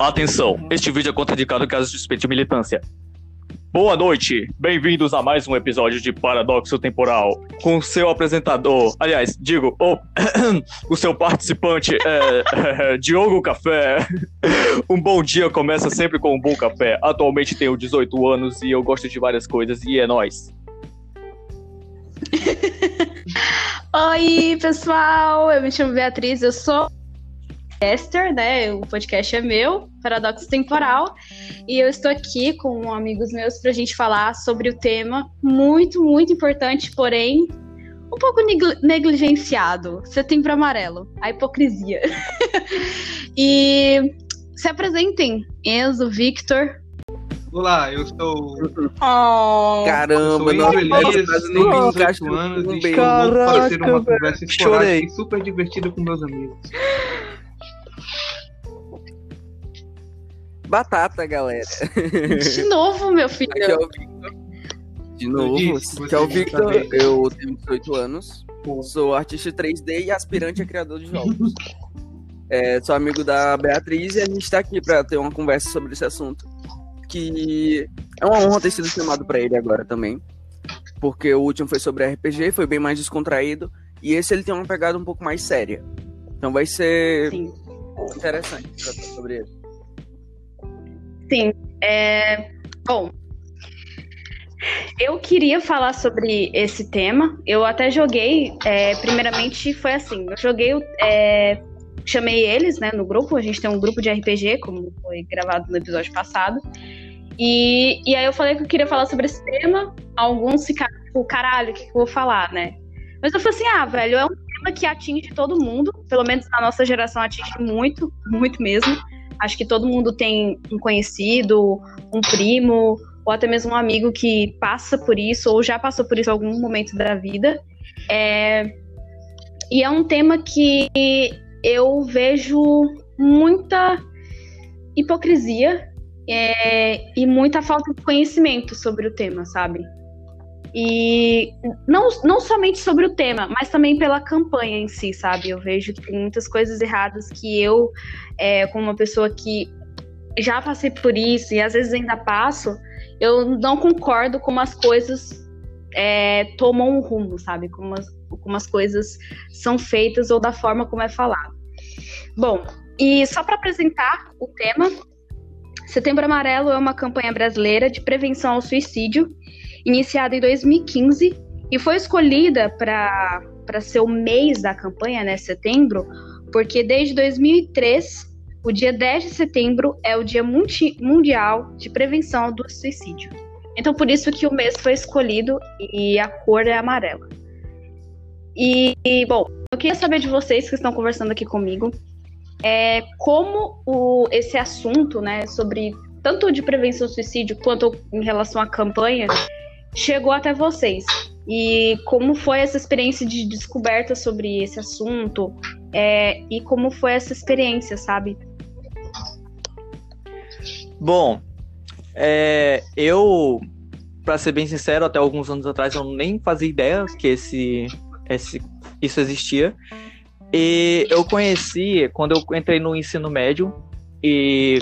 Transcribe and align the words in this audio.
Atenção, 0.00 0.64
este 0.70 0.92
vídeo 0.92 1.10
é 1.10 1.12
contraindicado 1.12 1.66
caso 1.66 1.90
suspeite 1.90 2.20
de 2.20 2.28
militância. 2.28 2.80
Boa 3.72 3.96
noite, 3.96 4.48
bem-vindos 4.56 5.12
a 5.12 5.20
mais 5.20 5.48
um 5.48 5.56
episódio 5.56 6.00
de 6.00 6.12
Paradoxo 6.12 6.78
Temporal, 6.78 7.32
com 7.60 7.82
seu 7.82 8.08
apresentador, 8.08 8.94
aliás, 9.00 9.36
digo, 9.40 9.76
o, 9.80 9.98
o 10.88 10.96
seu 10.96 11.12
participante 11.16 11.96
é, 11.96 12.44
é, 12.92 12.96
Diogo 12.96 13.42
Café. 13.42 14.06
Um 14.88 15.00
bom 15.00 15.20
dia 15.20 15.50
começa 15.50 15.90
sempre 15.90 16.18
com 16.20 16.36
um 16.36 16.40
bom 16.40 16.54
café. 16.54 16.98
Atualmente 17.02 17.56
tenho 17.56 17.76
18 17.76 18.28
anos 18.28 18.62
e 18.62 18.70
eu 18.70 18.82
gosto 18.82 19.08
de 19.08 19.18
várias 19.18 19.46
coisas 19.46 19.82
e 19.82 19.98
é 19.98 20.06
nóis. 20.06 20.54
Oi, 23.92 24.56
pessoal, 24.60 25.50
eu 25.50 25.60
me 25.60 25.72
chamo 25.72 25.92
Beatriz, 25.92 26.42
eu 26.42 26.52
sou 26.52 26.88
podcaster, 27.78 28.34
né? 28.34 28.72
O 28.72 28.80
podcast 28.80 29.36
é 29.36 29.40
meu, 29.40 29.88
Paradoxo 30.02 30.48
Temporal, 30.48 31.14
e 31.66 31.78
eu 31.78 31.88
estou 31.88 32.10
aqui 32.10 32.52
com 32.54 32.92
amigos 32.92 33.30
meus 33.32 33.58
para 33.58 33.70
a 33.70 33.74
gente 33.74 33.94
falar 33.94 34.34
sobre 34.34 34.68
o 34.70 34.76
tema 34.76 35.30
muito, 35.42 36.02
muito 36.02 36.32
importante, 36.32 36.90
porém 36.94 37.46
um 38.12 38.18
pouco 38.18 38.40
negligenciado, 38.82 40.02
setembro 40.04 40.52
amarelo, 40.52 41.08
a 41.20 41.30
hipocrisia. 41.30 42.00
e 43.36 44.14
se 44.56 44.68
apresentem, 44.68 45.46
Enzo, 45.64 46.10
Victor. 46.10 46.80
Olá, 47.52 47.92
eu 47.92 48.06
sou. 48.06 48.56
Oh, 49.00 49.84
Caramba, 49.86 50.52
não, 50.52 50.74
Elias, 50.74 51.42
tenho 51.44 51.68
não 51.68 51.90
18 51.90 52.34
anos 52.34 52.66
um 52.66 52.74
e 52.74 52.78
estou 52.78 52.92
para 52.92 53.68
ter 53.68 53.82
uma 53.82 54.04
conversa 54.04 54.44
esporádica 54.44 55.06
e 55.06 55.10
super 55.10 55.42
divertida 55.42 55.90
com 55.90 56.02
meus 56.02 56.22
amigos. 56.22 56.58
Batata, 60.68 61.26
galera. 61.26 61.66
de 62.40 62.62
novo, 62.64 63.10
meu 63.10 63.28
filho. 63.28 63.50
Aqui 63.52 63.62
é 63.62 63.76
o 63.76 63.88
Victor. 63.88 64.48
De 65.16 65.28
novo, 65.28 65.58
Isso, 65.58 66.04
aqui 66.04 66.14
é 66.14 66.18
o 66.18 66.26
Victor. 66.28 66.72
Eu 66.92 67.30
tenho 67.30 67.56
18 67.56 67.94
anos. 67.96 68.46
Sou 68.82 69.14
artista 69.14 69.50
3D 69.50 70.04
e 70.04 70.10
aspirante 70.10 70.62
a 70.62 70.66
criador 70.66 71.00
de 71.00 71.06
jogos. 71.06 71.52
É, 72.50 72.80
sou 72.82 72.94
amigo 72.94 73.24
da 73.24 73.56
Beatriz 73.56 74.14
e 74.14 74.22
a 74.22 74.26
gente 74.26 74.48
tá 74.50 74.58
aqui 74.58 74.80
pra 74.80 75.02
ter 75.04 75.16
uma 75.16 75.30
conversa 75.30 75.70
sobre 75.70 75.92
esse 75.92 76.04
assunto. 76.04 76.46
Que 77.08 77.88
é 78.20 78.26
uma 78.26 78.38
honra 78.38 78.60
ter 78.60 78.70
sido 78.70 78.86
chamado 78.86 79.24
pra 79.24 79.40
ele 79.40 79.56
agora 79.56 79.84
também. 79.84 80.22
Porque 81.00 81.32
o 81.34 81.40
último 81.40 81.68
foi 81.68 81.78
sobre 81.78 82.06
RPG, 82.06 82.52
foi 82.52 82.66
bem 82.66 82.78
mais 82.78 82.98
descontraído. 82.98 83.70
E 84.02 84.14
esse 84.14 84.32
ele 84.34 84.44
tem 84.44 84.54
uma 84.54 84.64
pegada 84.64 84.96
um 84.96 85.04
pouco 85.04 85.24
mais 85.24 85.42
séria. 85.42 85.82
Então 86.36 86.52
vai 86.52 86.66
ser 86.66 87.30
Sim. 87.30 87.52
interessante 88.16 88.82
sobre 89.14 89.38
ele. 89.38 89.57
Sim. 91.28 91.52
É... 91.82 92.50
Bom, 92.86 93.10
eu 94.98 95.18
queria 95.18 95.60
falar 95.60 95.92
sobre 95.92 96.50
esse 96.52 96.90
tema. 96.90 97.38
Eu 97.46 97.64
até 97.64 97.90
joguei, 97.90 98.52
é, 98.64 98.94
primeiramente 98.96 99.72
foi 99.72 99.92
assim, 99.94 100.26
eu 100.28 100.36
joguei, 100.36 100.72
é, 101.00 101.62
chamei 102.04 102.44
eles, 102.44 102.78
né, 102.80 102.90
no 102.92 103.04
grupo. 103.04 103.36
A 103.36 103.40
gente 103.40 103.60
tem 103.60 103.70
um 103.70 103.78
grupo 103.78 104.00
de 104.00 104.10
RPG, 104.10 104.58
como 104.58 104.92
foi 105.02 105.22
gravado 105.24 105.70
no 105.70 105.76
episódio 105.76 106.12
passado. 106.12 106.60
E, 107.38 108.02
e 108.04 108.16
aí 108.16 108.24
eu 108.24 108.32
falei 108.32 108.56
que 108.56 108.62
eu 108.62 108.66
queria 108.66 108.86
falar 108.86 109.06
sobre 109.06 109.26
esse 109.26 109.44
tema. 109.44 109.94
Alguns 110.16 110.66
ficaram 110.66 110.98
tipo, 111.04 111.24
caralho, 111.24 111.70
o 111.70 111.74
que, 111.74 111.82
que 111.82 111.90
eu 111.90 111.94
vou 111.94 112.06
falar, 112.06 112.52
né? 112.52 112.76
Mas 113.22 113.32
eu 113.32 113.40
falei 113.40 113.56
assim, 113.56 113.68
ah, 113.68 113.84
velho, 113.84 114.16
é 114.16 114.24
um 114.24 114.28
tema 114.28 114.72
que 114.74 114.86
atinge 114.86 115.30
todo 115.34 115.62
mundo. 115.62 115.92
Pelo 116.08 116.24
menos 116.24 116.48
na 116.50 116.60
nossa 116.60 116.84
geração 116.84 117.22
atinge 117.22 117.52
muito, 117.60 118.12
muito 118.26 118.60
mesmo. 118.60 118.96
Acho 119.40 119.56
que 119.56 119.66
todo 119.66 119.86
mundo 119.86 120.12
tem 120.12 120.58
um 120.70 120.78
conhecido, 120.78 121.80
um 122.12 122.20
primo, 122.20 122.96
ou 123.24 123.32
até 123.32 123.46
mesmo 123.46 123.72
um 123.72 123.76
amigo 123.76 124.10
que 124.10 124.56
passa 124.60 124.96
por 124.96 125.18
isso, 125.18 125.50
ou 125.52 125.62
já 125.62 125.78
passou 125.78 126.04
por 126.06 126.18
isso 126.18 126.30
em 126.30 126.32
algum 126.32 126.60
momento 126.60 126.96
da 126.96 127.14
vida. 127.14 127.60
É, 128.10 128.72
E 129.70 129.82
é 129.82 129.90
um 129.90 130.04
tema 130.04 130.38
que 130.38 130.88
eu 131.62 132.02
vejo 132.04 132.84
muita 133.18 133.98
hipocrisia 134.96 135.88
é, 136.28 137.12
e 137.18 137.26
muita 137.26 137.62
falta 137.62 137.92
de 137.94 138.02
conhecimento 138.02 138.74
sobre 138.74 139.06
o 139.06 139.14
tema, 139.14 139.44
sabe? 139.44 139.80
E 140.80 141.52
não, 141.88 142.08
não 142.22 142.40
somente 142.40 142.78
sobre 142.78 143.04
o 143.04 143.16
tema, 143.16 143.48
mas 143.48 143.68
também 143.68 143.98
pela 143.98 144.20
campanha 144.20 144.78
em 144.78 144.86
si, 144.86 145.12
sabe? 145.12 145.50
Eu 145.50 145.58
vejo 145.58 145.92
que 145.92 146.00
tem 146.00 146.16
muitas 146.16 146.46
coisas 146.46 146.80
erradas 146.80 147.28
que 147.30 147.60
eu, 147.60 147.90
é, 148.38 148.64
como 148.68 148.84
uma 148.84 148.94
pessoa 148.94 149.28
que 149.28 149.68
já 150.38 150.62
passei 150.62 150.92
por 150.92 151.18
isso 151.18 151.52
e 151.52 151.60
às 151.60 151.72
vezes 151.72 151.92
ainda 151.92 152.16
passo, 152.16 152.78
eu 153.18 153.58
não 153.58 153.76
concordo 153.76 154.38
como 154.38 154.60
as 154.60 154.72
coisas 154.72 155.44
é, 155.96 156.44
tomam 156.56 156.96
um 156.96 157.00
rumo, 157.00 157.40
sabe? 157.40 157.68
Como 157.70 157.94
as, 157.94 158.06
como 158.40 158.54
as 158.54 158.68
coisas 158.68 159.18
são 159.50 159.76
feitas 159.80 160.30
ou 160.30 160.38
da 160.38 160.52
forma 160.52 160.86
como 160.86 161.02
é 161.02 161.08
falado. 161.08 161.58
Bom, 162.36 162.64
e 163.00 163.26
só 163.26 163.42
para 163.42 163.56
apresentar 163.56 164.30
o 164.38 164.46
tema, 164.46 164.88
Setembro 165.88 166.24
Amarelo 166.24 166.70
é 166.70 166.78
uma 166.78 166.94
campanha 166.94 167.32
brasileira 167.32 167.90
de 167.90 168.00
prevenção 168.00 168.54
ao 168.54 168.62
suicídio, 168.62 169.28
iniciada 169.84 170.36
em 170.36 170.40
2015 170.40 171.36
e 171.70 171.78
foi 171.78 171.96
escolhida 171.96 172.70
para 172.70 173.80
ser 173.80 174.00
o 174.00 174.08
mês 174.08 174.62
da 174.62 174.74
campanha, 174.74 175.22
né, 175.24 175.36
setembro, 175.36 176.06
porque 176.52 176.82
desde 176.82 177.14
2003, 177.14 178.26
o 178.64 178.72
dia 178.72 178.92
10 178.92 179.24
de 179.24 179.30
setembro 179.30 179.96
é 180.02 180.16
o 180.16 180.24
Dia 180.24 180.42
Mundial 180.42 181.72
de 181.76 181.90
Prevenção 181.90 182.52
do 182.52 182.68
Suicídio. 182.70 183.30
Então, 183.76 183.94
por 183.94 184.10
isso 184.10 184.30
que 184.32 184.46
o 184.46 184.52
mês 184.52 184.74
foi 184.78 184.92
escolhido 184.92 185.58
e 185.92 186.18
a 186.18 186.26
cor 186.26 186.66
é 186.66 186.76
amarela. 186.76 187.28
E, 188.56 188.96
e, 189.04 189.24
bom, 189.26 189.46
eu 189.70 189.78
queria 189.78 189.94
saber 189.94 190.18
de 190.18 190.26
vocês 190.26 190.68
que 190.68 190.74
estão 190.74 190.92
conversando 190.92 191.30
aqui 191.30 191.44
comigo, 191.44 191.92
é, 192.62 193.04
como 193.18 193.80
o, 193.86 194.26
esse 194.32 194.56
assunto, 194.56 195.20
né, 195.20 195.46
sobre 195.46 195.92
tanto 196.22 196.50
de 196.50 196.60
prevenção 196.60 197.06
ao 197.06 197.12
suicídio 197.12 197.56
quanto 197.56 197.94
em 198.12 198.24
relação 198.24 198.60
à 198.60 198.66
campanha, 198.66 199.28
chegou 199.98 200.32
até 200.32 200.52
vocês. 200.54 201.04
E 201.46 201.98
como 202.04 202.34
foi 202.34 202.60
essa 202.60 202.76
experiência 202.76 203.26
de 203.26 203.46
descoberta 203.48 204.14
sobre 204.14 204.62
esse 204.62 204.78
assunto? 204.78 205.54
é, 205.92 206.42
e 206.50 206.60
como 206.60 206.90
foi 206.90 207.12
essa 207.12 207.32
experiência, 207.32 207.96
sabe? 207.96 208.36
Bom, 211.00 211.40
é, 212.14 212.82
eu, 212.96 213.60
pra 214.24 214.38
ser 214.38 214.52
bem 214.52 214.66
sincero, 214.66 215.04
até 215.04 215.18
alguns 215.18 215.48
anos 215.48 215.66
atrás 215.66 215.94
eu 215.94 216.04
nem 216.04 216.38
fazia 216.38 216.68
ideia 216.68 217.06
que 217.18 217.28
esse, 217.28 217.86
esse, 218.28 218.60
isso 219.00 219.20
existia. 219.20 219.74
E 220.52 221.06
eu 221.10 221.24
conheci 221.24 222.08
quando 222.12 222.32
eu 222.32 222.56
entrei 222.56 222.80
no 222.80 222.96
ensino 222.96 223.30
médio 223.30 223.72
e 224.22 224.80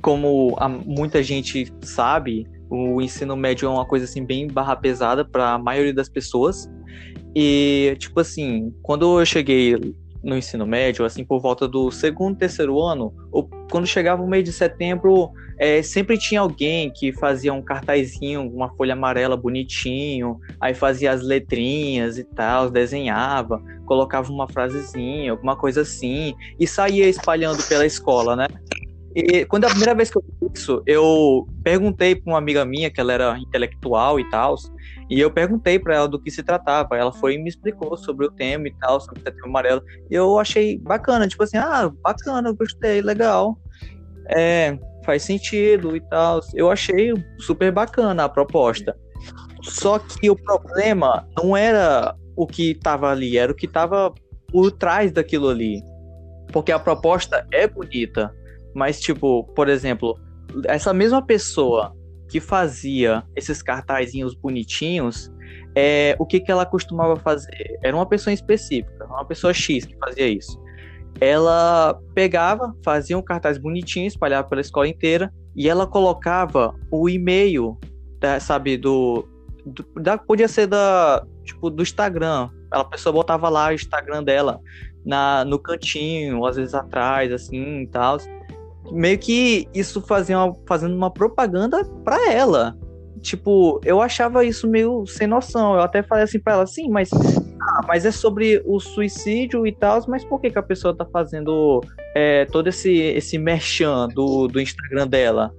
como 0.00 0.56
muita 0.84 1.22
gente 1.22 1.72
sabe, 1.82 2.46
o 2.68 3.00
ensino 3.00 3.36
médio 3.36 3.66
é 3.66 3.70
uma 3.70 3.86
coisa 3.86 4.04
assim 4.04 4.24
bem 4.24 4.46
barra 4.46 4.76
pesada 4.76 5.24
para 5.24 5.54
a 5.54 5.58
maioria 5.58 5.94
das 5.94 6.08
pessoas. 6.08 6.70
E 7.34 7.96
tipo 7.98 8.20
assim, 8.20 8.72
quando 8.82 9.20
eu 9.20 9.26
cheguei 9.26 9.94
no 10.22 10.36
ensino 10.36 10.66
médio, 10.66 11.04
assim 11.04 11.24
por 11.24 11.40
volta 11.40 11.68
do 11.68 11.90
segundo, 11.90 12.38
terceiro 12.38 12.80
ano, 12.80 13.14
ou 13.30 13.48
quando 13.70 13.86
chegava 13.86 14.22
o 14.22 14.28
mês 14.28 14.42
de 14.42 14.52
setembro, 14.52 15.30
é, 15.58 15.82
sempre 15.82 16.16
tinha 16.16 16.40
alguém 16.40 16.90
que 16.90 17.12
fazia 17.12 17.52
um 17.52 17.62
cartazinho, 17.62 18.48
uma 18.48 18.70
folha 18.74 18.94
amarela 18.94 19.36
bonitinho, 19.36 20.40
aí 20.58 20.74
fazia 20.74 21.12
as 21.12 21.22
letrinhas 21.22 22.18
e 22.18 22.24
tal, 22.24 22.70
desenhava, 22.70 23.62
colocava 23.84 24.32
uma 24.32 24.48
frasezinha, 24.48 25.32
alguma 25.32 25.56
coisa 25.56 25.82
assim, 25.82 26.34
e 26.58 26.66
saía 26.66 27.08
espalhando 27.08 27.62
pela 27.68 27.84
escola, 27.84 28.34
né? 28.34 28.46
E 29.14 29.44
quando 29.44 29.64
a 29.64 29.68
primeira 29.68 29.94
vez 29.94 30.10
que 30.10 30.18
eu 30.18 30.22
vi 30.22 30.50
isso, 30.52 30.82
eu 30.86 31.46
perguntei 31.62 32.16
para 32.16 32.32
uma 32.32 32.38
amiga 32.38 32.64
minha, 32.64 32.90
que 32.90 33.00
ela 33.00 33.12
era 33.12 33.38
intelectual 33.38 34.18
e 34.18 34.28
tal, 34.28 34.56
e 35.08 35.20
eu 35.20 35.30
perguntei 35.30 35.78
para 35.78 35.94
ela 35.94 36.08
do 36.08 36.20
que 36.20 36.30
se 36.30 36.42
tratava. 36.42 36.96
Ela 36.96 37.12
foi 37.12 37.34
e 37.34 37.38
me 37.38 37.48
explicou 37.48 37.96
sobre 37.96 38.26
o 38.26 38.30
tema 38.30 38.66
e 38.66 38.74
tal, 38.78 39.00
sobre 39.00 39.20
o 39.20 39.22
setembro 39.22 39.48
amarelo. 39.48 39.82
E 40.10 40.14
eu 40.14 40.38
achei 40.38 40.78
bacana, 40.78 41.28
tipo 41.28 41.44
assim, 41.44 41.58
ah, 41.58 41.90
bacana, 42.02 42.52
gostei, 42.52 43.00
legal. 43.02 43.56
É, 44.34 44.76
faz 45.04 45.22
sentido 45.22 45.94
e 45.94 46.00
tal. 46.00 46.40
Eu 46.52 46.70
achei 46.70 47.12
super 47.38 47.70
bacana 47.70 48.24
a 48.24 48.28
proposta. 48.28 48.96
Só 49.62 49.98
que 49.98 50.28
o 50.28 50.36
problema 50.36 51.26
não 51.36 51.56
era 51.56 52.14
o 52.36 52.46
que 52.46 52.72
estava 52.72 53.10
ali, 53.10 53.38
era 53.38 53.52
o 53.52 53.54
que 53.54 53.66
estava 53.66 54.12
por 54.48 54.72
trás 54.72 55.12
daquilo 55.12 55.48
ali. 55.48 55.82
Porque 56.52 56.72
a 56.72 56.78
proposta 56.78 57.46
é 57.52 57.66
bonita, 57.66 58.34
mas 58.74 59.00
tipo, 59.00 59.44
por 59.54 59.68
exemplo, 59.68 60.18
essa 60.66 60.92
mesma 60.92 61.24
pessoa 61.24 61.94
que 62.28 62.40
fazia 62.40 63.22
esses 63.36 63.62
cartazinhos 63.62 64.34
bonitinhos, 64.34 65.30
é, 65.74 66.16
o 66.18 66.26
que, 66.26 66.40
que 66.40 66.50
ela 66.50 66.64
costumava 66.64 67.16
fazer? 67.16 67.78
Era 67.82 67.96
uma 67.96 68.06
pessoa 68.06 68.32
específica, 68.32 69.04
uma 69.06 69.24
pessoa 69.24 69.52
X 69.52 69.84
que 69.84 69.96
fazia 69.98 70.28
isso. 70.28 70.62
ela 71.20 71.96
pegava, 72.12 72.74
fazia 72.84 73.16
um 73.16 73.22
cartaz 73.22 73.56
bonitinho, 73.56 74.06
espalhava 74.06 74.48
pela 74.48 74.60
escola 74.60 74.88
inteira, 74.88 75.32
e 75.54 75.68
ela 75.68 75.86
colocava 75.86 76.74
o 76.90 77.08
e-mail, 77.08 77.78
da, 78.18 78.40
sabe, 78.40 78.76
do, 78.76 79.24
do, 79.64 79.84
da, 80.02 80.18
podia 80.18 80.48
ser 80.48 80.66
da, 80.66 81.24
tipo, 81.44 81.70
do 81.70 81.82
Instagram. 81.82 82.50
A 82.70 82.84
pessoa 82.84 83.12
botava 83.12 83.48
lá 83.48 83.68
o 83.68 83.72
Instagram 83.72 84.24
dela 84.24 84.58
na, 85.04 85.44
no 85.44 85.58
cantinho, 85.58 86.44
às 86.44 86.56
vezes 86.56 86.74
atrás, 86.74 87.30
assim, 87.30 87.82
e 87.82 87.86
tal. 87.86 88.18
Meio 88.90 89.18
que 89.18 89.66
isso 89.74 90.00
fazia 90.02 90.38
uma, 90.38 90.54
fazendo 90.66 90.94
uma 90.94 91.10
propaganda 91.10 91.84
para 92.04 92.32
ela. 92.32 92.76
Tipo, 93.20 93.80
eu 93.84 94.02
achava 94.02 94.44
isso 94.44 94.68
meio 94.68 95.06
sem 95.06 95.26
noção. 95.26 95.74
Eu 95.74 95.80
até 95.80 96.02
falei 96.02 96.24
assim 96.24 96.38
para 96.38 96.54
ela, 96.54 96.66
sim, 96.66 96.88
mas 96.88 97.10
ah, 97.12 97.80
mas 97.88 98.04
é 98.04 98.10
sobre 98.10 98.62
o 98.66 98.78
suicídio 98.78 99.66
e 99.66 99.72
tal, 99.72 100.00
mas 100.06 100.24
por 100.24 100.40
que, 100.40 100.50
que 100.50 100.58
a 100.58 100.62
pessoa 100.62 100.94
tá 100.94 101.06
fazendo 101.06 101.80
é, 102.14 102.44
todo 102.46 102.68
esse, 102.68 102.92
esse 102.92 103.38
merchan 103.38 104.08
do, 104.08 104.46
do 104.46 104.60
Instagram 104.60 105.06
dela? 105.06 105.50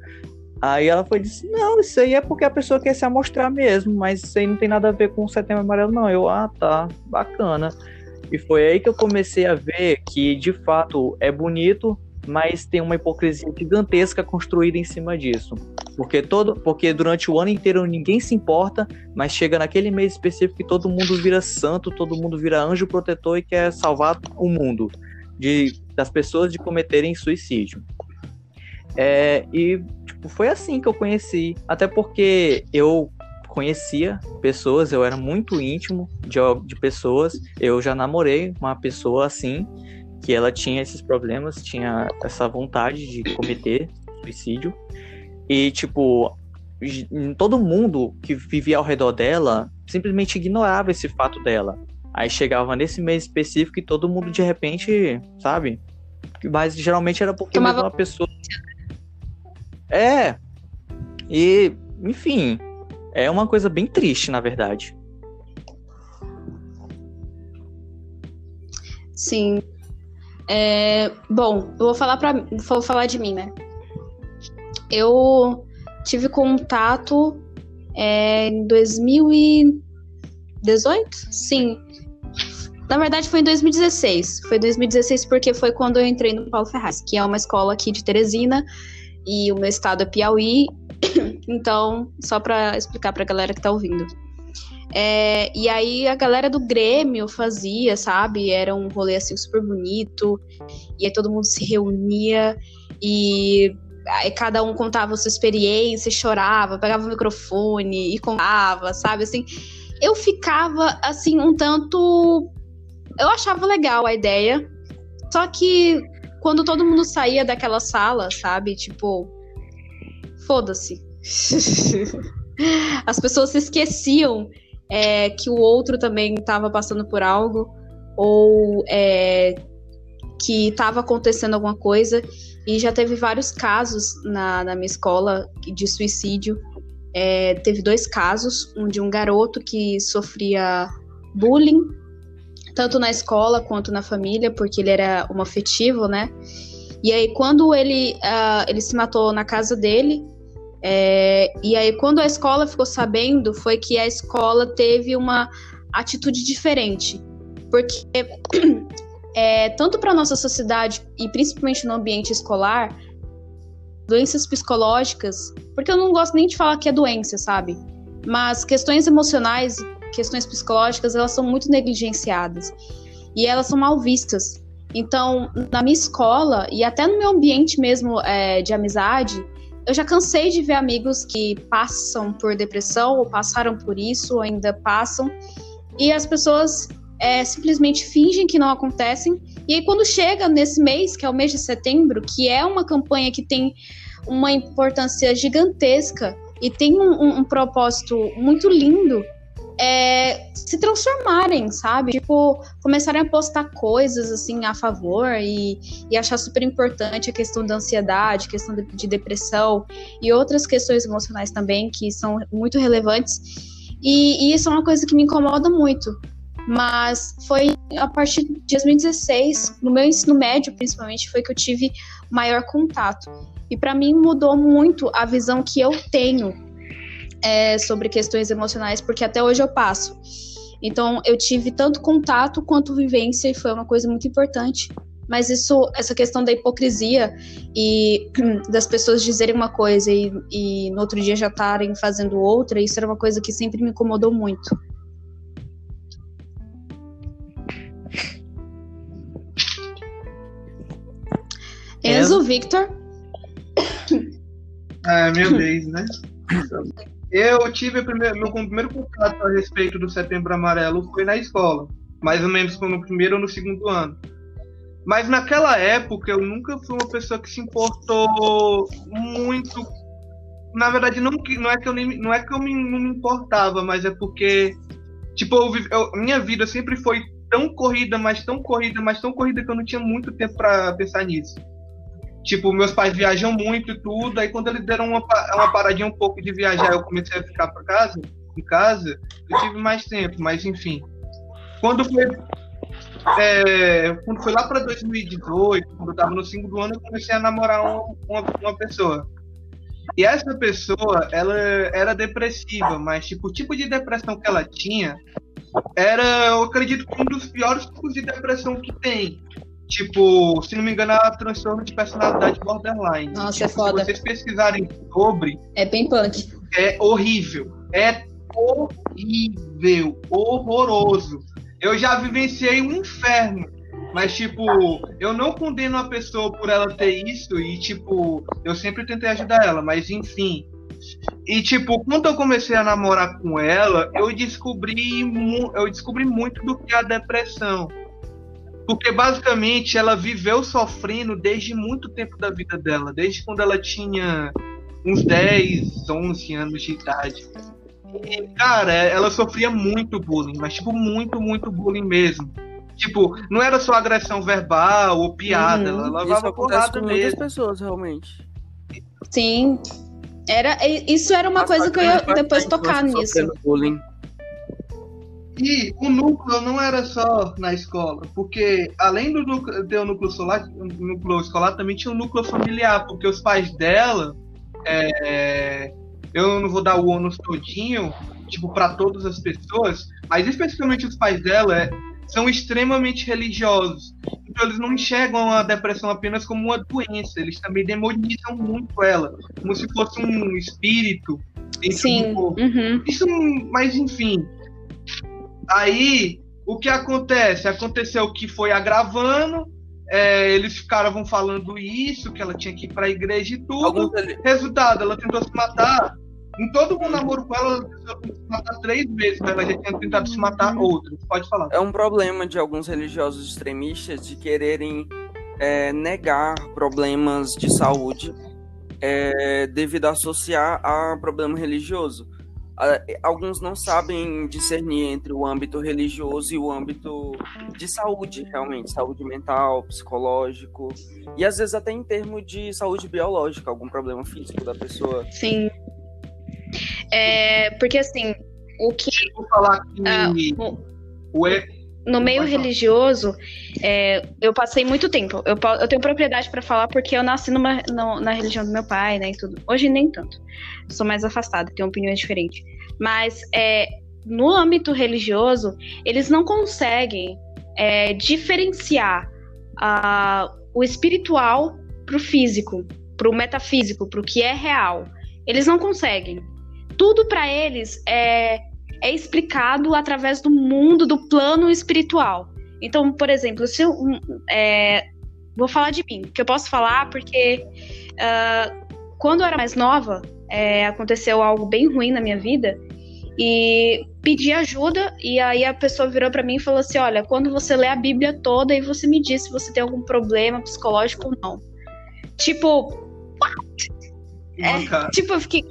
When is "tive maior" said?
221.56-222.64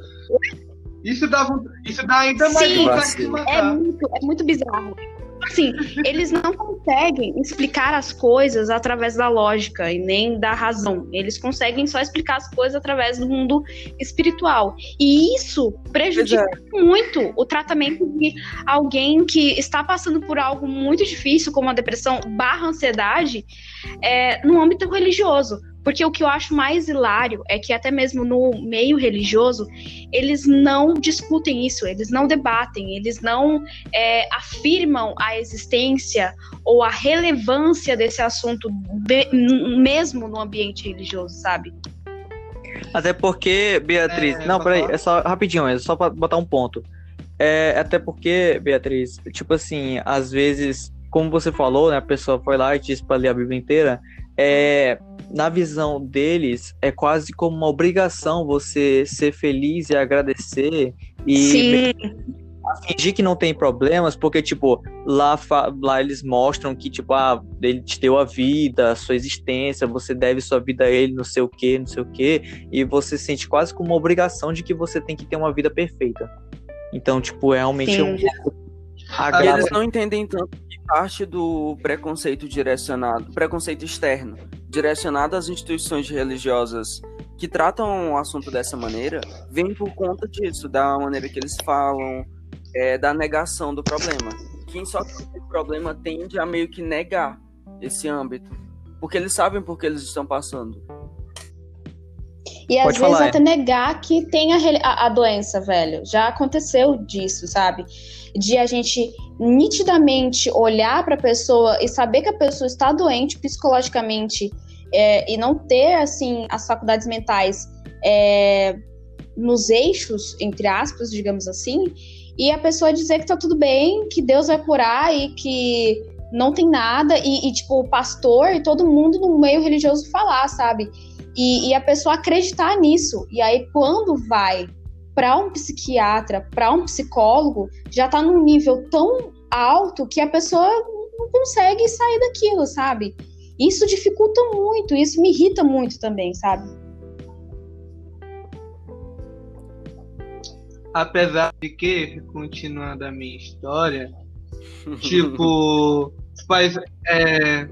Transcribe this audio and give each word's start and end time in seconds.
Isso 1.04 1.28
dá, 1.28 1.46
isso 1.84 2.06
dá 2.06 2.20
ainda 2.20 2.48
mais 2.50 2.68
Sim. 2.72 2.78
vontade 2.78 3.00
de 3.02 3.06
se 3.08 3.24
É 3.24 3.28
matar. 3.28 3.74
muito, 3.74 4.08
é 4.16 4.24
muito 4.24 4.44
bizarro. 4.44 4.96
Assim, 5.42 5.72
eles 6.06 6.30
não 6.30 6.54
conseguem 6.54 7.38
explicar 7.38 7.92
as 7.92 8.12
coisas 8.12 8.70
através 8.70 9.14
da 9.14 9.28
lógica 9.28 9.92
e 9.92 9.98
nem 9.98 10.40
da 10.40 10.54
razão. 10.54 11.06
Eles 11.12 11.36
conseguem 11.36 11.86
só 11.86 12.00
explicar 12.00 12.36
as 12.36 12.48
coisas 12.48 12.74
através 12.74 13.18
do 13.18 13.28
mundo 13.28 13.62
espiritual. 14.00 14.74
E 14.98 15.36
isso 15.36 15.72
prejudica 15.92 16.46
muito 16.72 17.32
o 17.36 17.44
tratamento 17.44 18.06
de 18.18 18.32
alguém 18.66 19.26
que 19.26 19.58
está 19.58 19.84
passando 19.84 20.20
por 20.20 20.38
algo 20.38 20.66
muito 20.66 21.04
difícil, 21.04 21.52
como 21.52 21.68
a 21.68 21.74
depressão 21.74 22.20
barra 22.36 22.68
ansiedade, 22.68 23.44
é, 24.02 24.44
no 24.46 24.62
âmbito 24.62 24.88
religioso. 24.88 25.60
Porque 25.84 26.04
o 26.04 26.10
que 26.10 26.22
eu 26.24 26.28
acho 26.28 26.54
mais 26.54 26.88
hilário 26.88 27.42
é 27.48 27.58
que 27.58 27.72
até 27.72 27.90
mesmo 27.90 28.24
no 28.24 28.50
meio 28.62 28.96
religioso, 28.96 29.68
eles 30.10 30.46
não 30.46 30.94
discutem 30.94 31.66
isso, 31.66 31.86
eles 31.86 32.10
não 32.10 32.26
debatem, 32.26 32.96
eles 32.96 33.20
não 33.20 33.62
é, 33.94 34.26
afirmam 34.34 35.14
a 35.20 35.38
existência 35.38 36.34
ou 36.64 36.82
a 36.82 36.88
relevância 36.90 37.96
desse 37.96 38.22
assunto 38.22 38.68
be- 39.06 39.28
mesmo 39.32 40.26
no 40.26 40.40
ambiente 40.40 40.88
religioso, 40.88 41.34
sabe? 41.34 41.72
Até 42.92 43.12
porque, 43.12 43.80
Beatriz. 43.84 44.36
É, 44.36 44.46
não, 44.46 44.62
peraí, 44.62 44.86
é 44.88 44.96
só 44.96 45.20
rapidinho, 45.20 45.66
é 45.66 45.78
só 45.78 45.94
pra 45.94 46.08
botar 46.08 46.36
um 46.36 46.44
ponto. 46.44 46.82
É, 47.38 47.74
até 47.76 47.98
porque, 47.98 48.58
Beatriz, 48.62 49.20
tipo 49.32 49.52
assim, 49.54 50.00
às 50.04 50.30
vezes, 50.30 50.92
como 51.10 51.30
você 51.30 51.52
falou, 51.52 51.90
né, 51.90 51.96
a 51.96 52.02
pessoa 52.02 52.40
foi 52.42 52.56
lá 52.56 52.74
e 52.74 52.78
disse 52.78 53.04
pra 53.04 53.16
ler 53.16 53.28
a 53.28 53.34
Bíblia 53.34 53.58
inteira, 53.58 54.00
é, 54.36 54.98
na 55.30 55.48
visão 55.48 56.04
deles, 56.04 56.74
é 56.82 56.90
quase 56.90 57.32
como 57.32 57.56
uma 57.56 57.68
obrigação 57.68 58.46
você 58.46 59.04
ser 59.06 59.32
feliz 59.32 59.90
e 59.90 59.96
agradecer 59.96 60.92
e 61.26 61.94
fingir 62.86 63.14
que 63.14 63.22
não 63.22 63.36
tem 63.36 63.54
problemas, 63.54 64.16
porque, 64.16 64.42
tipo, 64.42 64.82
lá, 65.06 65.38
lá 65.82 66.00
eles 66.00 66.22
mostram 66.22 66.74
que, 66.74 66.90
tipo, 66.90 67.12
ah, 67.12 67.42
ele 67.62 67.80
te 67.82 68.00
deu 68.00 68.18
a 68.18 68.24
vida, 68.24 68.92
a 68.92 68.96
sua 68.96 69.14
existência, 69.14 69.86
você 69.86 70.14
deve 70.14 70.40
sua 70.40 70.58
vida 70.60 70.84
a 70.84 70.90
ele, 70.90 71.12
não 71.12 71.24
sei 71.24 71.42
o 71.42 71.48
que, 71.48 71.78
não 71.78 71.86
sei 71.86 72.02
o 72.02 72.06
que, 72.06 72.66
e 72.72 72.84
você 72.84 73.18
sente 73.18 73.48
quase 73.48 73.72
como 73.72 73.90
uma 73.90 73.96
obrigação 73.96 74.52
de 74.52 74.62
que 74.62 74.74
você 74.74 75.00
tem 75.00 75.14
que 75.14 75.26
ter 75.26 75.36
uma 75.36 75.52
vida 75.52 75.70
perfeita. 75.70 76.28
Então, 76.92 77.20
tipo, 77.20 77.52
é 77.52 77.58
realmente 77.58 78.00
um 78.00 78.16
Agrava... 79.16 79.58
Eles 79.58 79.70
não 79.70 79.82
entendem 79.82 80.26
tanto 80.26 80.56
parte 80.86 81.24
do 81.24 81.76
preconceito 81.82 82.48
direcionado, 82.48 83.32
preconceito 83.32 83.84
externo, 83.84 84.36
direcionado 84.68 85.36
às 85.36 85.48
instituições 85.48 86.08
religiosas 86.08 87.00
que 87.38 87.48
tratam 87.48 88.12
o 88.12 88.16
assunto 88.16 88.50
dessa 88.50 88.76
maneira, 88.76 89.20
vem 89.50 89.74
por 89.74 89.92
conta 89.94 90.28
disso, 90.28 90.68
da 90.68 90.98
maneira 90.98 91.28
que 91.28 91.38
eles 91.38 91.56
falam, 91.64 92.24
é, 92.74 92.98
da 92.98 93.14
negação 93.14 93.74
do 93.74 93.82
problema. 93.82 94.30
Quem 94.70 94.84
só 94.84 95.02
tem 95.04 95.40
o 95.40 95.48
problema 95.48 95.94
tende 95.94 96.38
a 96.38 96.46
meio 96.46 96.68
que 96.68 96.82
negar 96.82 97.38
esse 97.80 98.08
âmbito, 98.08 98.50
porque 99.00 99.16
eles 99.16 99.32
sabem 99.32 99.62
por 99.62 99.78
que 99.78 99.86
eles 99.86 100.02
estão 100.02 100.26
passando. 100.26 100.82
E 102.68 102.78
às 102.78 102.84
Pode 102.84 102.98
vezes 102.98 103.14
falar, 103.14 103.28
até 103.28 103.38
é. 103.38 103.40
negar 103.40 104.00
que 104.00 104.24
tem 104.26 104.52
a, 104.52 104.78
a, 104.82 105.06
a, 105.06 105.08
doença, 105.08 105.60
velho. 105.60 106.04
Já 106.04 106.28
aconteceu 106.28 106.96
disso, 107.04 107.46
sabe? 107.46 107.84
De 108.36 108.56
a 108.58 108.66
gente 108.66 109.12
nitidamente 109.38 110.50
olhar 110.50 111.04
para 111.04 111.14
a 111.14 111.20
pessoa 111.20 111.78
e 111.80 111.88
saber 111.88 112.22
que 112.22 112.28
a 112.28 112.38
pessoa 112.38 112.66
está 112.66 112.92
doente 112.92 113.38
psicologicamente 113.38 114.50
é, 114.92 115.32
e 115.32 115.36
não 115.36 115.54
ter, 115.54 115.94
assim, 115.94 116.46
as 116.50 116.66
faculdades 116.66 117.06
mentais 117.06 117.68
é, 118.04 118.76
nos 119.36 119.70
eixos, 119.70 120.36
entre 120.40 120.66
aspas, 120.66 121.10
digamos 121.10 121.48
assim, 121.48 121.92
e 122.38 122.50
a 122.50 122.58
pessoa 122.58 122.92
dizer 122.92 123.20
que 123.20 123.26
tá 123.26 123.36
tudo 123.36 123.56
bem, 123.56 124.08
que 124.08 124.20
Deus 124.20 124.48
vai 124.48 124.62
curar 124.62 125.14
e 125.14 125.34
que 125.34 126.02
não 126.32 126.52
tem 126.52 126.68
nada, 126.68 127.16
e, 127.18 127.48
e 127.48 127.52
tipo, 127.52 127.80
o 127.80 127.88
pastor 127.88 128.54
e 128.54 128.62
todo 128.62 128.86
mundo 128.86 129.20
no 129.20 129.38
meio 129.38 129.62
religioso 129.62 130.10
falar, 130.10 130.48
sabe? 130.48 130.90
E, 131.36 131.68
e 131.68 131.74
a 131.74 131.80
pessoa 131.80 132.16
acreditar 132.16 132.76
nisso. 132.78 133.26
E 133.30 133.40
aí, 133.40 133.66
quando 133.72 134.16
vai 134.28 134.68
para 135.14 135.36
um 135.36 135.50
psiquiatra, 135.50 136.46
para 136.50 136.72
um 136.72 136.84
psicólogo, 136.84 137.70
já 137.90 138.06
está 138.06 138.20
num 138.20 138.42
nível 138.42 138.88
tão 138.90 139.32
alto 139.50 140.06
que 140.06 140.20
a 140.20 140.28
pessoa 140.28 140.68
não 141.18 141.30
consegue 141.30 141.86
sair 141.88 142.18
daquilo, 142.20 142.66
sabe? 142.66 143.14
Isso 143.58 143.86
dificulta 143.86 144.40
muito, 144.52 144.94
isso 144.94 145.20
me 145.20 145.30
irrita 145.30 145.62
muito 145.62 145.98
também, 146.00 146.34
sabe? 146.34 146.68
Apesar 150.92 151.52
de 151.60 151.70
que, 151.70 152.20
continuando 152.32 153.04
a 153.04 153.12
minha 153.12 153.36
história, 153.36 154.12
tipo, 155.00 156.12
faz. 156.46 156.76
É, 157.08 157.68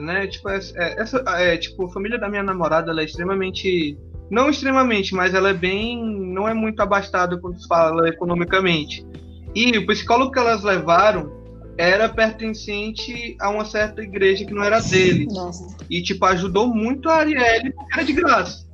né? 0.00 0.26
Tipo, 0.26 0.50
é, 0.50 0.56
essa, 0.56 1.24
é, 1.38 1.56
tipo, 1.56 1.86
a 1.86 1.92
família 1.92 2.18
da 2.18 2.28
minha 2.28 2.42
namorada 2.42 2.90
ela 2.90 3.00
é 3.00 3.04
extremamente. 3.04 3.98
Não 4.30 4.50
extremamente, 4.50 5.14
mas 5.14 5.34
ela 5.34 5.50
é 5.50 5.54
bem. 5.54 6.04
Não 6.04 6.48
é 6.48 6.54
muito 6.54 6.80
abastada 6.80 7.38
quando 7.38 7.60
se 7.60 7.68
fala 7.68 8.08
economicamente. 8.08 9.06
E 9.54 9.76
o 9.78 9.86
psicólogo 9.86 10.32
que 10.32 10.38
elas 10.38 10.62
levaram 10.62 11.32
era 11.78 12.08
pertencente 12.08 13.36
a 13.40 13.50
uma 13.50 13.64
certa 13.64 14.02
igreja 14.02 14.44
que 14.44 14.52
não 14.52 14.62
era 14.62 14.80
dele. 14.80 15.26
Nossa. 15.26 15.76
E, 15.88 16.02
tipo, 16.02 16.24
ajudou 16.26 16.68
muito 16.68 17.08
a 17.08 17.16
Arielle 17.16 17.72
porque 17.72 17.94
era 17.94 18.04
de 18.04 18.12
graça. 18.12 18.66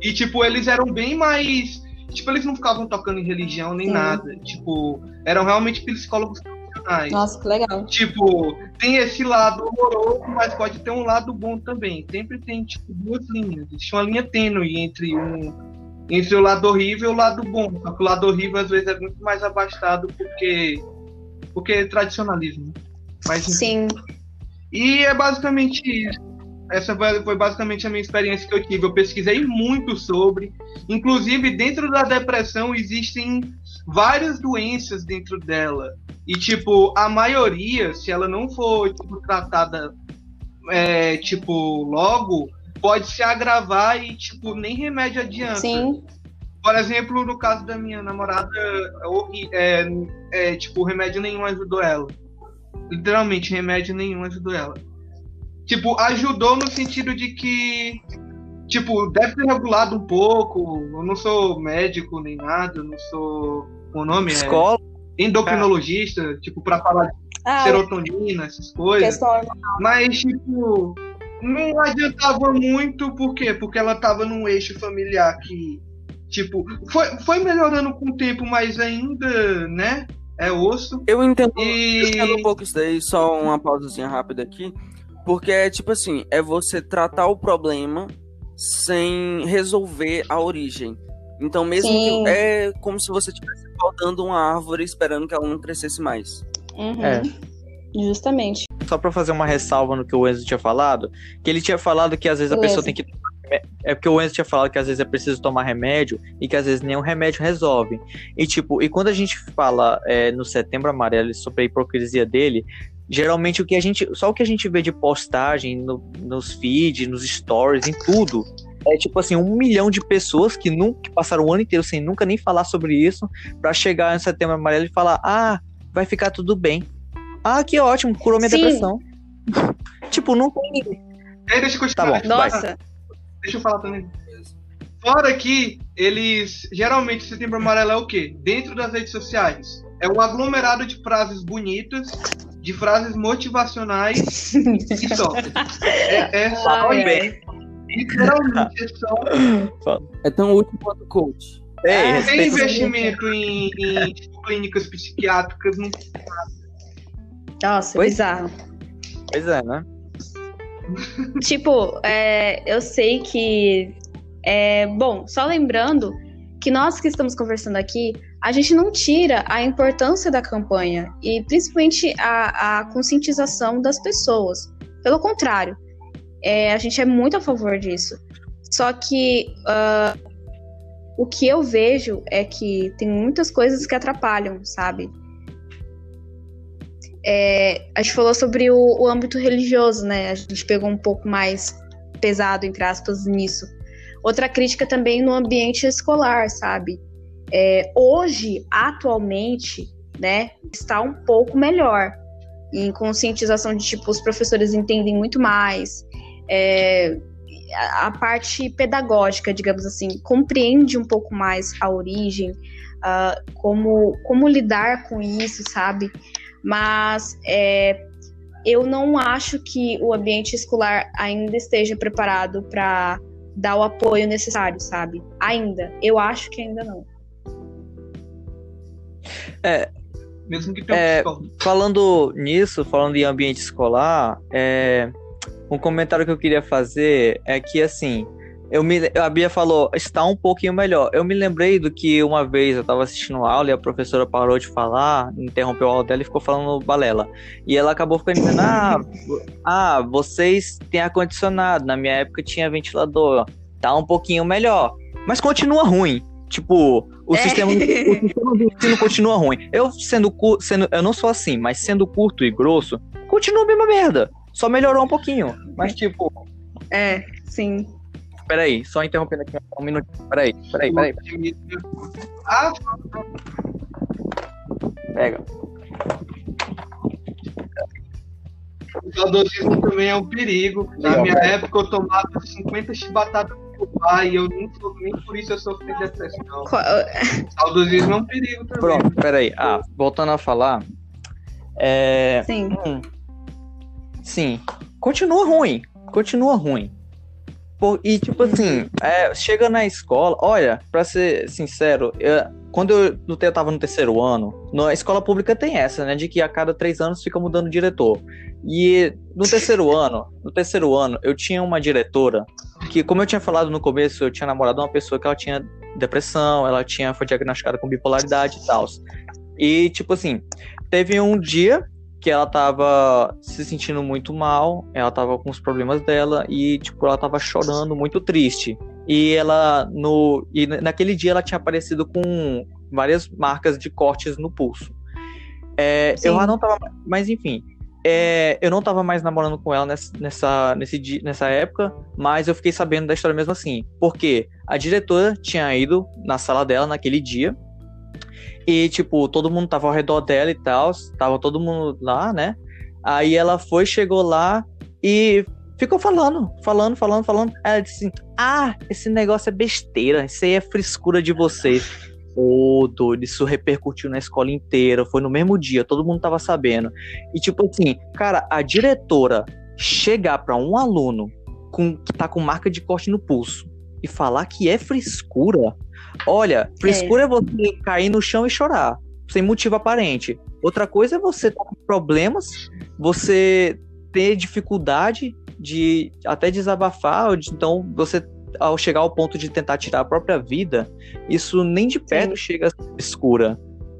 E, 0.00 0.12
tipo, 0.12 0.44
eles 0.44 0.68
eram 0.68 0.86
bem 0.86 1.16
mais. 1.16 1.82
Tipo, 2.10 2.30
eles 2.30 2.44
não 2.44 2.54
ficavam 2.54 2.86
tocando 2.86 3.18
em 3.18 3.24
religião 3.24 3.74
nem 3.74 3.88
Sim. 3.88 3.92
nada. 3.94 4.36
Tipo, 4.36 5.02
eram 5.24 5.44
realmente 5.44 5.80
psicólogos 5.82 6.40
profissionais. 6.84 7.12
Nossa, 7.12 7.40
que 7.40 7.48
legal. 7.48 7.86
Tipo, 7.86 8.56
tem 8.78 8.96
esse 8.96 9.24
lado 9.24 9.64
horroroso, 9.64 10.24
mas 10.28 10.54
pode 10.54 10.78
ter 10.80 10.90
um 10.90 11.02
lado 11.02 11.32
bom 11.32 11.58
também. 11.58 12.06
Sempre 12.10 12.38
tem, 12.38 12.64
tipo, 12.64 12.84
duas 12.88 13.26
linhas. 13.30 13.66
Existe 13.72 13.94
uma 13.94 14.02
linha 14.02 14.22
tênue 14.22 14.78
entre 14.78 15.16
um. 15.16 15.74
Entre 16.10 16.34
o 16.34 16.40
lado 16.40 16.68
horrível 16.68 17.10
e 17.10 17.12
o 17.14 17.16
lado 17.16 17.42
bom. 17.50 17.80
Só 17.82 17.92
que 17.92 18.02
o 18.02 18.04
lado 18.04 18.26
horrível 18.26 18.58
às 18.58 18.68
vezes 18.68 18.86
é 18.86 19.00
muito 19.00 19.22
mais 19.22 19.42
abastado 19.42 20.08
porque. 20.16 20.82
Porque 21.54 21.72
é 21.72 21.86
tradicionalismo. 21.86 22.66
Né? 22.66 22.72
Mas, 23.26 23.44
Sim. 23.44 23.88
E 24.72 25.04
é 25.04 25.14
basicamente 25.14 25.80
isso. 25.84 26.20
Essa 26.70 26.96
foi 27.22 27.36
basicamente 27.36 27.86
a 27.86 27.90
minha 27.90 28.00
experiência 28.00 28.48
que 28.48 28.54
eu 28.54 28.62
tive. 28.66 28.84
Eu 28.84 28.92
pesquisei 28.92 29.44
muito 29.46 29.96
sobre. 29.96 30.52
Inclusive, 30.88 31.56
dentro 31.56 31.90
da 31.90 32.02
depressão 32.02 32.74
existem 32.74 33.54
várias 33.86 34.40
doenças 34.40 35.04
dentro 35.04 35.38
dela. 35.38 35.94
E, 36.26 36.34
tipo, 36.34 36.94
a 36.96 37.08
maioria, 37.08 37.94
se 37.94 38.10
ela 38.10 38.26
não 38.26 38.48
for 38.48 38.92
tipo, 38.92 39.20
tratada, 39.20 39.94
é, 40.70 41.16
tipo, 41.18 41.84
logo, 41.84 42.48
pode 42.80 43.06
se 43.06 43.22
agravar 43.22 44.02
e, 44.02 44.16
tipo, 44.16 44.54
nem 44.54 44.74
remédio 44.76 45.20
adianta. 45.20 45.60
Sim. 45.60 46.02
Por 46.62 46.74
exemplo, 46.76 47.26
no 47.26 47.38
caso 47.38 47.66
da 47.66 47.76
minha 47.76 48.02
namorada, 48.02 48.50
é, 49.52 49.86
é, 50.32 50.56
tipo, 50.56 50.82
remédio 50.82 51.20
nenhum 51.20 51.44
ajudou 51.44 51.82
ela. 51.82 52.08
Literalmente, 52.90 53.52
remédio 53.52 53.94
nenhum 53.94 54.24
ajudou 54.24 54.54
ela. 54.54 54.74
Tipo, 55.66 55.98
ajudou 56.00 56.56
no 56.56 56.70
sentido 56.70 57.14
de 57.14 57.28
que, 57.34 58.00
tipo, 58.66 59.10
deve 59.10 59.34
ser 59.34 59.46
regulado 59.46 59.96
um 59.96 60.06
pouco. 60.06 60.78
Eu 60.78 61.02
não 61.02 61.16
sou 61.16 61.60
médico 61.60 62.20
nem 62.20 62.36
nada, 62.36 62.78
eu 62.78 62.84
não 62.84 62.98
sou. 63.10 63.66
O 63.94 64.04
nome 64.04 64.32
é 64.32 64.34
Escola. 64.34 64.78
é 65.18 65.24
endocrinologista, 65.24 66.22
é. 66.22 66.36
tipo, 66.38 66.62
para 66.62 66.80
falar 66.80 67.06
de 67.06 67.12
ah, 67.44 67.62
serotonina, 67.62 68.44
essas 68.44 68.72
coisas. 68.72 69.18
Mas, 69.80 70.18
tipo, 70.18 70.94
não 71.42 71.80
adiantava 71.80 72.52
muito, 72.52 73.14
por 73.14 73.34
quê? 73.34 73.54
Porque 73.54 73.78
ela 73.78 73.94
tava 73.94 74.24
num 74.24 74.48
eixo 74.48 74.78
familiar 74.78 75.38
que, 75.40 75.80
tipo, 76.28 76.64
foi, 76.90 77.06
foi 77.20 77.38
melhorando 77.38 77.94
com 77.94 78.10
o 78.10 78.16
tempo, 78.16 78.44
mas 78.44 78.80
ainda, 78.80 79.68
né? 79.68 80.06
É 80.38 80.50
osso. 80.50 81.02
Eu 81.06 81.22
entendo, 81.22 81.52
e... 81.58 82.02
eu 82.02 82.08
entendo 82.08 82.36
um 82.36 82.42
pouco 82.42 82.62
isso 82.62 82.74
daí, 82.74 83.00
só 83.00 83.40
uma 83.40 83.58
pausazinha 83.58 84.08
rápida 84.08 84.42
aqui. 84.42 84.74
Porque 85.24 85.50
é 85.50 85.70
tipo 85.70 85.92
assim, 85.92 86.24
é 86.30 86.42
você 86.42 86.82
tratar 86.82 87.26
o 87.28 87.36
problema 87.36 88.08
sem 88.56 89.46
resolver 89.46 90.24
a 90.28 90.38
origem. 90.40 90.96
Então, 91.40 91.64
mesmo 91.64 91.90
Sim. 91.90 92.24
que 92.24 92.30
é 92.30 92.72
como 92.80 92.98
se 93.00 93.08
você 93.08 93.30
estivesse 93.30 93.68
podando 93.78 94.24
uma 94.24 94.38
árvore 94.38 94.84
esperando 94.84 95.26
que 95.26 95.34
ela 95.34 95.46
não 95.46 95.58
crescesse 95.58 96.00
mais. 96.00 96.44
Uhum. 96.74 97.04
É. 97.04 97.22
Justamente. 97.94 98.64
Só 98.88 98.98
para 98.98 99.12
fazer 99.12 99.32
uma 99.32 99.46
ressalva 99.46 99.94
no 99.94 100.04
que 100.04 100.16
o 100.16 100.28
Enzo 100.28 100.44
tinha 100.44 100.58
falado, 100.58 101.10
que 101.42 101.50
ele 101.50 101.60
tinha 101.60 101.78
falado 101.78 102.16
que 102.16 102.28
às 102.28 102.38
vezes 102.38 102.52
a 102.52 102.58
pessoa 102.58 102.82
tem 102.82 102.92
que 102.92 103.04
é 103.84 103.94
porque 103.94 104.08
o 104.08 104.20
Enzo 104.20 104.34
tinha 104.34 104.44
falado 104.44 104.70
que 104.70 104.78
às 104.78 104.86
vezes 104.86 105.00
é 105.00 105.04
preciso 105.04 105.40
tomar 105.40 105.62
remédio 105.62 106.18
e 106.40 106.48
que 106.48 106.56
às 106.56 106.64
vezes 106.64 106.80
nenhum 106.80 107.00
remédio 107.00 107.42
resolve. 107.42 108.00
E 108.36 108.46
tipo, 108.46 108.82
e 108.82 108.88
quando 108.88 109.08
a 109.08 109.12
gente 109.12 109.38
fala 109.54 110.00
é, 110.06 110.32
no 110.32 110.44
Setembro 110.44 110.90
Amarelo 110.90 111.32
sobre 111.34 111.62
a 111.62 111.66
hipocrisia 111.66 112.24
dele, 112.24 112.64
geralmente 113.08 113.60
o 113.60 113.66
que 113.66 113.76
a 113.76 113.80
gente, 113.80 114.08
só 114.14 114.30
o 114.30 114.34
que 114.34 114.42
a 114.42 114.46
gente 114.46 114.68
vê 114.68 114.80
de 114.80 114.90
postagem 114.90 115.76
no, 115.76 116.02
nos 116.20 116.52
feeds, 116.54 117.06
nos 117.06 117.28
stories, 117.28 117.86
em 117.86 117.92
tudo, 117.92 118.44
é 118.86 118.96
tipo 118.96 119.18
assim, 119.18 119.36
um 119.36 119.56
milhão 119.56 119.90
de 119.90 120.00
pessoas 120.00 120.56
que 120.56 120.70
nunca 120.70 121.02
que 121.02 121.10
passaram 121.10 121.44
o 121.44 121.52
ano 121.52 121.62
inteiro 121.62 121.82
sem 121.82 122.00
nunca 122.00 122.24
nem 122.24 122.36
falar 122.36 122.64
sobre 122.64 122.94
isso, 122.94 123.28
para 123.60 123.72
chegar 123.72 124.14
em 124.14 124.18
setembro 124.18 124.54
amarelo 124.54 124.84
e 124.84 124.92
falar: 124.92 125.20
"Ah, 125.22 125.60
vai 125.92 126.04
ficar 126.04 126.30
tudo 126.30 126.54
bem". 126.56 126.84
Ah, 127.42 127.62
que 127.62 127.78
ótimo, 127.78 128.16
curou 128.18 128.38
minha 128.38 128.50
Sim. 128.50 128.56
depressão. 128.56 128.98
tipo, 130.10 130.34
não 130.34 130.50
tem. 130.50 130.82
É, 131.50 131.60
deixa 131.60 131.76
eu 131.76 131.80
continuar. 131.80 132.22
Tá 132.22 132.22
bom, 132.22 132.28
Nossa. 132.28 132.60
Vai. 132.60 132.76
Deixa 133.42 133.58
eu 133.58 133.60
falar 133.60 133.80
também. 133.80 134.08
Fora 135.02 135.34
que 135.34 135.78
eles 135.94 136.66
geralmente 136.72 137.24
setembro 137.24 137.58
amarelo 137.58 137.90
é 137.90 137.96
o 137.96 138.06
quê? 138.06 138.34
Dentro 138.42 138.74
das 138.74 138.90
redes 138.90 139.12
sociais. 139.12 139.84
É 140.00 140.08
um 140.08 140.18
aglomerado 140.20 140.86
de 140.86 141.02
frases 141.02 141.44
bonitas 141.44 142.10
de 142.62 142.72
frases 142.72 143.14
motivacionais 143.14 144.54
e 144.56 145.14
só. 145.14 145.34
É, 145.82 146.44
é 146.44 146.54
só 146.56 146.70
ah, 146.70 146.88
bem. 146.88 147.40
Literalmente 147.96 148.84
é 148.84 148.88
só. 148.88 150.00
É 150.24 150.30
tão 150.30 150.54
útil 150.54 150.78
quanto 150.82 151.06
coach. 151.06 151.62
É, 151.86 152.22
tem 152.22 152.48
investimento 152.48 153.26
em, 153.28 153.70
em 153.78 154.14
tipo, 154.14 154.40
clínicas 154.42 154.86
psiquiátricas. 154.86 155.76
Não... 155.76 155.90
Nossa, 157.62 157.92
pois, 157.94 158.12
bizarro. 158.12 158.50
Pois 159.30 159.46
é, 159.46 159.62
né? 159.62 159.84
tipo, 161.42 162.00
é, 162.02 162.62
eu 162.70 162.80
sei 162.80 163.20
que. 163.20 163.94
É, 164.44 164.86
bom, 164.86 165.26
só 165.26 165.46
lembrando 165.46 166.12
que 166.60 166.70
nós 166.70 167.00
que 167.00 167.08
estamos 167.08 167.34
conversando 167.34 167.76
aqui, 167.76 168.14
a 168.42 168.52
gente 168.52 168.74
não 168.74 168.90
tira 168.90 169.44
a 169.46 169.62
importância 169.62 170.30
da 170.30 170.40
campanha 170.40 171.12
e 171.22 171.42
principalmente 171.44 172.14
a, 172.18 172.80
a 172.80 172.84
conscientização 172.86 173.80
das 173.80 174.00
pessoas. 174.02 174.72
Pelo 175.02 175.18
contrário, 175.18 175.76
é, 176.44 176.72
a 176.74 176.78
gente 176.78 177.00
é 177.00 177.04
muito 177.06 177.38
a 177.38 177.40
favor 177.40 177.78
disso. 177.78 178.18
Só 178.70 178.92
que 178.92 179.54
uh, 179.60 180.30
o 181.16 181.26
que 181.26 181.48
eu 181.48 181.62
vejo 181.62 182.22
é 182.30 182.44
que 182.44 182.92
tem 182.98 183.08
muitas 183.08 183.50
coisas 183.50 183.86
que 183.86 183.94
atrapalham, 183.94 184.62
sabe? 184.62 185.10
É, 187.24 187.86
a 187.94 188.02
gente 188.02 188.14
falou 188.14 188.34
sobre 188.34 188.70
o, 188.70 188.76
o 188.76 189.08
âmbito 189.08 189.38
religioso, 189.38 190.04
né? 190.04 190.32
A 190.32 190.34
gente 190.34 190.66
pegou 190.66 190.90
um 190.90 190.98
pouco 190.98 191.26
mais 191.26 191.74
pesado, 192.20 192.66
entre 192.66 192.84
aspas, 192.84 193.24
nisso. 193.24 193.66
Outra 194.22 194.48
crítica 194.48 194.86
também 194.86 195.22
no 195.22 195.32
ambiente 195.32 195.86
escolar, 195.86 196.50
sabe? 196.50 197.00
É, 197.50 197.90
hoje, 197.94 198.66
atualmente, 198.70 199.88
né, 200.18 200.50
está 200.72 201.00
um 201.00 201.14
pouco 201.24 201.56
melhor 201.56 202.12
em 202.72 202.90
conscientização 202.90 203.74
de 203.76 203.84
tipo 203.84 204.10
os 204.10 204.20
professores 204.20 204.74
entendem 204.74 205.16
muito 205.16 205.40
mais, 205.40 206.04
é, 206.48 207.18
a 207.94 208.10
parte 208.10 208.70
pedagógica, 208.70 209.52
digamos 209.52 209.84
assim, 209.84 210.18
compreende 210.18 210.96
um 210.98 211.04
pouco 211.04 211.34
mais 211.34 211.72
a 211.80 211.90
origem, 211.90 212.50
uh, 212.50 213.52
como, 213.54 214.16
como 214.24 214.48
lidar 214.48 215.08
com 215.08 215.20
isso, 215.20 215.62
sabe? 215.70 216.10
Mas 216.62 217.38
é, 217.46 218.06
eu 218.64 218.84
não 218.86 219.18
acho 219.18 219.58
que 219.62 219.98
o 220.00 220.14
ambiente 220.14 220.54
escolar 220.54 221.10
ainda 221.18 221.56
esteja 221.56 221.96
preparado 221.96 222.62
para 222.62 223.20
dar 223.56 223.76
o 223.76 223.82
apoio 223.82 224.26
necessário, 224.26 224.80
sabe? 224.80 225.22
Ainda. 225.40 225.92
Eu 226.02 226.18
acho 226.18 226.50
que 226.50 226.62
ainda 226.62 226.82
não. 226.82 227.04
É, 229.62 229.90
mesmo 230.46 230.74
que 230.74 230.84
tenha 230.84 230.98
é, 230.98 231.24
Falando 231.62 232.32
nisso, 232.36 232.84
falando 232.84 233.16
em 233.16 233.24
ambiente 233.24 233.58
escolar, 233.58 234.40
é, 234.52 235.10
um 235.74 235.78
comentário 235.78 236.24
que 236.24 236.30
eu 236.30 236.38
queria 236.38 236.62
fazer 236.62 237.40
é 237.44 237.60
que, 237.60 237.82
assim, 237.82 238.26
eu 238.70 238.82
me, 238.82 239.00
a 239.16 239.28
Bia 239.28 239.50
falou, 239.50 239.90
está 239.94 240.24
um 240.24 240.36
pouquinho 240.36 240.72
melhor. 240.72 241.10
Eu 241.12 241.22
me 241.24 241.34
lembrei 241.34 241.78
do 241.78 241.90
que 241.90 242.22
uma 242.22 242.44
vez 242.44 242.76
eu 242.76 242.80
estava 242.80 243.02
assistindo 243.02 243.44
aula 243.44 243.70
e 243.70 243.72
a 243.72 243.78
professora 243.78 244.26
parou 244.26 244.58
de 244.58 244.66
falar, 244.68 245.32
interrompeu 245.36 245.88
a 245.88 245.90
aula 245.90 246.04
dela 246.04 246.22
e 246.22 246.24
ficou 246.24 246.40
falando 246.40 246.84
balela. 246.84 247.28
E 247.66 247.76
ela 247.76 247.92
acabou 247.92 248.18
ficando 248.18 248.36
dizendo, 248.36 248.60
ah, 248.60 249.00
ah, 249.64 250.02
vocês 250.02 250.78
têm 250.90 251.00
ar-condicionado, 251.00 251.84
na 251.84 251.96
minha 251.96 252.14
época 252.14 252.42
tinha 252.42 252.70
ventilador, 252.70 253.44
tá 253.80 253.94
um 253.94 254.04
pouquinho 254.04 254.44
melhor. 254.44 254.94
Mas 255.26 255.40
continua 255.40 255.84
ruim. 255.84 256.22
Tipo, 256.48 257.08
o, 257.26 257.34
é. 257.34 257.38
sistema, 257.38 257.72
o 257.72 257.74
sistema 257.74 258.56
de 258.56 258.64
ensino 258.64 258.98
continua 258.98 259.36
ruim. 259.36 259.68
Eu 259.72 259.90
sendo, 259.90 260.32
sendo, 260.60 260.88
eu 260.90 261.02
não 261.02 261.12
sou 261.12 261.28
assim, 261.28 261.56
mas 261.56 261.78
sendo 261.78 262.06
curto 262.06 262.44
e 262.44 262.50
grosso, 262.50 263.00
continua 263.28 263.64
a 263.64 263.66
mesma 263.66 263.86
merda. 263.86 264.30
Só 264.54 264.68
melhorou 264.68 265.04
um 265.04 265.08
pouquinho. 265.08 265.54
Mas, 265.76 265.94
tipo. 265.94 266.32
É, 266.90 267.26
sim. 267.44 267.86
Peraí, 268.46 268.84
só 268.84 269.02
interrompendo 269.02 269.42
aqui 269.42 269.56
um 269.78 269.84
minutinho. 269.84 270.28
Peraí, 270.28 270.54
peraí, 270.70 270.92
peraí. 270.92 271.14
peraí. 271.14 271.56
Ah! 272.46 272.72
Pega. 275.14 275.44
O 279.02 279.12
saudosismo 279.12 279.80
também 279.80 280.08
é 280.08 280.16
um 280.16 280.26
perigo. 280.26 280.88
Na 280.98 281.18
minha 281.18 281.34
época 281.34 281.78
eu 281.78 281.90
tomava 281.90 282.40
50 282.40 282.94
chibatadas 282.94 283.58
por 283.76 283.88
pai 283.88 284.30
e 284.30 284.36
eu 284.36 284.46
nem, 284.48 284.70
nem 285.00 285.12
por 285.24 285.36
isso 285.36 285.52
eu 285.52 285.58
sofri 285.58 285.96
depressão. 285.98 286.64
Saudosismo 287.58 288.12
é 288.12 288.16
um 288.16 288.24
perigo 288.24 288.64
também. 288.66 288.80
Pronto, 288.80 289.10
peraí. 289.16 289.52
Ah, 289.56 289.80
voltando 289.96 290.32
a 290.32 290.38
falar. 290.38 290.84
É... 291.76 292.42
Sim. 292.46 292.68
Hum, 292.86 293.00
Sim. 294.24 294.58
Continua 294.98 295.44
ruim. 295.44 295.82
Continua 296.06 296.56
ruim. 296.56 296.90
Por, 297.78 298.00
e, 298.02 298.18
tipo 298.18 298.42
assim, 298.42 298.88
é, 299.02 299.34
chega 299.34 299.68
na 299.68 299.84
escola. 299.84 300.36
Olha, 300.40 300.80
pra 300.90 301.04
ser 301.04 301.48
sincero, 301.50 302.12
eu, 302.18 302.42
quando 302.72 302.92
eu, 302.92 303.18
eu 303.28 303.52
tava 303.52 303.70
no 303.70 303.78
terceiro 303.78 304.20
ano, 304.20 304.68
na 304.72 304.92
escola 304.92 305.20
pública 305.20 305.54
tem 305.54 305.76
essa, 305.76 306.04
né? 306.04 306.16
De 306.16 306.26
que 306.26 306.40
a 306.40 306.48
cada 306.48 306.72
três 306.72 307.00
anos 307.00 307.22
fica 307.22 307.38
mudando 307.38 307.68
diretor. 307.68 308.18
E 308.66 309.12
no 309.36 309.44
terceiro 309.46 309.92
ano, 309.94 310.26
no 310.42 310.50
terceiro 310.50 310.94
ano, 310.94 311.18
eu 311.22 311.36
tinha 311.36 311.62
uma 311.62 311.80
diretora 311.80 312.46
que, 312.90 313.04
como 313.04 313.20
eu 313.20 313.26
tinha 313.26 313.40
falado 313.40 313.70
no 313.70 313.80
começo, 313.80 314.24
eu 314.24 314.30
tinha 314.30 314.46
namorado 314.46 314.80
uma 314.80 314.90
pessoa 314.90 315.20
que 315.20 315.26
ela 315.26 315.36
tinha 315.36 315.62
depressão, 315.96 316.66
ela 316.66 316.82
tinha 316.82 317.12
foi 317.12 317.26
diagnosticada 317.26 317.76
com 317.76 317.88
bipolaridade 317.88 318.58
e 318.58 318.66
tal. 318.66 318.86
E, 319.58 319.90
tipo 319.90 320.14
assim, 320.14 320.40
teve 320.90 321.20
um 321.20 321.38
dia 321.38 321.84
que 322.24 322.30
ela 322.30 322.46
tava 322.46 323.36
se 323.42 323.62
sentindo 323.66 324.02
muito 324.02 324.32
mal, 324.32 324.88
ela 324.94 325.10
tava 325.10 325.38
com 325.38 325.50
os 325.50 325.60
problemas 325.60 326.00
dela 326.00 326.46
e, 326.48 326.78
tipo, 326.78 327.04
ela 327.04 327.18
tava 327.18 327.38
chorando, 327.38 327.94
muito 327.94 328.18
triste. 328.18 328.78
E 329.06 329.34
ela, 329.34 329.86
no, 329.92 330.48
e 330.54 330.66
naquele 330.66 331.14
dia, 331.14 331.32
ela 331.32 331.42
tinha 331.42 331.58
aparecido 331.58 332.06
com 332.06 332.66
várias 332.90 333.28
marcas 333.28 333.78
de 333.78 333.90
cortes 333.90 334.38
no 334.38 334.50
pulso. 334.50 334.90
É, 335.76 336.14
eu 336.24 336.34
já 336.34 336.46
não 336.46 336.56
tava, 336.56 336.78
mas 337.06 337.28
enfim, 337.28 337.62
é, 338.02 338.58
eu 338.62 338.70
não 338.70 338.80
tava 338.80 339.02
mais 339.02 339.22
namorando 339.22 339.58
com 339.58 339.74
ela 339.74 339.84
nessa, 339.84 340.10
nessa, 340.18 340.74
nesse 340.76 340.98
dia, 340.98 341.20
nessa 341.22 341.48
época, 341.48 341.92
mas 342.16 342.48
eu 342.48 342.54
fiquei 342.54 342.72
sabendo 342.72 343.06
da 343.06 343.12
história 343.12 343.36
mesmo 343.36 343.52
assim. 343.52 343.84
Porque 344.00 344.48
a 344.66 344.78
diretora 344.78 345.34
tinha 345.42 345.76
ido 345.76 346.06
na 346.24 346.38
sala 346.38 346.64
dela 346.64 346.86
naquele 346.86 347.20
dia 347.20 347.54
e, 348.66 348.88
tipo, 348.88 349.28
todo 349.28 349.50
mundo 349.50 349.68
tava 349.68 349.86
ao 349.86 349.92
redor 349.92 350.20
dela 350.22 350.50
e 350.50 350.54
tal, 350.54 350.92
tava 351.18 351.38
todo 351.38 351.60
mundo 351.60 351.98
lá, 352.00 352.32
né? 352.32 352.56
Aí 353.02 353.34
ela 353.34 353.58
foi, 353.58 353.84
chegou 353.84 354.22
lá 354.22 354.64
e 355.02 355.44
ficou 355.78 355.98
falando, 355.98 356.50
falando, 356.62 356.96
falando, 356.96 357.24
falando. 357.24 357.52
Ela 357.62 357.80
disse 357.80 358.06
assim: 358.06 358.14
Ah, 358.38 358.74
esse 358.88 359.10
negócio 359.10 359.50
é 359.50 359.52
besteira, 359.52 360.24
isso 360.24 360.44
aí 360.44 360.52
é 360.52 360.60
frescura 360.60 361.22
de 361.22 361.32
vocês. 361.32 361.86
Ô, 362.36 362.82
oh, 362.82 362.88
doido, 362.88 363.22
isso 363.22 363.44
repercutiu 363.44 364.10
na 364.10 364.18
escola 364.18 364.50
inteira, 364.50 365.06
foi 365.06 365.22
no 365.22 365.30
mesmo 365.30 365.56
dia, 365.56 365.84
todo 365.84 366.04
mundo 366.04 366.20
tava 366.20 366.38
sabendo. 366.38 366.90
E, 367.32 367.38
tipo 367.38 367.68
assim, 367.68 367.96
cara, 368.16 368.44
a 368.50 368.60
diretora 368.60 369.44
chegar 369.76 370.38
para 370.38 370.56
um 370.56 370.76
aluno 370.76 371.30
com, 371.70 371.96
que 371.96 372.12
tá 372.12 372.26
com 372.26 372.40
marca 372.40 372.68
de 372.68 372.80
corte 372.80 373.08
no 373.08 373.20
pulso 373.20 373.70
e 374.02 374.08
falar 374.08 374.46
que 374.46 374.68
é 374.68 374.78
frescura, 374.78 375.76
Olha, 376.26 376.70
frescura 376.80 377.22
é. 377.22 377.24
é 377.24 377.28
você 377.28 377.72
cair 377.82 378.08
no 378.08 378.20
chão 378.20 378.46
e 378.46 378.50
chorar, 378.50 378.96
sem 379.30 379.42
motivo 379.42 379.76
aparente. 379.76 380.38
Outra 380.62 380.86
coisa 380.86 381.16
é 381.16 381.18
você 381.18 381.48
estar 381.48 381.64
com 381.64 381.74
problemas, 381.86 382.70
você 382.98 383.78
ter 384.12 384.36
dificuldade 384.36 385.34
de 385.58 386.12
até 386.24 386.50
desabafar, 386.50 387.36
então 387.52 387.84
você 387.94 388.24
ao 388.60 388.78
chegar 388.78 389.00
ao 389.00 389.10
ponto 389.10 389.36
de 389.36 389.50
tentar 389.50 389.78
tirar 389.78 390.00
a 390.00 390.04
própria 390.04 390.38
vida, 390.38 390.88
isso 391.28 391.64
nem 391.64 391.88
de 391.88 391.98
perto 391.98 392.30
Sim. 392.30 392.36
chega 392.36 392.68
a 392.68 392.70
ser 392.70 392.94
escura. 392.98 393.58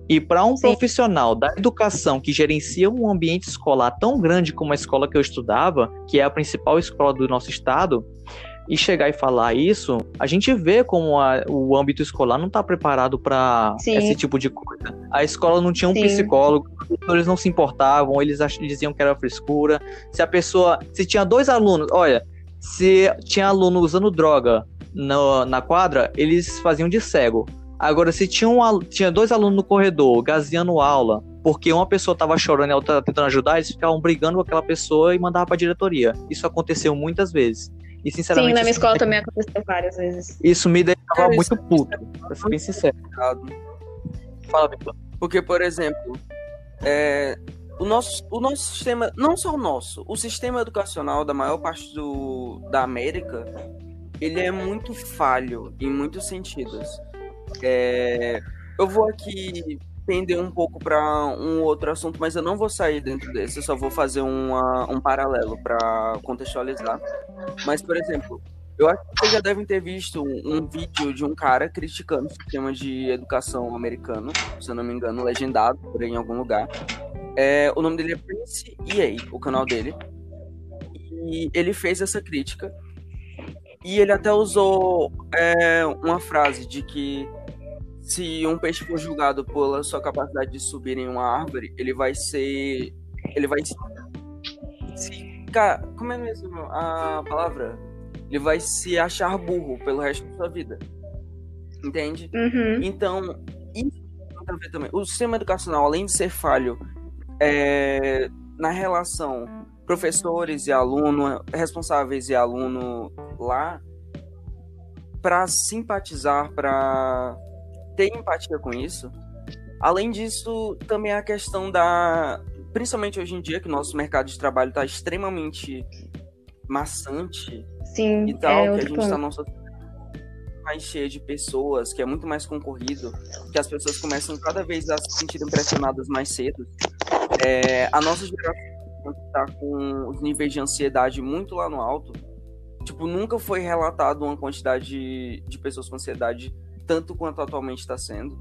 E 0.08 0.20
para 0.20 0.44
um 0.44 0.56
Sim. 0.56 0.68
profissional 0.68 1.34
da 1.34 1.52
educação 1.56 2.20
que 2.20 2.32
gerencia 2.32 2.90
um 2.90 3.10
ambiente 3.10 3.48
escolar 3.48 3.90
tão 3.92 4.20
grande 4.20 4.52
como 4.52 4.72
a 4.72 4.74
escola 4.74 5.08
que 5.08 5.16
eu 5.16 5.20
estudava, 5.20 5.90
que 6.08 6.20
é 6.20 6.22
a 6.22 6.30
principal 6.30 6.78
escola 6.78 7.14
do 7.14 7.26
nosso 7.26 7.48
estado, 7.48 8.04
e 8.68 8.76
chegar 8.76 9.08
e 9.08 9.12
falar 9.12 9.54
isso, 9.54 9.98
a 10.18 10.26
gente 10.26 10.52
vê 10.54 10.82
como 10.82 11.20
a, 11.20 11.44
o 11.48 11.76
âmbito 11.76 12.02
escolar 12.02 12.38
não 12.38 12.46
está 12.46 12.62
preparado 12.62 13.18
para 13.18 13.76
esse 13.86 14.14
tipo 14.14 14.38
de 14.38 14.48
coisa. 14.48 14.96
A 15.10 15.22
escola 15.22 15.60
não 15.60 15.72
tinha 15.72 15.88
um 15.88 15.94
Sim. 15.94 16.02
psicólogo, 16.02 16.70
eles 17.08 17.26
não 17.26 17.36
se 17.36 17.48
importavam, 17.48 18.20
eles 18.22 18.38
diziam 18.60 18.92
que 18.92 19.02
era 19.02 19.14
frescura. 19.14 19.80
Se 20.12 20.22
a 20.22 20.26
pessoa, 20.26 20.78
se 20.92 21.04
tinha 21.04 21.24
dois 21.24 21.48
alunos, 21.48 21.88
olha, 21.92 22.24
se 22.58 23.10
tinha 23.24 23.48
aluno 23.48 23.80
usando 23.80 24.10
droga 24.10 24.66
no, 24.94 25.44
na 25.44 25.60
quadra, 25.60 26.10
eles 26.16 26.58
faziam 26.60 26.88
de 26.88 27.00
cego. 27.00 27.46
Agora, 27.78 28.12
se 28.12 28.26
tinha, 28.26 28.48
um, 28.48 28.78
tinha 28.78 29.10
dois 29.10 29.30
alunos 29.30 29.56
no 29.56 29.64
corredor 29.64 30.22
gaseando 30.22 30.80
aula, 30.80 31.22
porque 31.42 31.70
uma 31.72 31.86
pessoa 31.86 32.14
estava 32.14 32.38
chorando 32.38 32.70
e 32.70 32.72
a 32.72 32.76
outra 32.76 33.02
tentando 33.02 33.26
ajudar, 33.26 33.56
eles 33.56 33.68
ficavam 33.68 34.00
brigando 34.00 34.36
com 34.36 34.42
aquela 34.42 34.62
pessoa 34.62 35.14
e 35.14 35.18
mandavam 35.18 35.46
para 35.46 35.54
a 35.54 35.58
diretoria. 35.58 36.14
Isso 36.30 36.46
aconteceu 36.46 36.94
muitas 36.94 37.30
vezes. 37.30 37.70
E 38.04 38.12
sinceramente. 38.12 38.50
Sim, 38.50 38.54
na 38.54 38.60
minha 38.60 38.70
escola 38.70 38.96
também 38.98 39.18
aconteceu 39.20 39.62
várias 39.66 39.96
vezes. 39.96 40.38
Isso 40.42 40.68
me 40.68 40.84
deixava 40.84 41.32
é, 41.32 41.36
muito 41.36 41.56
puto, 41.56 41.98
pra 42.20 42.34
ser 42.34 42.48
bem 42.48 42.58
sincero. 42.58 42.96
Fala. 44.48 44.70
Porque, 45.18 45.40
por 45.40 45.62
exemplo, 45.62 46.18
é, 46.82 47.38
o, 47.78 47.84
nosso, 47.84 48.26
o 48.30 48.40
nosso 48.40 48.74
sistema, 48.74 49.10
não 49.16 49.36
só 49.36 49.54
o 49.54 49.58
nosso, 49.58 50.04
o 50.06 50.16
sistema 50.16 50.60
educacional 50.60 51.24
da 51.24 51.32
maior 51.32 51.58
parte 51.58 51.94
do, 51.94 52.60
da 52.70 52.82
América, 52.82 53.44
ele 54.20 54.40
é 54.40 54.50
muito 54.50 54.92
falho 54.92 55.74
em 55.80 55.90
muitos 55.90 56.28
sentidos. 56.28 57.00
É, 57.62 58.40
eu 58.78 58.86
vou 58.86 59.08
aqui 59.08 59.78
pender 60.06 60.40
um 60.40 60.50
pouco 60.50 60.78
para 60.78 61.26
um 61.38 61.62
outro 61.62 61.90
assunto, 61.90 62.18
mas 62.20 62.36
eu 62.36 62.42
não 62.42 62.56
vou 62.56 62.68
sair 62.68 63.00
dentro 63.00 63.32
desse, 63.32 63.58
eu 63.58 63.62
só 63.62 63.74
vou 63.74 63.90
fazer 63.90 64.20
uma, 64.20 64.90
um 64.90 65.00
paralelo 65.00 65.56
para 65.62 66.18
contextualizar. 66.22 67.00
Mas, 67.64 67.80
por 67.82 67.96
exemplo, 67.96 68.40
eu 68.78 68.88
acho 68.88 69.00
que 69.02 69.20
vocês 69.20 69.32
já 69.32 69.40
devem 69.40 69.64
ter 69.64 69.80
visto 69.80 70.22
um, 70.22 70.66
vídeo 70.68 71.14
de 71.14 71.24
um 71.24 71.34
cara 71.34 71.68
criticando 71.68 72.26
o 72.26 72.30
sistema 72.30 72.72
de 72.72 73.08
educação 73.08 73.74
americano, 73.74 74.32
se 74.60 74.68
eu 74.68 74.74
não 74.74 74.82
me 74.82 74.92
engano, 74.92 75.22
legendado 75.22 75.78
por 75.78 76.02
aí 76.02 76.10
em 76.10 76.16
algum 76.16 76.36
lugar. 76.36 76.68
É, 77.36 77.72
o 77.76 77.82
nome 77.82 77.96
dele 77.96 78.14
é 78.14 78.16
Prince 78.16 78.76
EA, 78.86 79.16
o 79.30 79.38
canal 79.38 79.64
dele. 79.64 79.94
E 81.26 81.50
ele 81.54 81.72
fez 81.72 82.00
essa 82.00 82.20
crítica. 82.20 82.72
E 83.84 84.00
ele 84.00 84.12
até 84.12 84.32
usou 84.32 85.12
é, 85.34 85.86
uma 85.86 86.18
frase 86.18 86.66
de 86.66 86.82
que 86.82 87.28
se 88.04 88.46
um 88.46 88.58
peixe 88.58 88.84
for 88.84 88.98
julgado 88.98 89.42
pela 89.44 89.82
sua 89.82 90.00
capacidade 90.00 90.52
de 90.52 90.60
subir 90.60 90.98
em 90.98 91.08
uma 91.08 91.24
árvore, 91.24 91.74
ele 91.78 91.94
vai 91.94 92.14
ser. 92.14 92.94
Ele 93.34 93.46
vai 93.46 93.58
se. 93.64 93.74
Como 95.96 96.12
é 96.12 96.18
mesmo 96.18 96.54
a 96.64 97.24
palavra? 97.26 97.78
Ele 98.28 98.38
vai 98.38 98.60
se 98.60 98.98
achar 98.98 99.38
burro 99.38 99.78
pelo 99.84 100.00
resto 100.00 100.26
da 100.26 100.36
sua 100.36 100.48
vida. 100.48 100.78
Entende? 101.82 102.30
Uhum. 102.34 102.82
Então, 102.82 103.22
isso 103.74 104.02
tem 104.18 104.54
a 104.54 104.56
ver 104.56 104.70
também. 104.70 104.90
O 104.92 105.04
sistema 105.04 105.36
educacional, 105.36 105.86
além 105.86 106.04
de 106.04 106.12
ser 106.12 106.28
falho 106.28 106.78
é, 107.40 108.28
na 108.58 108.70
relação 108.70 109.46
professores 109.86 110.66
e 110.66 110.72
aluno, 110.72 111.42
responsáveis 111.52 112.28
e 112.28 112.34
aluno 112.34 113.12
lá, 113.38 113.80
para 115.22 115.46
simpatizar, 115.46 116.52
para 116.52 117.36
ter 117.96 118.14
empatia 118.16 118.58
com 118.58 118.70
isso. 118.70 119.10
Além 119.80 120.10
disso, 120.10 120.76
também 120.86 121.12
a 121.12 121.22
questão 121.22 121.70
da. 121.70 122.42
Principalmente 122.72 123.20
hoje 123.20 123.34
em 123.34 123.40
dia, 123.40 123.60
que 123.60 123.68
o 123.68 123.70
nosso 123.70 123.96
mercado 123.96 124.26
de 124.26 124.38
trabalho 124.38 124.70
está 124.70 124.84
extremamente 124.84 125.84
maçante 126.68 127.64
Sim, 127.94 128.26
e 128.26 128.34
tal, 128.38 128.64
é 128.64 128.78
que 128.78 128.84
a 128.86 128.88
gente 128.88 129.00
está 129.00 129.18
numa 129.18 129.30
sociedade 129.30 129.64
mais 130.64 130.82
cheia 130.82 131.08
de 131.08 131.20
pessoas, 131.20 131.92
que 131.92 132.00
é 132.00 132.06
muito 132.06 132.26
mais 132.26 132.46
concorrido, 132.46 133.12
que 133.52 133.58
as 133.58 133.66
pessoas 133.66 133.98
começam 133.98 134.36
cada 134.38 134.64
vez 134.64 134.88
a 134.88 134.96
se 134.96 135.18
sentirem 135.18 135.46
pressionadas 135.46 136.08
mais 136.08 136.30
cedo. 136.30 136.66
É, 137.44 137.88
a 137.92 138.00
nossa 138.00 138.26
geração 138.26 139.12
está 139.26 139.46
com 139.58 140.08
os 140.08 140.22
níveis 140.22 140.52
de 140.52 140.60
ansiedade 140.60 141.20
muito 141.20 141.54
lá 141.54 141.68
no 141.68 141.80
alto. 141.80 142.12
Tipo, 142.84 143.06
nunca 143.06 143.38
foi 143.38 143.60
relatado 143.60 144.24
uma 144.24 144.36
quantidade 144.36 144.86
de, 144.86 145.44
de 145.46 145.58
pessoas 145.58 145.88
com 145.88 145.96
ansiedade 145.96 146.54
tanto 146.86 147.14
quanto 147.14 147.40
atualmente 147.40 147.80
está 147.80 147.96
sendo. 147.96 148.38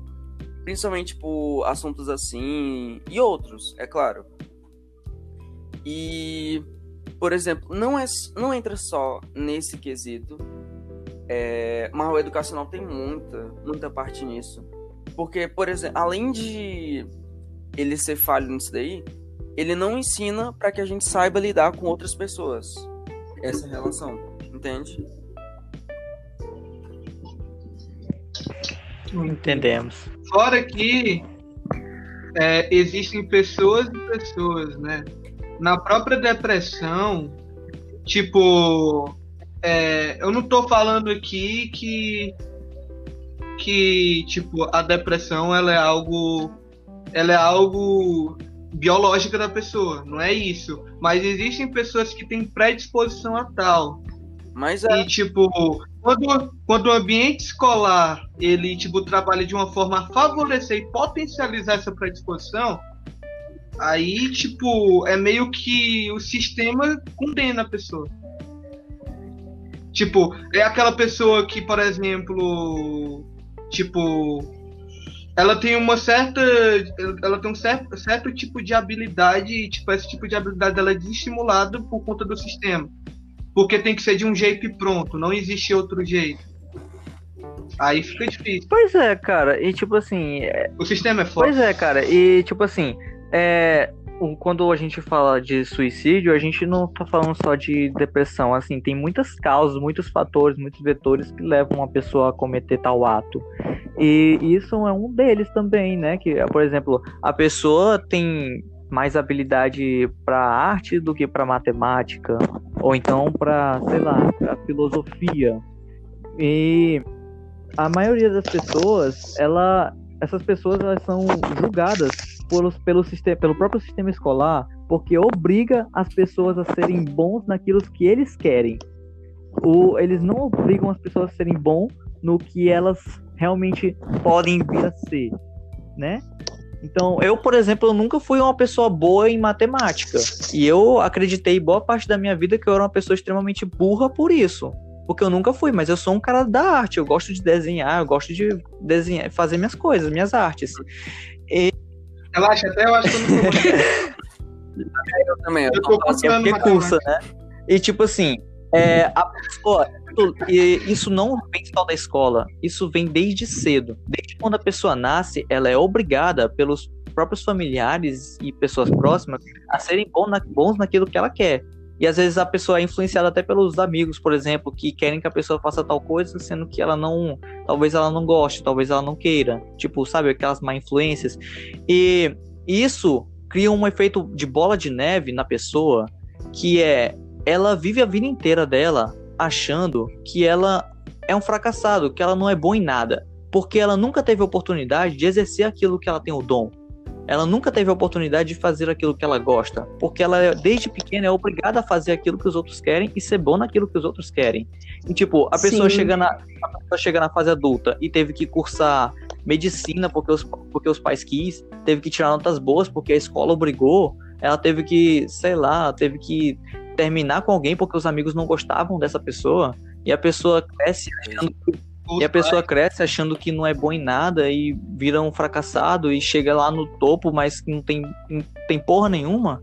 Principalmente 0.64 1.16
por 1.16 1.66
assuntos 1.66 2.08
assim 2.08 3.02
e 3.10 3.20
outros, 3.20 3.76
é 3.78 3.86
claro. 3.86 4.26
E, 5.86 6.64
por 7.20 7.34
exemplo, 7.34 7.76
não, 7.76 8.00
é, 8.00 8.06
não 8.36 8.54
entra 8.54 8.76
só 8.78 9.20
nesse 9.36 9.78
quesito. 9.78 10.38
É, 11.28 11.90
mas 11.94 12.10
o 12.10 12.20
educacional 12.20 12.66
tem 12.66 12.86
muita, 12.86 13.46
muita 13.66 13.90
parte 13.90 14.24
nisso. 14.26 14.64
Porque, 15.16 15.48
por 15.48 15.70
exemplo, 15.70 15.98
além 15.98 16.32
de 16.32 17.06
ele 17.78 17.98
ser 17.98 18.16
falho 18.16 18.48
nisso 18.48 18.72
daí, 18.72 19.04
ele 19.56 19.76
não 19.76 19.98
ensina 19.98 20.54
para 20.54 20.72
que 20.72 20.82
a 20.82 20.86
gente 20.86 21.08
saiba 21.08 21.40
lidar 21.40 21.76
com 21.76 21.86
outras 21.86 22.16
pessoas. 22.16 22.66
Essa 23.42 23.68
relação, 23.68 24.18
entende? 24.54 25.06
Entendemos. 29.13 29.96
Fora 30.30 30.63
que 30.63 31.24
é, 32.36 32.67
existem 32.74 33.28
pessoas 33.28 33.88
e 33.88 34.17
pessoas, 34.17 34.78
né? 34.80 35.04
Na 35.60 35.78
própria 35.78 36.17
depressão, 36.17 37.32
tipo, 38.06 39.15
é, 39.62 40.17
eu 40.22 40.32
não 40.32 40.41
tô 40.41 40.67
falando 40.67 41.10
aqui 41.10 41.69
que 41.69 42.34
que 43.60 44.26
tipo 44.28 44.67
a 44.76 44.82
depressão 44.82 45.56
ela 45.56 45.72
é 45.72 45.78
algo 45.78 46.52
ela 47.13 47.34
é 47.34 47.36
algo 47.36 48.36
biológica 48.74 49.38
da 49.38 49.48
pessoa, 49.48 50.04
não 50.06 50.19
é 50.19 50.34
isso. 50.34 50.84
Mas 51.00 51.24
existem 51.24 51.72
pessoas 51.72 52.13
que 52.13 52.28
têm 52.28 52.43
predisposição 52.43 53.38
a 53.38 53.46
tal. 53.46 54.02
Mas 54.54 54.84
é, 54.84 55.02
E 55.02 55.08
tipo, 55.08 55.84
quando, 56.04 56.54
quando 56.68 56.88
o 56.88 56.92
ambiente 56.92 57.46
escolar 57.46 58.30
ele 58.39 58.76
tipo 58.76 59.02
trabalha 59.04 59.46
de 59.46 59.56
uma 59.56 59.72
forma 59.72 60.00
a 60.00 60.08
favorecer 60.08 60.80
e 60.80 60.92
potencializar 60.92 61.76
essa 61.76 61.94
predisposição, 61.94 62.78
aí 63.80 64.30
tipo 64.32 65.08
é 65.08 65.16
meio 65.16 65.50
que 65.50 66.12
o 66.12 66.20
sistema 66.20 67.02
condena 67.16 67.62
a 67.62 67.70
pessoa. 67.70 68.08
Tipo, 69.94 70.36
é 70.52 70.63
aquela 70.63 70.92
pessoa 70.92 71.46
que, 71.46 71.62
por 71.62 71.78
exemplo, 71.78 73.24
tipo, 73.70 74.44
ela 75.38 75.56
tem 75.56 75.76
uma 75.76 75.98
certa, 75.98 76.42
ela 77.24 77.39
tem 77.39 77.52
um 77.52 77.56
certo, 77.56 77.96
certo 77.96 78.34
tipo 78.34 78.62
de 78.62 78.74
habilidade 78.74 79.54
e 79.54 79.70
tipo 79.70 79.92
esse 79.92 80.10
tipo 80.10 80.28
de 80.28 80.36
habilidade 80.36 80.80
ela 80.80 80.92
é 80.92 80.96
desestimulada 80.96 81.80
por 81.80 82.04
conta 82.04 82.26
do 82.26 82.36
sistema 82.36 82.89
porque 83.54 83.80
tem 83.80 83.96
que 83.96 84.02
ser 84.02 84.16
de 84.16 84.26
um 84.26 84.34
jeito 84.36 84.66
e 84.66 84.74
pronto, 84.78 85.18
não 85.18 85.32
existe 85.32 85.74
outro 85.74 86.04
jeito. 86.06 86.42
Aí 87.80 88.04
fica 88.04 88.28
difícil. 88.28 88.68
Pois 88.70 88.94
é, 88.94 89.16
cara, 89.16 89.62
e 89.62 89.74
tipo 89.74 89.96
assim, 89.96 90.44
é- 90.44 90.72
O 90.80 90.86
sistema 90.86 91.24
é 91.24 91.26
forte. 91.26 91.54
Pois 91.54 91.60
é, 91.60 91.74
cara, 91.74 92.06
e 92.06 92.44
tipo 92.44 92.63
assim, 92.63 92.96
é, 93.32 93.92
quando 94.39 94.72
a 94.72 94.76
gente 94.76 95.02
fala 95.02 95.42
de 95.42 95.66
suicídio, 95.66 96.34
a 96.34 96.38
gente 96.38 96.66
não 96.66 96.88
tá 96.88 97.06
falando 97.06 97.36
só 97.44 97.56
de 97.56 97.89
depressão, 97.98 98.54
assim, 98.54 98.80
tem 98.80 98.96
muitas 98.96 99.36
causas, 99.36 99.82
muitos 99.82 100.08
fatores, 100.10 100.58
muitos 100.58 100.82
vetores 100.82 101.32
que 101.32 101.44
levam 101.44 101.80
uma 101.80 101.88
pessoa 101.88 102.30
a 102.30 102.34
cometer 102.34 102.78
tal 102.78 103.06
ato. 103.06 103.42
E 103.98 104.39
isso 104.42 104.76
é 104.88 104.94
um 104.94 105.12
deles 105.12 105.50
também, 105.54 105.98
né? 105.98 106.18
Que, 106.18 106.36
por 106.52 106.62
exemplo, 106.62 107.02
a 107.22 107.34
pessoa 107.34 108.00
tem 108.00 108.63
mais 108.89 109.16
habilidade 109.16 110.10
para 110.24 110.38
arte 110.39 111.00
do 111.00 111.13
que 111.13 111.26
para 111.28 111.46
matemática, 111.46 112.38
ou 112.84 112.93
então 112.93 113.32
para, 113.32 113.82
sei 113.88 114.00
lá, 114.00 114.32
pra 114.34 114.58
filosofia. 114.65 115.58
E 116.38 117.02
a 117.78 117.88
maioria 117.88 118.30
das 118.30 118.43
pessoas, 118.43 119.39
ela 119.39 119.96
essas 120.19 120.43
pessoas 120.43 120.80
elas 120.80 121.02
são 121.04 121.26
julgadas 121.60 122.12
pelos, 122.50 122.78
pelo, 122.80 123.04
sistema, 123.04 123.36
pelo 123.38 123.56
próprio 123.56 123.82
sistema 123.82 124.10
escolar 124.10 124.67
porque 124.88 125.17
obriga 125.17 125.88
as 125.93 126.13
pessoas 126.13 126.58
a 126.58 126.65
serem 126.65 127.04
bons 127.04 127.46
naquilo 127.48 127.82
que 127.82 128.06
eles 128.06 128.36
querem. 128.36 128.78
O, 129.63 129.98
eles 129.98 130.22
não 130.22 130.36
obrigam 130.46 130.89
as 130.89 130.98
pessoas 130.98 131.32
a 131.32 131.34
serem 131.34 131.56
bons 131.56 131.91
no 132.22 132.38
que 132.38 132.69
elas 132.69 133.00
realmente 133.36 133.98
podem 134.22 134.60
vir 134.60 134.86
a 134.86 134.91
ser, 134.91 135.32
né? 135.98 136.22
Então, 136.84 137.17
eu, 137.22 137.38
por 137.38 137.54
exemplo, 137.54 137.89
eu 137.89 137.93
nunca 137.93 138.19
fui 138.19 138.39
uma 138.41 138.56
pessoa 138.56 138.89
boa 138.89 139.30
em 139.30 139.38
matemática. 139.39 140.19
E 140.54 140.65
eu 140.67 141.00
acreditei 141.00 141.60
boa 141.60 141.80
parte 141.80 142.08
da 142.08 142.17
minha 142.17 142.36
vida 142.36 142.58
que 142.58 142.67
eu 142.67 142.74
era 142.74 142.84
uma 142.84 142.89
pessoa 142.89 143.15
extremamente 143.15 143.65
burra 143.65 144.10
por 144.10 144.32
isso. 144.32 144.74
Porque 145.08 145.24
eu 145.24 145.30
nunca 145.30 145.54
fui, 145.54 145.72
mas 145.72 145.88
eu 145.89 145.96
sou 145.98 146.13
um 146.13 146.19
cara 146.19 146.43
da 146.43 146.62
arte. 146.62 146.98
Eu 146.98 147.06
gosto 147.06 147.34
de 147.34 147.41
desenhar, 147.41 148.00
eu 148.00 148.06
gosto 148.06 148.34
de 148.34 148.50
desenhar, 148.82 149.32
fazer 149.32 149.58
minhas 149.58 149.76
coisas, 149.76 150.12
minhas 150.12 150.34
artes. 150.34 150.74
Relaxa, 152.34 152.67
até 152.67 152.86
eu 152.86 152.96
acho 152.96 153.10
que 153.10 153.32
eu 153.32 153.38
não 153.38 153.43
eu 155.28 155.38
também. 155.43 155.65
Eu 155.65 155.72
Eu 155.74 155.82
tô 155.82 156.00
faço- 156.02 156.26
É 156.26 156.60
cursa, 156.60 156.98
né? 157.06 157.19
E 157.67 157.80
tipo 157.80 158.04
assim, 158.04 158.38
é, 158.74 159.12
a 159.15 159.26
pessoa. 159.26 159.88
E 160.47 160.82
Isso 160.88 161.10
não 161.10 161.39
vem 161.52 161.65
só 161.65 161.84
da 161.84 161.93
escola, 161.93 162.45
isso 162.62 162.89
vem 162.89 163.06
desde 163.06 163.45
cedo. 163.45 163.97
Desde 164.08 164.36
quando 164.38 164.56
a 164.56 164.60
pessoa 164.60 164.95
nasce, 164.95 165.45
ela 165.49 165.69
é 165.69 165.78
obrigada 165.78 166.49
pelos 166.49 166.89
próprios 167.13 167.43
familiares 167.43 168.38
e 168.41 168.52
pessoas 168.52 168.89
próximas 168.89 169.43
a 169.69 169.80
serem 169.80 170.10
bons 170.47 170.78
naquilo 170.78 171.06
que 171.06 171.17
ela 171.17 171.30
quer. 171.30 171.63
E 171.99 172.08
às 172.08 172.17
vezes 172.17 172.38
a 172.38 172.45
pessoa 172.45 172.80
é 172.80 172.82
influenciada 172.82 173.28
até 173.28 173.41
pelos 173.41 173.78
amigos, 173.78 174.19
por 174.19 174.34
exemplo, 174.34 174.73
que 174.76 174.91
querem 174.91 175.21
que 175.21 175.28
a 175.28 175.32
pessoa 175.32 175.60
faça 175.60 175.84
tal 175.84 176.02
coisa, 176.02 176.38
sendo 176.39 176.67
que 176.67 176.82
ela 176.82 176.97
não. 176.97 177.39
Talvez 177.65 177.93
ela 177.93 178.10
não 178.10 178.26
goste, 178.26 178.63
talvez 178.63 178.89
ela 178.89 179.02
não 179.02 179.15
queira. 179.15 179.63
Tipo, 179.78 180.06
sabe, 180.06 180.30
aquelas 180.30 180.60
má 180.60 180.76
influências. 180.76 181.38
E 181.88 182.36
isso 182.67 183.28
cria 183.49 183.71
um 183.71 183.88
efeito 183.88 184.30
de 184.34 184.45
bola 184.45 184.76
de 184.76 184.89
neve 184.89 185.32
na 185.32 185.45
pessoa, 185.45 186.08
que 186.52 186.82
é 186.82 187.15
ela 187.45 187.76
vive 187.76 188.02
a 188.02 188.06
vida 188.06 188.26
inteira 188.26 188.65
dela 188.65 189.15
achando 189.38 190.08
que 190.26 190.46
ela 190.46 190.89
é 191.28 191.36
um 191.36 191.41
fracassado, 191.41 192.13
que 192.13 192.22
ela 192.22 192.36
não 192.36 192.50
é 192.50 192.56
boa 192.56 192.78
em 192.78 192.82
nada, 192.82 193.26
porque 193.52 193.80
ela 193.80 193.96
nunca 193.96 194.24
teve 194.24 194.41
a 194.41 194.46
oportunidade 194.46 195.15
de 195.15 195.26
exercer 195.26 195.65
aquilo 195.65 196.00
que 196.00 196.10
ela 196.10 196.19
tem 196.19 196.34
o 196.34 196.41
dom. 196.41 196.72
Ela 197.26 197.46
nunca 197.46 197.72
teve 197.72 197.89
a 197.89 197.93
oportunidade 197.93 198.50
de 198.50 198.56
fazer 198.56 198.89
aquilo 198.89 199.15
que 199.15 199.24
ela 199.24 199.38
gosta, 199.38 199.84
porque 200.00 200.22
ela 200.22 200.54
desde 200.54 200.89
pequena 200.89 201.28
é 201.28 201.32
obrigada 201.32 201.80
a 201.80 201.84
fazer 201.84 202.12
aquilo 202.12 202.38
que 202.38 202.48
os 202.48 202.56
outros 202.56 202.82
querem 202.82 203.10
e 203.15 203.22
ser 203.22 203.38
bom 203.38 203.56
naquilo 203.56 203.88
que 203.88 203.98
os 203.98 204.04
outros 204.04 204.30
querem. 204.30 204.67
E 205.08 205.13
tipo, 205.13 205.48
a 205.48 205.58
pessoa 205.58 205.89
Sim. 205.89 205.98
chega 205.98 206.17
na 206.17 206.26
a 206.28 206.80
pessoa 206.80 206.98
chega 206.98 207.19
na 207.19 207.30
fase 207.30 207.50
adulta 207.50 207.98
e 208.02 208.10
teve 208.10 208.34
que 208.34 208.46
cursar 208.46 209.13
medicina 209.46 210.10
porque 210.10 210.32
os, 210.32 210.43
porque 210.43 210.89
os 210.89 211.00
pais 211.00 211.24
quis, 211.24 211.65
teve 211.86 212.02
que 212.02 212.10
tirar 212.10 212.30
notas 212.30 212.60
boas 212.60 212.89
porque 212.89 213.13
a 213.13 213.15
escola 213.15 213.54
obrigou, 213.54 214.17
ela 214.41 214.58
teve 214.58 214.84
que, 214.84 215.26
sei 215.30 215.56
lá, 215.56 215.93
teve 215.93 216.17
que 216.17 216.60
terminar 216.96 217.42
com 217.42 217.52
alguém 217.52 217.76
porque 217.76 217.98
os 217.98 218.06
amigos 218.06 218.34
não 218.34 218.46
gostavam 218.46 219.00
dessa 219.00 219.20
pessoa, 219.20 219.76
e 220.06 220.12
a 220.12 220.18
pessoa 220.18 220.62
cresce 220.62 221.10
achando 221.20 221.56
e 222.20 222.24
a 222.24 222.30
pessoa 222.30 222.62
cresce 222.62 223.02
achando 223.02 223.36
que 223.36 223.52
não 223.52 223.66
é 223.66 223.74
bom 223.74 223.92
em 223.92 224.02
nada 224.02 224.52
e 224.52 224.78
vira 224.98 225.22
um 225.22 225.32
fracassado 225.32 226.12
e 226.12 226.20
chega 226.20 226.54
lá 226.54 226.70
no 226.70 226.86
topo, 226.98 227.32
mas 227.32 227.64
não 227.66 227.82
tem, 227.82 228.02
não 228.30 228.44
tem 228.68 228.78
porra 228.78 229.08
nenhuma. 229.08 229.62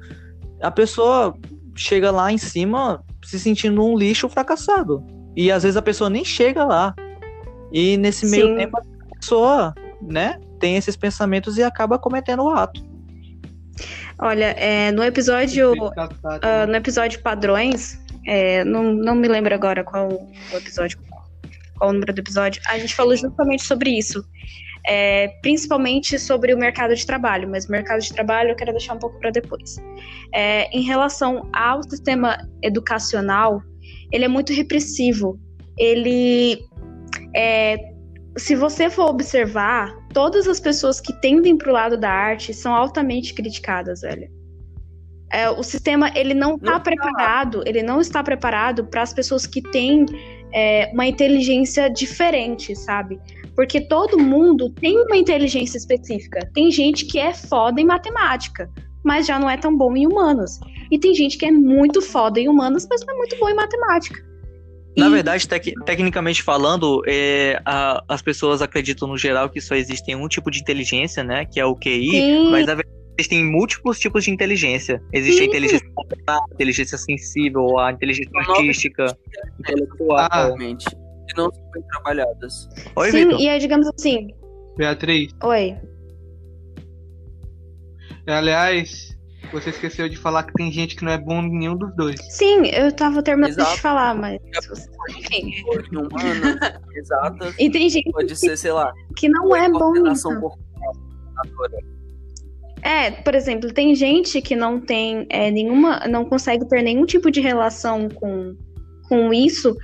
A 0.61 0.71
pessoa 0.71 1.37
chega 1.77 2.11
lá 2.11 2.33
em 2.33 2.39
cima 2.39 3.05
se 3.23 3.39
sentindo 3.39 3.85
um 3.85 3.97
lixo 3.97 4.29
fracassado. 4.29 5.05
E 5.37 5.53
às 5.53 5.63
vezes 5.63 5.77
a 5.77 5.83
pessoa 5.83 6.09
nem 6.09 6.25
chega 6.25 6.65
lá. 6.65 6.95
E 7.71 7.97
nesse 7.99 8.27
meio 8.27 8.49
Sim. 8.49 8.57
tempo 8.57 8.79
a 8.79 9.15
pessoa, 9.17 9.75
né, 10.01 10.41
tem 10.59 10.77
esses 10.77 10.97
pensamentos 10.97 11.59
e 11.59 11.63
acaba 11.63 11.99
cometendo 11.99 12.43
o 12.43 12.51
ato. 12.51 12.83
Olha, 14.23 14.55
é, 14.59 14.93
no 14.93 15.03
episódio 15.03 15.73
ah, 16.43 16.67
no 16.67 16.75
episódio 16.75 17.23
padrões, 17.23 17.99
é, 18.27 18.63
não, 18.65 18.93
não 18.93 19.15
me 19.15 19.27
lembro 19.27 19.55
agora 19.55 19.83
qual 19.83 20.09
o 20.09 20.57
episódio, 20.57 20.99
qual 21.79 21.91
o 21.91 21.93
número 21.93 22.13
do 22.13 22.19
episódio, 22.19 22.61
a 22.69 22.79
gente 22.79 22.95
falou 22.95 23.17
justamente 23.17 23.65
sobre 23.65 23.91
isso. 23.91 24.25
É, 24.87 25.29
principalmente 25.43 26.19
sobre 26.19 26.55
o 26.55 26.59
mercado 26.59 26.95
de 26.95 27.05
trabalho, 27.05 27.47
mas 27.49 27.67
o 27.67 27.71
mercado 27.71 28.01
de 28.01 28.11
trabalho 28.15 28.51
eu 28.51 28.57
quero 28.57 28.73
deixar 28.73 28.95
um 28.95 28.99
pouco 28.99 29.19
para 29.21 29.31
depois. 29.31 29.77
É, 30.35 30.75
em 30.75 30.83
relação 30.83 31.49
ao 31.53 31.83
sistema 31.83 32.39
educacional, 32.63 33.63
ele 34.11 34.25
é 34.25 34.29
muito 34.29 34.53
repressivo. 34.53 35.39
Ele 35.79 36.59
é, 37.35 37.77
se 38.37 38.55
você 38.55 38.89
for 38.89 39.11
observar, 39.11 39.97
todas 40.13 40.47
as 40.47 40.61
pessoas 40.61 41.01
que 41.01 41.13
tendem 41.21 41.57
para 41.57 41.71
o 41.71 41.73
lado 41.73 41.97
da 41.97 42.11
arte 42.11 42.55
são 42.55 42.75
altamente 42.75 43.35
criticadas, 43.35 44.03
velho. 44.03 44.29
É, 45.33 45.49
o 45.49 45.63
sistema 45.63 46.11
ele 46.17 46.35
não 46.35 46.57
está 46.57 46.73
tá. 46.73 46.81
preparado, 46.81 47.63
ele 47.65 47.83
não 47.83 48.01
está 48.01 48.23
preparado 48.23 48.85
para 48.87 49.03
as 49.03 49.13
pessoas 49.13 49.47
que 49.47 49.63
têm 49.63 50.05
é, 50.53 50.91
uma 50.93 51.07
inteligência 51.07 51.89
diferente, 51.89 52.75
sabe? 52.75 53.21
Porque 53.55 53.81
todo 53.81 54.19
mundo 54.19 54.71
tem 54.71 54.99
uma 54.99 55.17
inteligência 55.17 55.79
específica. 55.79 56.49
Tem 56.53 56.71
gente 56.71 57.07
que 57.07 57.19
é 57.19 57.33
foda 57.33 57.81
em 57.81 57.85
matemática, 57.85 58.69
mas 59.05 59.27
já 59.27 59.39
não 59.39 59.49
é 59.49 59.57
tão 59.57 59.77
bom 59.77 59.97
em 59.97 60.07
humanas. 60.07 60.59
E 60.91 60.99
tem 60.99 61.15
gente 61.15 61.39
que 61.39 61.47
é 61.47 61.53
muito 61.53 62.03
foda 62.03 62.41
em 62.41 62.49
humanas, 62.49 62.87
mas 62.91 63.05
não 63.07 63.15
é 63.15 63.17
muito 63.17 63.39
bom 63.39 63.49
em 63.49 63.55
matemática. 63.55 64.31
Na 64.97 65.07
E- 65.07 65.11
verdade, 65.11 65.47
tec- 65.49 65.73
tecnicamente 65.87 66.43
falando, 66.43 67.03
é, 67.07 67.61
a- 67.65 68.03
as 68.09 68.21
pessoas 68.21 68.61
acreditam 68.61 69.07
no 69.09 69.17
geral 69.17 69.49
que 69.49 69.61
só 69.61 69.75
existe 69.75 70.15
um 70.15 70.27
tipo 70.29 70.51
de 70.51 70.61
inteligência, 70.61 71.23
né? 71.23 71.45
Que 71.45 71.61
é 71.61 71.65
o 71.65 71.77
QI, 71.77 72.11
Sim. 72.11 72.51
mas 72.51 72.67
na 72.67 72.75
verdade 72.75 72.91
existem 73.19 73.45
múltiplos 73.45 73.99
tipos 74.01 74.25
de 74.25 74.31
inteligência. 74.31 75.01
Existe 75.13 75.41
a 75.41 75.45
Sim. 75.45 75.49
inteligência 75.49 75.87
motor, 75.97 76.19
a 76.27 76.39
inteligência 76.55 76.99
sensível, 76.99 77.79
a 77.79 77.93
inteligência 77.93 78.31
artística, 78.35 79.17
intelectual. 79.61 80.19
Ah. 80.31 80.45
Realmente. 80.47 80.87
E 80.89 81.37
não 81.37 81.53
são 81.53 81.71
bem 81.73 81.83
trabalhadas. 81.93 82.69
Oi, 82.97 83.11
Sim, 83.13 83.25
Vitor. 83.27 83.41
e 83.41 83.47
é, 83.49 83.59
digamos 83.59 83.87
assim, 83.89 84.29
Beatriz, 84.77 85.33
oi. 85.45 85.77
aliás, 88.27 89.17
você 89.53 89.71
esqueceu 89.71 90.09
de 90.09 90.17
falar 90.17 90.45
que 90.45 90.53
tem 90.55 90.71
gente 90.71 90.97
que 90.97 91.05
não 91.05 91.13
é 91.13 91.19
bom 91.19 91.43
em 91.43 91.59
nenhum 91.59 91.77
dos 91.77 91.95
dois. 91.95 92.21
Sim, 92.31 92.67
eu 92.67 92.93
tava 92.93 93.23
terminando 93.23 93.51
Exato. 93.51 93.75
de 93.75 93.81
falar, 93.81 94.15
mas. 94.15 94.39
Enfim. 95.11 95.53
Exatas, 96.95 97.55
E 97.59 97.71
tem 97.71 97.89
gente 97.89 98.11
pode 98.11 98.37
ser, 98.37 98.57
sei 98.57 98.73
lá, 98.73 98.93
que 99.17 99.29
não 99.29 99.55
é 99.55 99.69
bom 99.69 99.93
nisso. 99.93 100.29
Agora, 100.29 101.79
É, 102.83 103.11
por 103.11 103.35
exemplo, 103.35 103.73
tem 103.73 103.95
gente 103.95 104.41
que 104.43 104.55
não 104.55 104.81
tem 104.81 105.27
é, 105.31 105.51
nenhuma. 105.51 106.01
não 106.09 106.25
consegue 106.25 106.69
ter 106.69 106.83
nenhum 106.83 107.07
tipo 107.07 107.31
de 107.31 107.41
relação 107.41 108.09
com, 108.09 108.55
com 109.09 109.33
isso 109.33 109.77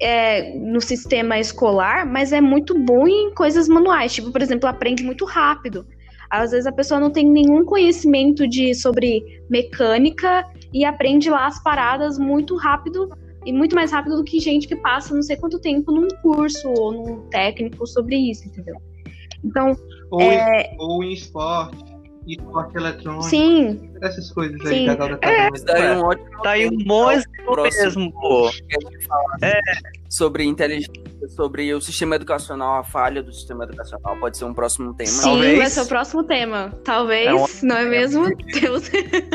é, 0.00 0.54
no 0.58 0.80
sistema 0.80 1.38
escolar, 1.38 2.04
mas 2.04 2.32
é 2.32 2.40
muito 2.40 2.76
bom 2.78 3.06
em 3.06 3.32
coisas 3.34 3.68
manuais. 3.68 4.12
Tipo, 4.12 4.32
por 4.32 4.42
exemplo, 4.42 4.68
aprende 4.68 5.04
muito 5.04 5.24
rápido. 5.24 5.86
Às 6.32 6.50
vezes 6.52 6.66
a 6.66 6.72
pessoa 6.72 6.98
não 6.98 7.10
tem 7.10 7.28
nenhum 7.28 7.62
conhecimento 7.62 8.48
de 8.48 8.74
sobre 8.74 9.22
mecânica 9.50 10.46
e 10.72 10.82
aprende 10.82 11.28
lá 11.28 11.46
as 11.46 11.62
paradas 11.62 12.18
muito 12.18 12.56
rápido 12.56 13.10
e 13.44 13.52
muito 13.52 13.76
mais 13.76 13.92
rápido 13.92 14.16
do 14.16 14.24
que 14.24 14.40
gente 14.40 14.66
que 14.66 14.74
passa 14.76 15.14
não 15.14 15.22
sei 15.22 15.36
quanto 15.36 15.60
tempo 15.60 15.92
num 15.92 16.08
curso 16.22 16.70
ou 16.70 16.90
num 16.90 17.28
técnico 17.28 17.86
sobre 17.86 18.16
isso, 18.16 18.46
entendeu? 18.48 18.76
Então, 19.44 19.76
Ou, 20.10 20.22
é, 20.22 20.72
em, 20.72 20.76
ou 20.78 21.04
em 21.04 21.12
esporte, 21.12 21.84
esporte 22.26 22.78
eletrônico, 22.78 23.24
sim, 23.24 23.90
essas 24.00 24.30
coisas 24.30 24.58
aí 24.62 24.78
Sim. 24.78 24.84
que 24.84 24.90
a 24.90 24.94
Galda 24.94 25.18
tá 25.18 25.30
É. 25.30 25.48
isso 25.54 25.64
daí 25.66 25.82
é 25.82 25.96
um 25.98 26.02
ótimo 26.02 26.42
Tá 26.42 26.50
aí 26.52 26.66
um 26.66 26.78
bom 26.78 27.10
exemplo 27.10 27.44
próximo 27.44 27.84
mesmo, 27.84 28.12
pô. 28.12 28.50
fala 29.06 29.36
sobre 30.12 30.44
inteligência, 30.44 30.92
sobre 31.30 31.72
o 31.72 31.80
sistema 31.80 32.16
educacional, 32.16 32.80
a 32.80 32.84
falha 32.84 33.22
do 33.22 33.32
sistema 33.32 33.64
educacional. 33.64 34.14
Pode 34.18 34.36
ser 34.36 34.44
um 34.44 34.52
próximo 34.52 34.92
tema. 34.92 35.08
Sim, 35.10 35.22
Talvez. 35.22 35.58
vai 35.58 35.70
ser 35.70 35.80
o 35.80 35.86
próximo 35.86 36.24
tema. 36.24 36.70
Talvez, 36.84 37.26
É 37.28 37.32
um- 37.34 37.46
não 37.62 37.76
é 37.78 37.84
mesmo? 37.86 38.26
Deus. 38.60 38.90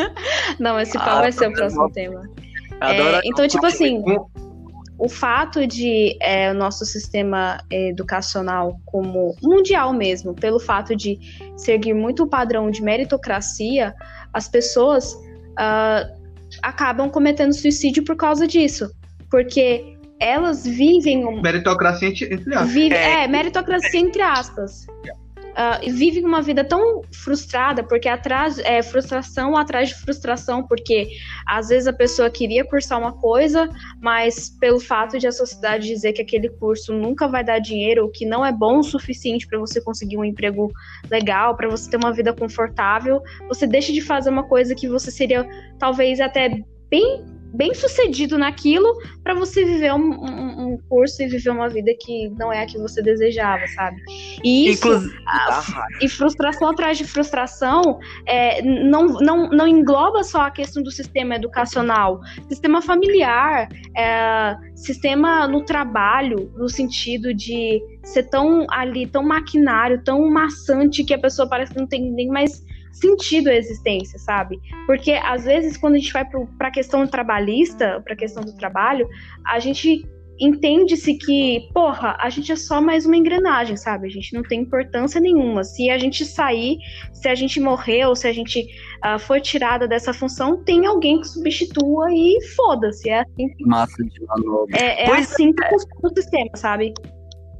não, 0.59 0.79
esse 0.79 0.93
pau 0.93 1.17
Ah, 1.17 1.21
vai 1.21 1.31
ser 1.31 1.47
o 1.47 1.53
próximo 1.53 1.91
tema. 1.91 2.21
Adoro 2.79 3.15
É, 3.15 3.21
então, 3.25 3.47
tipo 3.47 3.65
assim, 3.65 4.03
o 4.99 5.09
fato 5.09 5.65
de 5.65 6.15
é, 6.21 6.51
o 6.51 6.53
nosso 6.53 6.85
sistema 6.85 7.59
educacional 7.71 8.79
como 8.85 9.35
mundial 9.41 9.91
mesmo, 9.93 10.35
pelo 10.35 10.59
fato 10.59 10.95
de 10.95 11.17
seguir 11.57 11.95
muito 11.95 12.25
o 12.25 12.27
padrão 12.29 12.69
de 12.69 12.83
meritocracia, 12.83 13.95
as 14.31 14.47
pessoas 14.47 15.17
ah, 15.57 16.07
acabam 16.61 17.09
cometendo 17.09 17.51
suicídio 17.51 18.03
por 18.03 18.15
causa 18.15 18.45
disso. 18.45 18.91
Porque 19.31 19.96
elas 20.19 20.65
vivem 20.65 21.25
um, 21.25 21.41
Meritocracia 21.41 22.07
entre 22.09 22.33
entre 22.33 22.53
aspas. 22.53 22.71
Vive, 22.71 22.95
É. 22.95 23.23
é, 23.23 23.27
meritocracia 23.27 23.99
entre 23.99 24.21
aspas. 24.21 24.87
Ah, 25.59 25.79
e 25.81 25.91
vive 25.91 26.23
uma 26.23 26.39
vida 26.39 26.63
tão 26.63 27.01
frustrada, 27.11 27.83
porque 27.83 28.07
atrás 28.07 28.59
é 28.59 28.83
frustração 28.83 29.57
atrás 29.57 29.89
de 29.89 29.95
frustração, 29.95 30.61
porque 30.61 31.09
às 31.47 31.69
vezes 31.69 31.87
a 31.87 31.93
pessoa 31.93 32.29
queria 32.29 32.63
cursar 32.63 32.99
uma 32.99 33.11
coisa, 33.11 33.67
mas 33.99 34.49
pelo 34.59 34.79
fato 34.79 35.17
de 35.17 35.25
a 35.25 35.31
sociedade 35.31 35.87
dizer 35.87 36.13
que 36.13 36.21
aquele 36.21 36.47
curso 36.47 36.93
nunca 36.93 37.27
vai 37.27 37.43
dar 37.43 37.57
dinheiro, 37.57 38.03
ou 38.03 38.11
que 38.11 38.23
não 38.23 38.45
é 38.45 38.51
bom 38.51 38.77
o 38.77 38.83
suficiente 38.83 39.47
para 39.47 39.57
você 39.57 39.81
conseguir 39.81 40.15
um 40.15 40.23
emprego 40.23 40.71
legal, 41.09 41.55
para 41.55 41.67
você 41.67 41.89
ter 41.89 41.97
uma 41.97 42.13
vida 42.13 42.31
confortável, 42.31 43.19
você 43.47 43.65
deixa 43.65 43.91
de 43.91 44.01
fazer 44.01 44.29
uma 44.29 44.43
coisa 44.43 44.75
que 44.75 44.87
você 44.87 45.09
seria 45.09 45.43
talvez 45.79 46.19
até 46.19 46.61
bem 46.87 47.25
bem 47.57 47.73
sucedido 47.73 48.37
naquilo 48.37 48.87
para 49.23 49.33
você 49.33 49.65
viver 49.65 49.91
um, 49.93 49.97
um- 49.97 50.73
um 50.73 50.77
curso 50.87 51.23
e 51.23 51.27
viver 51.27 51.49
uma 51.49 51.67
vida 51.67 51.91
que 51.99 52.29
não 52.37 52.53
é 52.53 52.61
a 52.61 52.65
que 52.67 52.77
você 52.77 53.01
desejava, 53.01 53.65
sabe? 53.69 53.97
E 54.43 54.69
isso 54.69 54.87
e 56.01 56.07
frustração 56.07 56.69
atrás 56.69 56.97
de 56.97 57.03
frustração 57.03 57.99
é, 58.25 58.61
não, 58.61 59.07
não, 59.19 59.49
não 59.49 59.67
engloba 59.67 60.23
só 60.23 60.41
a 60.41 60.51
questão 60.51 60.83
do 60.83 60.91
sistema 60.91 61.35
educacional, 61.35 62.21
sistema 62.47 62.81
familiar, 62.81 63.67
é, 63.97 64.55
sistema 64.75 65.47
no 65.47 65.63
trabalho, 65.65 66.51
no 66.55 66.69
sentido 66.69 67.33
de 67.33 67.81
ser 68.03 68.23
tão 68.29 68.67
ali, 68.69 69.07
tão 69.07 69.23
maquinário, 69.23 70.03
tão 70.03 70.29
maçante 70.29 71.03
que 71.03 71.13
a 71.13 71.19
pessoa 71.19 71.49
parece 71.49 71.73
que 71.73 71.79
não 71.79 71.87
tem 71.87 72.11
nem 72.11 72.27
mais 72.27 72.63
sentido 72.99 73.49
a 73.49 73.55
existência, 73.55 74.17
sabe? 74.19 74.59
Porque 74.85 75.11
às 75.11 75.45
vezes 75.45 75.77
quando 75.77 75.95
a 75.95 75.97
gente 75.99 76.13
vai 76.13 76.25
para 76.57 76.67
a 76.67 76.71
questão 76.71 77.05
trabalhista, 77.07 78.01
para 78.03 78.13
a 78.13 78.17
questão 78.17 78.43
do 78.43 78.55
trabalho, 78.55 79.07
a 79.45 79.59
gente 79.59 80.05
entende-se 80.39 81.15
que, 81.15 81.67
porra, 81.73 82.15
a 82.19 82.29
gente 82.29 82.51
é 82.51 82.55
só 82.55 82.79
mais 82.79 83.05
uma 83.07 83.17
engrenagem, 83.17 83.75
sabe? 83.75 84.07
A 84.07 84.09
gente 84.11 84.33
não 84.35 84.43
tem 84.43 84.61
importância 84.61 85.19
nenhuma. 85.19 85.63
Se 85.63 85.89
a 85.89 85.97
gente 85.97 86.23
sair, 86.25 86.77
se 87.11 87.27
a 87.27 87.33
gente 87.33 87.59
morrer 87.59 88.05
ou 88.05 88.15
se 88.15 88.27
a 88.27 88.33
gente 88.33 88.67
ah, 89.01 89.17
for 89.17 89.41
tirada 89.41 89.87
dessa 89.87 90.13
função, 90.13 90.63
tem 90.63 90.85
alguém 90.85 91.21
que 91.21 91.27
substitua 91.27 92.11
e 92.13 92.39
foda-se. 92.55 93.09
É 93.09 93.21
assim, 93.21 93.47
que- 93.49 93.65
Massa 93.65 94.03
de 94.03 94.25
manobra. 94.27 94.77
é, 94.77 95.03
é 95.03 95.05
Pois 95.07 95.31
assim 95.31 95.51
que 95.53 95.67
funciona 95.69 96.01
o 96.03 96.15
sistema, 96.15 96.51
sabe? 96.55 96.93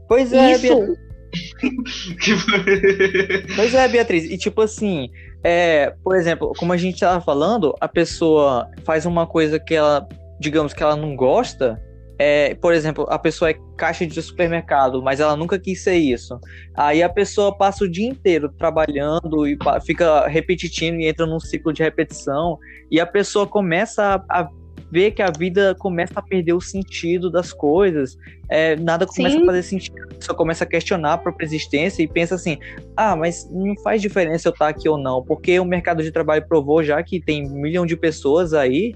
pois 0.08 0.32
é, 0.32 0.52
Isso. 0.52 0.62
Beatriz. 0.62 1.08
Pois 3.56 3.74
é, 3.74 3.88
Beatriz. 3.88 4.24
E 4.26 4.38
tipo 4.38 4.62
assim, 4.62 5.10
é, 5.44 5.94
por 6.04 6.16
exemplo, 6.16 6.54
como 6.58 6.74
a 6.74 6.78
gente 6.78 7.00
tava 7.00 7.22
falando, 7.22 7.74
a 7.80 7.88
pessoa 7.88 8.70
faz 8.84 9.06
uma 9.06 9.26
coisa 9.28 9.60
que 9.60 9.76
ela, 9.76 10.08
digamos 10.40 10.74
que 10.74 10.84
ela 10.84 10.96
não 10.96 11.16
gosta. 11.16 11.82
É, 12.20 12.56
por 12.56 12.74
exemplo, 12.74 13.06
a 13.10 13.20
pessoa 13.20 13.52
é 13.52 13.56
caixa 13.78 14.06
de 14.08 14.20
supermercado, 14.20 15.04
mas 15.04 15.20
ela 15.20 15.36
nunca 15.36 15.60
quis 15.60 15.84
ser 15.84 15.98
isso. 15.98 16.40
Aí 16.76 17.04
a 17.04 17.10
pessoa 17.10 17.56
passa 17.56 17.84
o 17.84 17.90
dia 17.90 18.10
inteiro 18.10 18.50
trabalhando 18.58 19.46
e 19.48 19.56
fica 19.86 20.28
repetitivo 20.28 20.98
e 20.98 21.08
entra 21.08 21.28
num 21.28 21.40
ciclo 21.40 21.72
de 21.72 21.84
repetição. 21.84 22.58
E 22.90 23.00
a 23.00 23.06
pessoa 23.06 23.46
começa 23.46 24.16
a, 24.28 24.42
a 24.42 24.50
ver 24.92 25.12
que 25.12 25.22
a 25.22 25.32
vida 25.32 25.76
começa 25.80 26.14
a 26.20 26.22
perder 26.22 26.54
o 26.54 26.62
sentido 26.62 27.30
das 27.30 27.52
coisas. 27.52 28.18
É, 28.50 28.76
nada 28.78 29.06
começa 29.06 29.36
Sim. 29.36 29.44
a 29.44 29.46
fazer 29.46 29.64
sentido. 29.64 30.08
Pessoa 30.08 30.36
começa 30.36 30.64
a 30.64 30.68
questionar 30.68 31.14
a 31.14 31.18
própria 31.18 31.46
existência 31.46 32.02
e 32.02 32.08
pensa 32.08 32.36
assim: 32.36 32.58
ah, 32.96 33.16
mas 33.16 33.50
não 33.52 33.76
faz 33.84 34.02
diferença 34.02 34.48
eu 34.48 34.54
estar 34.54 34.68
aqui 34.68 34.88
ou 34.88 34.98
não, 34.98 35.24
porque 35.24 35.60
o 35.60 35.66
mercado 35.66 36.02
de 36.02 36.12
trabalho 36.12 36.46
provou 36.48 36.84
já 36.84 37.02
que 37.04 37.20
tem 37.20 37.48
um 37.48 37.62
milhão 37.62 37.86
de 37.86 37.96
pessoas 37.96 38.54
aí 38.54 38.96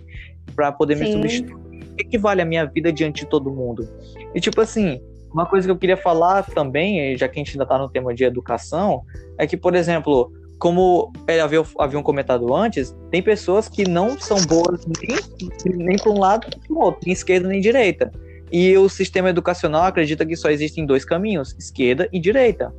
para 0.56 0.72
poder 0.72 0.96
me 0.96 1.06
Sim. 1.06 1.14
substituir. 1.14 1.56
O 1.92 1.96
que, 1.96 2.04
que 2.06 2.18
vale 2.18 2.42
a 2.42 2.46
minha 2.46 2.66
vida 2.66 2.92
diante 2.92 3.24
de 3.24 3.30
todo 3.30 3.52
mundo? 3.52 3.88
E 4.34 4.40
tipo 4.40 4.60
assim, 4.62 5.02
uma 5.34 5.46
coisa 5.46 5.68
que 5.68 5.72
eu 5.72 5.78
queria 5.78 5.98
falar 5.98 6.44
também, 6.44 7.18
já 7.18 7.28
que 7.28 7.40
a 7.40 7.44
gente 7.44 7.54
ainda 7.54 7.66
tá 7.66 7.78
no 7.78 7.90
tema 7.90 8.14
de 8.14 8.24
educação, 8.24 9.04
é 9.38 9.48
que, 9.48 9.56
por 9.56 9.76
exemplo, 9.76 10.32
como 10.62 11.12
é, 11.26 11.42
havia, 11.42 11.64
haviam 11.80 12.04
comentado 12.04 12.54
antes, 12.54 12.96
tem 13.10 13.20
pessoas 13.20 13.68
que 13.68 13.84
não 13.90 14.20
são 14.20 14.38
boas 14.46 14.86
nem, 14.86 15.18
nem 15.76 15.98
para 15.98 16.12
um 16.12 16.20
lado 16.20 16.48
nem 16.52 16.60
para 16.60 16.76
o 16.76 16.80
outro, 16.80 17.02
nem 17.04 17.14
esquerda 17.14 17.48
nem 17.48 17.60
direita. 17.60 18.12
E 18.52 18.78
o 18.78 18.88
sistema 18.88 19.32
educacional 19.32 19.86
acredita 19.86 20.24
que 20.24 20.36
só 20.36 20.52
existem 20.52 20.86
dois 20.86 21.04
caminhos, 21.04 21.56
esquerda 21.58 22.08
e 22.14 22.20
direita. 22.20 22.72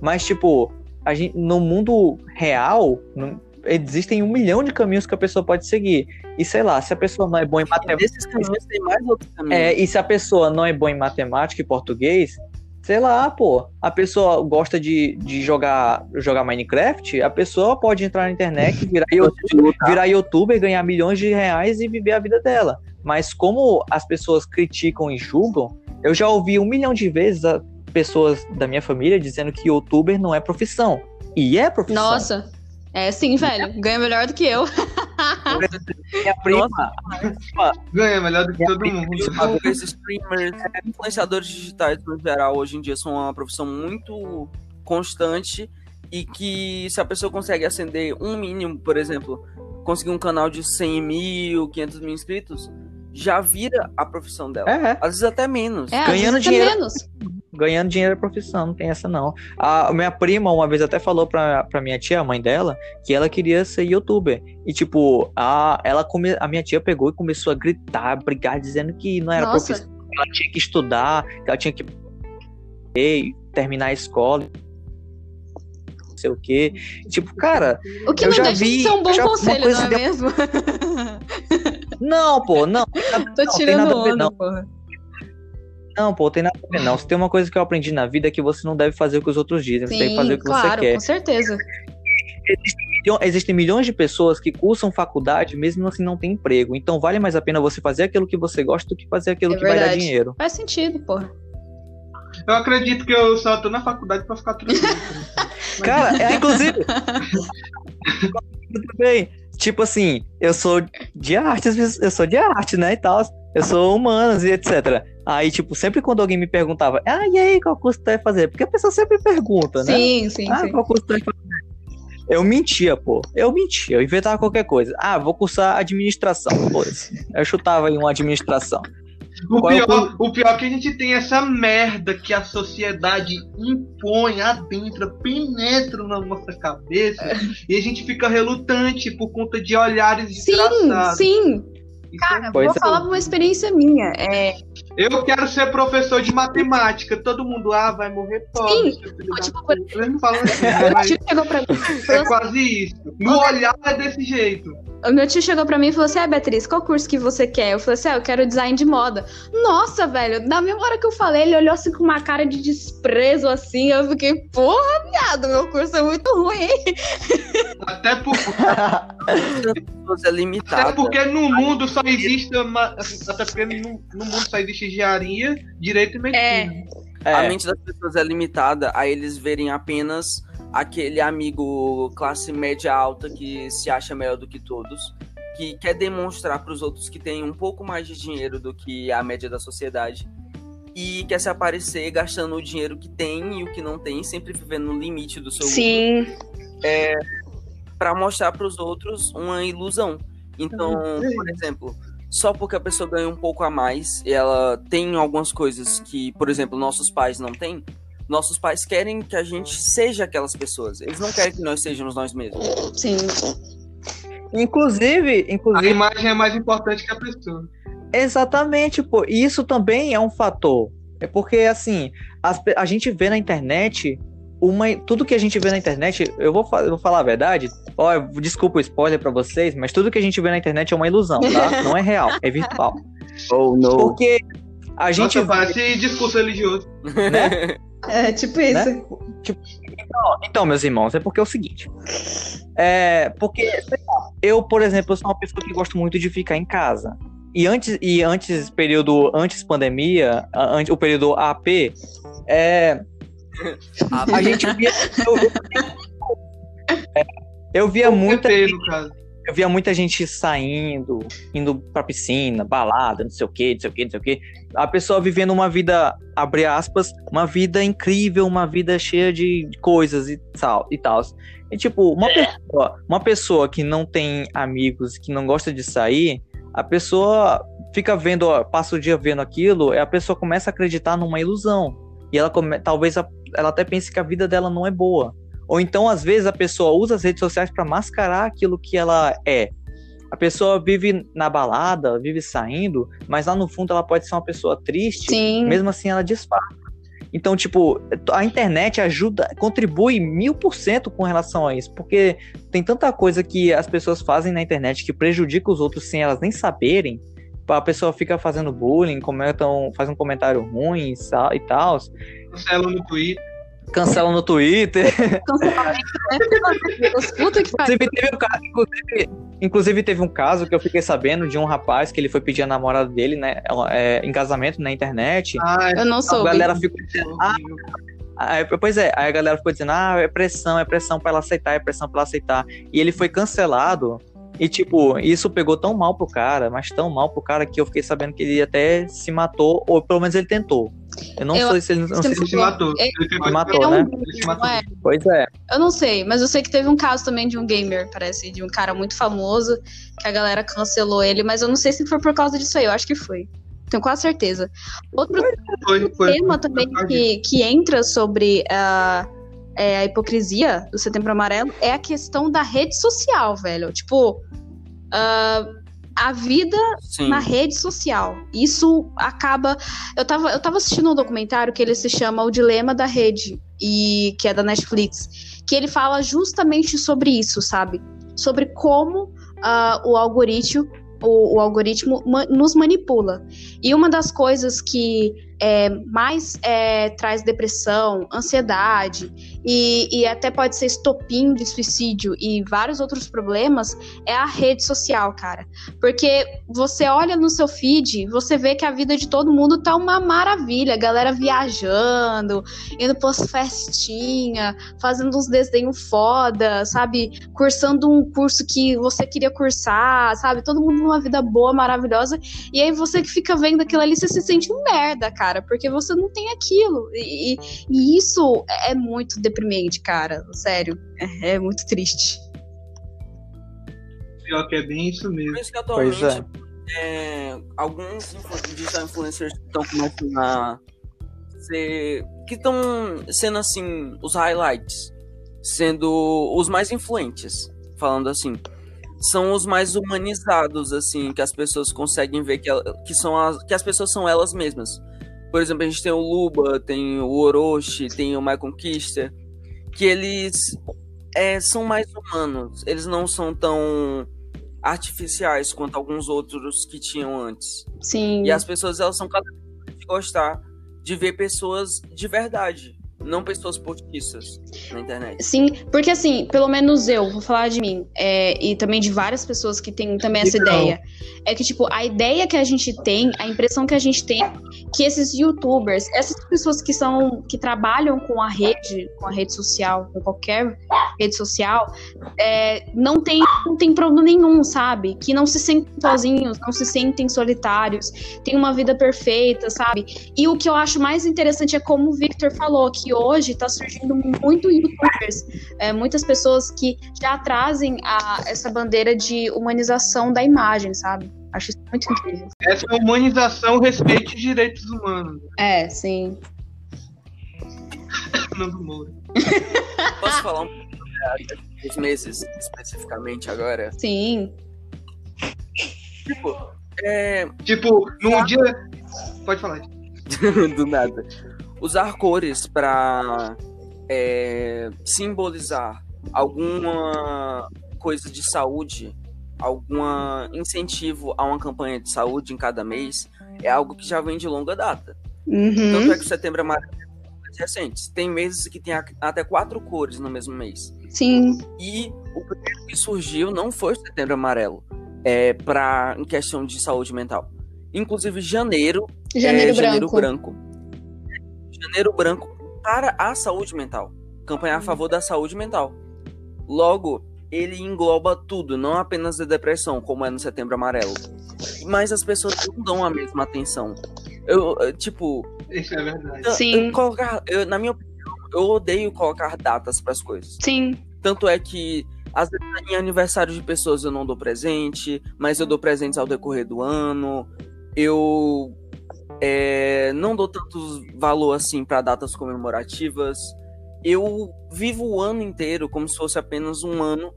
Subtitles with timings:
[0.00, 0.72] Mas, tipo,
[1.04, 5.66] a gente, no mundo real, no, existem um milhão de caminhos que a pessoa pode
[5.66, 6.06] seguir.
[6.38, 7.96] E sei lá, se a pessoa não é boa em matemática.
[7.96, 9.58] Desses caminhos tem mais outros caminhos.
[9.58, 12.36] É, e se a pessoa não é boa em matemática e português,
[12.84, 18.24] sei lá, pô, a pessoa gosta de, de jogar, jogar Minecraft, a pessoa pode entrar
[18.24, 22.78] na internet, virar, YouTube, virar youtuber, ganhar milhões de reais e viver a vida dela.
[23.02, 27.42] Mas como as pessoas criticam e julgam, eu já ouvi um milhão de vezes
[27.90, 31.00] pessoas da minha família dizendo que youtuber não é profissão.
[31.34, 32.02] E é profissão.
[32.02, 32.52] Nossa,
[32.94, 33.72] é sim, velho.
[33.80, 34.64] Ganha melhor do que eu.
[36.14, 36.68] minha prima.
[37.92, 39.14] Ganha melhor do que todo mundo.
[39.14, 44.48] Youtubers, streamers, influenciadores digitais no geral, hoje em dia são uma profissão muito
[44.84, 45.68] constante
[46.12, 49.44] e que se a pessoa consegue acender um mínimo, por exemplo,
[49.82, 52.70] conseguir um canal de 100 mil, 500 mil inscritos,
[53.14, 54.68] já vira a profissão dela.
[54.70, 54.98] É.
[55.00, 55.92] Às vezes até menos.
[55.92, 56.68] É, Ganhando dinheiro.
[56.70, 56.94] menos.
[57.56, 59.32] ganhando dinheiro é profissão, não tem essa não.
[59.56, 63.14] A minha prima uma vez até falou pra, pra minha tia, a mãe dela, que
[63.14, 64.42] ela queria ser youtuber.
[64.66, 68.92] E tipo, a, ela come, a minha tia pegou e começou a gritar, brigar, dizendo
[68.94, 69.66] que não era Nossa.
[69.72, 71.86] profissão, que ela tinha que estudar, que ela tinha que
[73.52, 74.48] terminar a escola.
[76.08, 76.72] Não sei o quê.
[77.04, 79.70] E, tipo, cara, O que Eu não já deixa vi- de ser um bom conselho,
[79.70, 80.28] não é de- mesmo?
[82.08, 82.84] não, pô, não.
[83.36, 84.32] Tô não, tirando nada a ver, onda, não.
[84.32, 84.68] porra.
[85.96, 86.98] Não, pô, tem nada a ver, não.
[86.98, 89.18] Se tem uma coisa que eu aprendi na vida é que você não deve fazer
[89.18, 90.94] o que os outros dizem, você tem que fazer Sim, o que claro, você quer.
[90.94, 91.58] com certeza.
[93.22, 96.74] Existem milhões de pessoas que cursam faculdade mesmo assim não tem emprego.
[96.74, 99.54] Então vale mais a pena você fazer aquilo que você gosta do que fazer aquilo
[99.54, 100.00] É que vai dar verdade.
[100.00, 100.34] dinheiro.
[100.38, 101.30] Faz sentido, porra.
[102.48, 104.82] Eu acredito que eu só tô na faculdade pra ficar tranquilo.
[105.84, 106.84] Cara, é, inclusive.
[108.72, 109.28] Tudo bem.
[109.56, 110.82] Tipo assim, eu sou
[111.14, 112.92] de artes, eu sou de arte, né?
[112.92, 113.22] E tal.
[113.54, 115.04] Eu sou humanas e etc.
[115.24, 118.48] Aí, tipo, sempre quando alguém me perguntava, ah, e aí, qual curso tu vai fazer?
[118.48, 119.94] Porque a pessoa sempre pergunta, né?
[119.96, 120.72] Sim, sim, Ah, sim.
[120.72, 121.38] qual curso tu vai fazer?
[122.28, 123.20] Eu mentia, pô.
[123.34, 124.94] Eu mentia, eu inventava qualquer coisa.
[124.98, 126.52] Ah, vou cursar administração.
[126.70, 127.26] Foda-se.
[127.34, 128.82] Eu chutava em uma administração.
[129.50, 132.32] O Qual é o pior, o pior é que a gente tem essa merda que
[132.32, 137.24] a sociedade impõe, adentra, penetra na nossa cabeça
[137.68, 141.18] e a gente fica relutante por conta de olhares Sim, desgraçados.
[141.18, 141.64] sim.
[141.74, 141.83] É
[142.18, 142.80] Cara, Pois vou é.
[142.80, 144.12] falar uma experiência minha.
[144.16, 144.54] É,
[144.96, 147.16] Eu quero ser professor de matemática.
[147.16, 148.92] Todo mundo, ah, vai morrer pobre.
[148.92, 149.00] Sim,
[149.42, 149.72] tipo.
[149.72, 151.66] Eles não assim, meu mas tio chegou pra mim.
[151.70, 152.94] e falou é assim- quase isso.
[153.18, 154.70] No olhar é desse jeito.
[155.06, 157.46] O meu tio chegou pra mim e falou assim: Ah, Beatriz, qual curso que você
[157.46, 157.72] quer?
[157.72, 159.26] Eu falei assim: Ah, eu quero design de moda.
[159.52, 162.62] Nossa, velho, na mesma hora que eu falei, ele olhou assim com uma cara de
[162.62, 163.90] desprezo, assim.
[163.90, 166.84] Eu fiquei, porra, viado, meu curso é muito ruim, hein?
[167.86, 168.34] Até, por,
[169.26, 170.92] pessoas é até limitada.
[170.94, 172.56] porque no mundo só existe.
[172.56, 172.96] uma-
[173.28, 176.84] até porque no, no mundo só existe engenharia, direito e medicina.
[177.24, 180.42] A É, mente das pessoas é limitada a eles verem apenas
[180.72, 185.14] aquele amigo classe média alta que se acha melhor do que todos,
[185.56, 189.10] que quer demonstrar para os outros que tem um pouco mais de dinheiro do que
[189.10, 190.28] a média da sociedade
[190.94, 194.52] e quer se aparecer gastando o dinheiro que tem e o que não tem, sempre
[194.52, 196.26] vivendo no limite do seu Sim.
[197.98, 200.18] para mostrar para os outros uma ilusão.
[200.58, 200.92] Então,
[201.34, 201.96] por exemplo,
[202.30, 206.32] só porque a pessoa ganha um pouco a mais e ela tem algumas coisas que,
[206.32, 207.84] por exemplo, nossos pais não têm,
[208.28, 211.00] nossos pais querem que a gente seja aquelas pessoas.
[211.00, 212.64] Eles não querem que nós sejamos nós mesmos.
[213.00, 213.16] Sim.
[214.52, 217.68] inclusive, A inclusive, imagem é mais importante que a pessoa.
[218.12, 219.24] exatamente, pô.
[219.28, 220.90] E isso também é um fator.
[221.20, 222.10] É porque, assim,
[222.42, 224.18] as pe- a gente vê na internet
[224.60, 227.68] uma, tudo que a gente vê na internet, eu vou, eu vou falar a verdade.
[227.96, 230.96] Ó, desculpa o spoiler pra vocês, mas tudo que a gente vê na internet é
[230.96, 231.82] uma ilusão, tá?
[231.82, 232.94] Não é real, é virtual.
[233.50, 233.96] Oh, no.
[233.96, 234.38] Porque
[234.96, 236.88] a gente Nossa, parece discurso religioso.
[237.04, 237.76] né?
[238.08, 238.90] É, tipo isso.
[238.90, 239.02] Né?
[239.42, 241.90] Tipo, então, então, meus irmãos, é porque é o seguinte.
[242.76, 243.70] É, porque,
[244.42, 247.16] eu, por exemplo, sou uma pessoa que gosto muito de ficar em casa.
[247.54, 251.94] E antes, e antes período antes pandemia, antes, o período AP,
[252.48, 253.00] é,
[254.32, 254.90] a gente via,
[255.26, 255.36] eu,
[257.16, 257.24] é,
[257.74, 258.48] eu via muita
[259.46, 261.18] eu via muita gente saindo,
[261.52, 264.22] indo pra piscina, balada, não sei o que, não sei o que, não sei o
[264.22, 264.40] que.
[264.74, 270.30] A pessoa vivendo uma vida, abre aspas, uma vida incrível, uma vida cheia de coisas
[270.30, 270.88] e tal.
[270.90, 271.20] E, tal.
[271.70, 276.42] e tipo, uma, pessoa, uma pessoa que não tem amigos, que não gosta de sair,
[276.72, 277.62] a pessoa
[277.94, 281.38] fica vendo, ó, passa o dia vendo aquilo, e a pessoa começa a acreditar numa
[281.38, 282.03] ilusão.
[282.34, 285.32] E ela come, talvez a- ela até pense que a vida dela não é boa.
[285.68, 289.32] Ou então, às vezes, a pessoa usa as redes sociais para mascarar aquilo que ela
[289.46, 289.70] é.
[290.32, 294.42] a pessoa vive na balada, vive saindo, mas lá no fundo ela pode ser uma
[294.42, 295.64] pessoa triste, Sim.
[295.64, 296.74] mesmo assim ela disfarça.
[297.32, 298.00] Então, tipo,
[298.32, 302.36] a internet ajuda, contribui mil por cento com relação a isso, porque
[302.68, 306.40] tem tanta coisa que as pessoas fazem na internet que prejudica os outros sem elas
[306.40, 307.20] nem saberem.
[307.68, 311.14] A pessoa fica fazendo bullying, comentam, faz um comentário ruim
[311.52, 311.98] e tal,
[312.50, 313.42] Cancela no Twitter.
[313.92, 315.06] cancela no Twitter.
[315.46, 315.98] Cancelamento,
[316.30, 316.38] né?
[317.00, 317.98] Deus, Puta que pariu.
[319.60, 322.62] Inclusive teve, um caso, que eu fiquei sabendo de um rapaz que ele foi pedir
[322.62, 325.56] a namorada dele, né, é, em casamento na internet.
[325.62, 326.44] Ah, Eu não A soube.
[326.44, 327.54] galera ficou dizendo, ah,
[328.36, 331.38] Aí, pois é, aí a galera ficou dizendo, ah, é pressão, é pressão pra ela
[331.38, 332.64] aceitar, é pressão pra ela aceitar.
[332.92, 334.18] E ele foi cancelado.
[334.58, 337.86] E, tipo, isso pegou tão mal pro cara, mas tão mal pro cara que eu
[337.86, 340.92] fiquei sabendo que ele até se matou, ou pelo menos ele tentou.
[341.38, 342.00] Eu não Eu- sei se ele.
[342.06, 342.46] Não sei Ele se...
[342.46, 342.92] se matou.
[342.98, 343.98] É- Ele ficou Se matou, É um né?
[344.12, 344.64] Ele se gamer, matou.
[344.66, 344.82] não é?
[345.02, 345.46] Pois é.
[345.72, 348.50] Eu não sei, mas eu sei que teve um caso também de um gamer, parece,
[348.50, 349.76] de um cara muito famoso,
[350.20, 352.84] que a galera cancelou ele, mas eu não sei se foi por causa disso aí,
[352.84, 353.48] eu acho que foi.
[353.90, 354.68] Tenho quase certeza.
[355.12, 355.40] Outro
[355.84, 356.32] Foi, foi.
[356.32, 359.24] tema também que, que entra sobre a,
[359.76, 363.92] é, a hipocrisia do Setembro Amarelo é a questão da rede social, velho.
[363.92, 364.40] Tipo,
[365.12, 365.66] ah,
[366.16, 367.28] a vida Sim.
[367.28, 368.36] na rede social.
[368.52, 369.76] Isso acaba.
[370.16, 373.60] Eu tava, eu tava assistindo um documentário que ele se chama O Dilema da Rede,
[373.80, 378.00] e que é da Netflix, que ele fala justamente sobre isso, sabe?
[378.36, 380.88] Sobre como ah, o algoritmo.
[381.22, 383.42] O, o algoritmo ma- nos manipula.
[383.82, 389.32] E uma das coisas que é, mais é, traz depressão, ansiedade
[389.64, 393.96] e, e até pode ser estopim de suicídio e vários outros problemas
[394.26, 395.66] é a rede social, cara.
[396.00, 399.96] Porque você olha no seu feed, você vê que a vida de todo mundo tá
[399.96, 400.96] uma maravilha.
[400.96, 402.62] Galera viajando,
[402.98, 407.30] indo pras festinha, fazendo uns desenhos foda, sabe?
[407.52, 410.62] Cursando um curso que você queria cursar, sabe?
[410.62, 412.38] Todo mundo numa vida boa, maravilhosa.
[412.72, 415.88] E aí você que fica vendo aquilo ali, você se sente um merda, cara, porque
[415.90, 417.10] você não tem aquilo.
[417.14, 420.44] E, e- isso é muito deprimente, cara.
[420.52, 420.98] Sério.
[421.18, 422.38] É, é muito triste.
[424.42, 425.52] Pior que é bem isso mesmo.
[425.52, 426.50] Por isso que Pois atualmente
[426.90, 427.52] é.
[427.52, 428.36] é, alguns
[428.74, 430.78] digital influencers estão começando a
[431.60, 432.24] ser.
[432.46, 432.74] que estão
[433.30, 435.10] sendo assim, os highlights,
[435.62, 438.54] sendo os mais influentes, falando assim.
[439.30, 442.68] São os mais humanizados, assim, que as pessoas conseguem ver que,
[443.06, 445.00] que, são as, que as pessoas são elas mesmas.
[445.50, 449.32] Por exemplo, a gente tem o Luba, tem o Orochi, tem o My Conquista,
[449.94, 450.56] que eles
[451.34, 452.82] é, são mais humanos.
[452.86, 454.26] Eles não são tão
[454.82, 457.86] artificiais quanto alguns outros que tinham antes.
[458.02, 458.44] Sim.
[458.44, 460.60] E as pessoas elas são cada vez mais de gostar
[461.02, 462.93] de ver pessoas de verdade,
[463.24, 464.60] não pessoas postiças
[464.92, 465.42] na internet.
[465.42, 469.44] Sim, porque assim, pelo menos eu, vou falar de mim, é, e também de várias
[469.44, 470.82] pessoas que têm também essa Então.
[470.82, 471.00] ideia.
[471.46, 474.42] É que, tipo, a ideia que a gente tem, a impressão que a gente tem,
[474.94, 479.52] que esses youtubers, essas pessoas que são, que trabalham com a rede, com a rede
[479.52, 480.78] social, com qualquer
[481.20, 481.92] rede social,
[482.40, 485.16] é, não, tem, não tem problema nenhum, sabe?
[485.16, 488.10] Que não se sentem sozinhos, não se sentem solitários,
[488.42, 490.06] têm uma vida perfeita, sabe?
[490.36, 493.68] E o que eu acho mais interessante é como o Victor falou, que hoje tá
[493.68, 495.46] surgindo muito youtubers,
[495.78, 501.30] é, muitas pessoas que já trazem a, essa bandeira de humanização da imagem, sabe?
[501.52, 502.48] Acho isso muito incrível.
[502.62, 505.40] Essa humanização, respeito e direitos humanos.
[505.58, 506.36] É, sim.
[508.58, 509.12] Nando Moura.
[510.20, 513.90] Posso falar um pouco sobre os meses especificamente agora?
[513.98, 514.52] Sim.
[516.24, 518.88] Tipo, é, Tipo, num dia.
[519.44, 519.80] Pode falar.
[520.76, 521.24] do nada.
[521.84, 523.54] Usar cores para
[525.04, 527.68] simbolizar alguma
[527.98, 529.14] coisa de saúde,
[529.60, 530.00] algum
[530.54, 533.28] incentivo a uma campanha de saúde em cada mês,
[533.62, 535.14] é algo que já vem de longa data.
[535.44, 536.12] Tanto Uhum.
[536.12, 538.10] é que o setembro amarelo é mais recente.
[538.14, 540.90] Tem meses que tem até quatro cores no mesmo mês.
[541.10, 541.58] Sim.
[541.78, 544.82] E o primeiro que surgiu não foi o setembro amarelo,
[545.22, 547.50] é para em questão de saúde mental.
[547.92, 549.06] Inclusive janeiro
[549.36, 550.56] Janeiro, é, Janeiro branco.
[551.94, 552.12] Branco.
[552.12, 554.12] Janeiro Branco para a saúde mental.
[554.46, 555.92] Campanha a favor da saúde mental.
[556.68, 561.14] Logo, ele engloba tudo, não apenas a depressão, como é no Setembro Amarelo.
[561.86, 563.94] Mas as pessoas não dão a mesma atenção.
[564.46, 566.42] Eu, eu, tipo, Isso é verdade.
[566.44, 566.86] eu- Sim.
[566.86, 570.58] eu colocar, eu- na minha opinião, eu odeio colocar datas para as coisas.
[570.60, 570.94] Sim.
[571.22, 575.64] Tanto é que, às vezes, em aniversário de pessoas eu não dou presente, mas eu
[575.66, 577.48] dou presentes ao decorrer do ano.
[577.96, 578.76] Eu
[579.40, 583.38] é, não dou tanto valor assim para datas comemorativas.
[584.02, 587.32] Eu vivo o ano inteiro como se fosse apenas um ano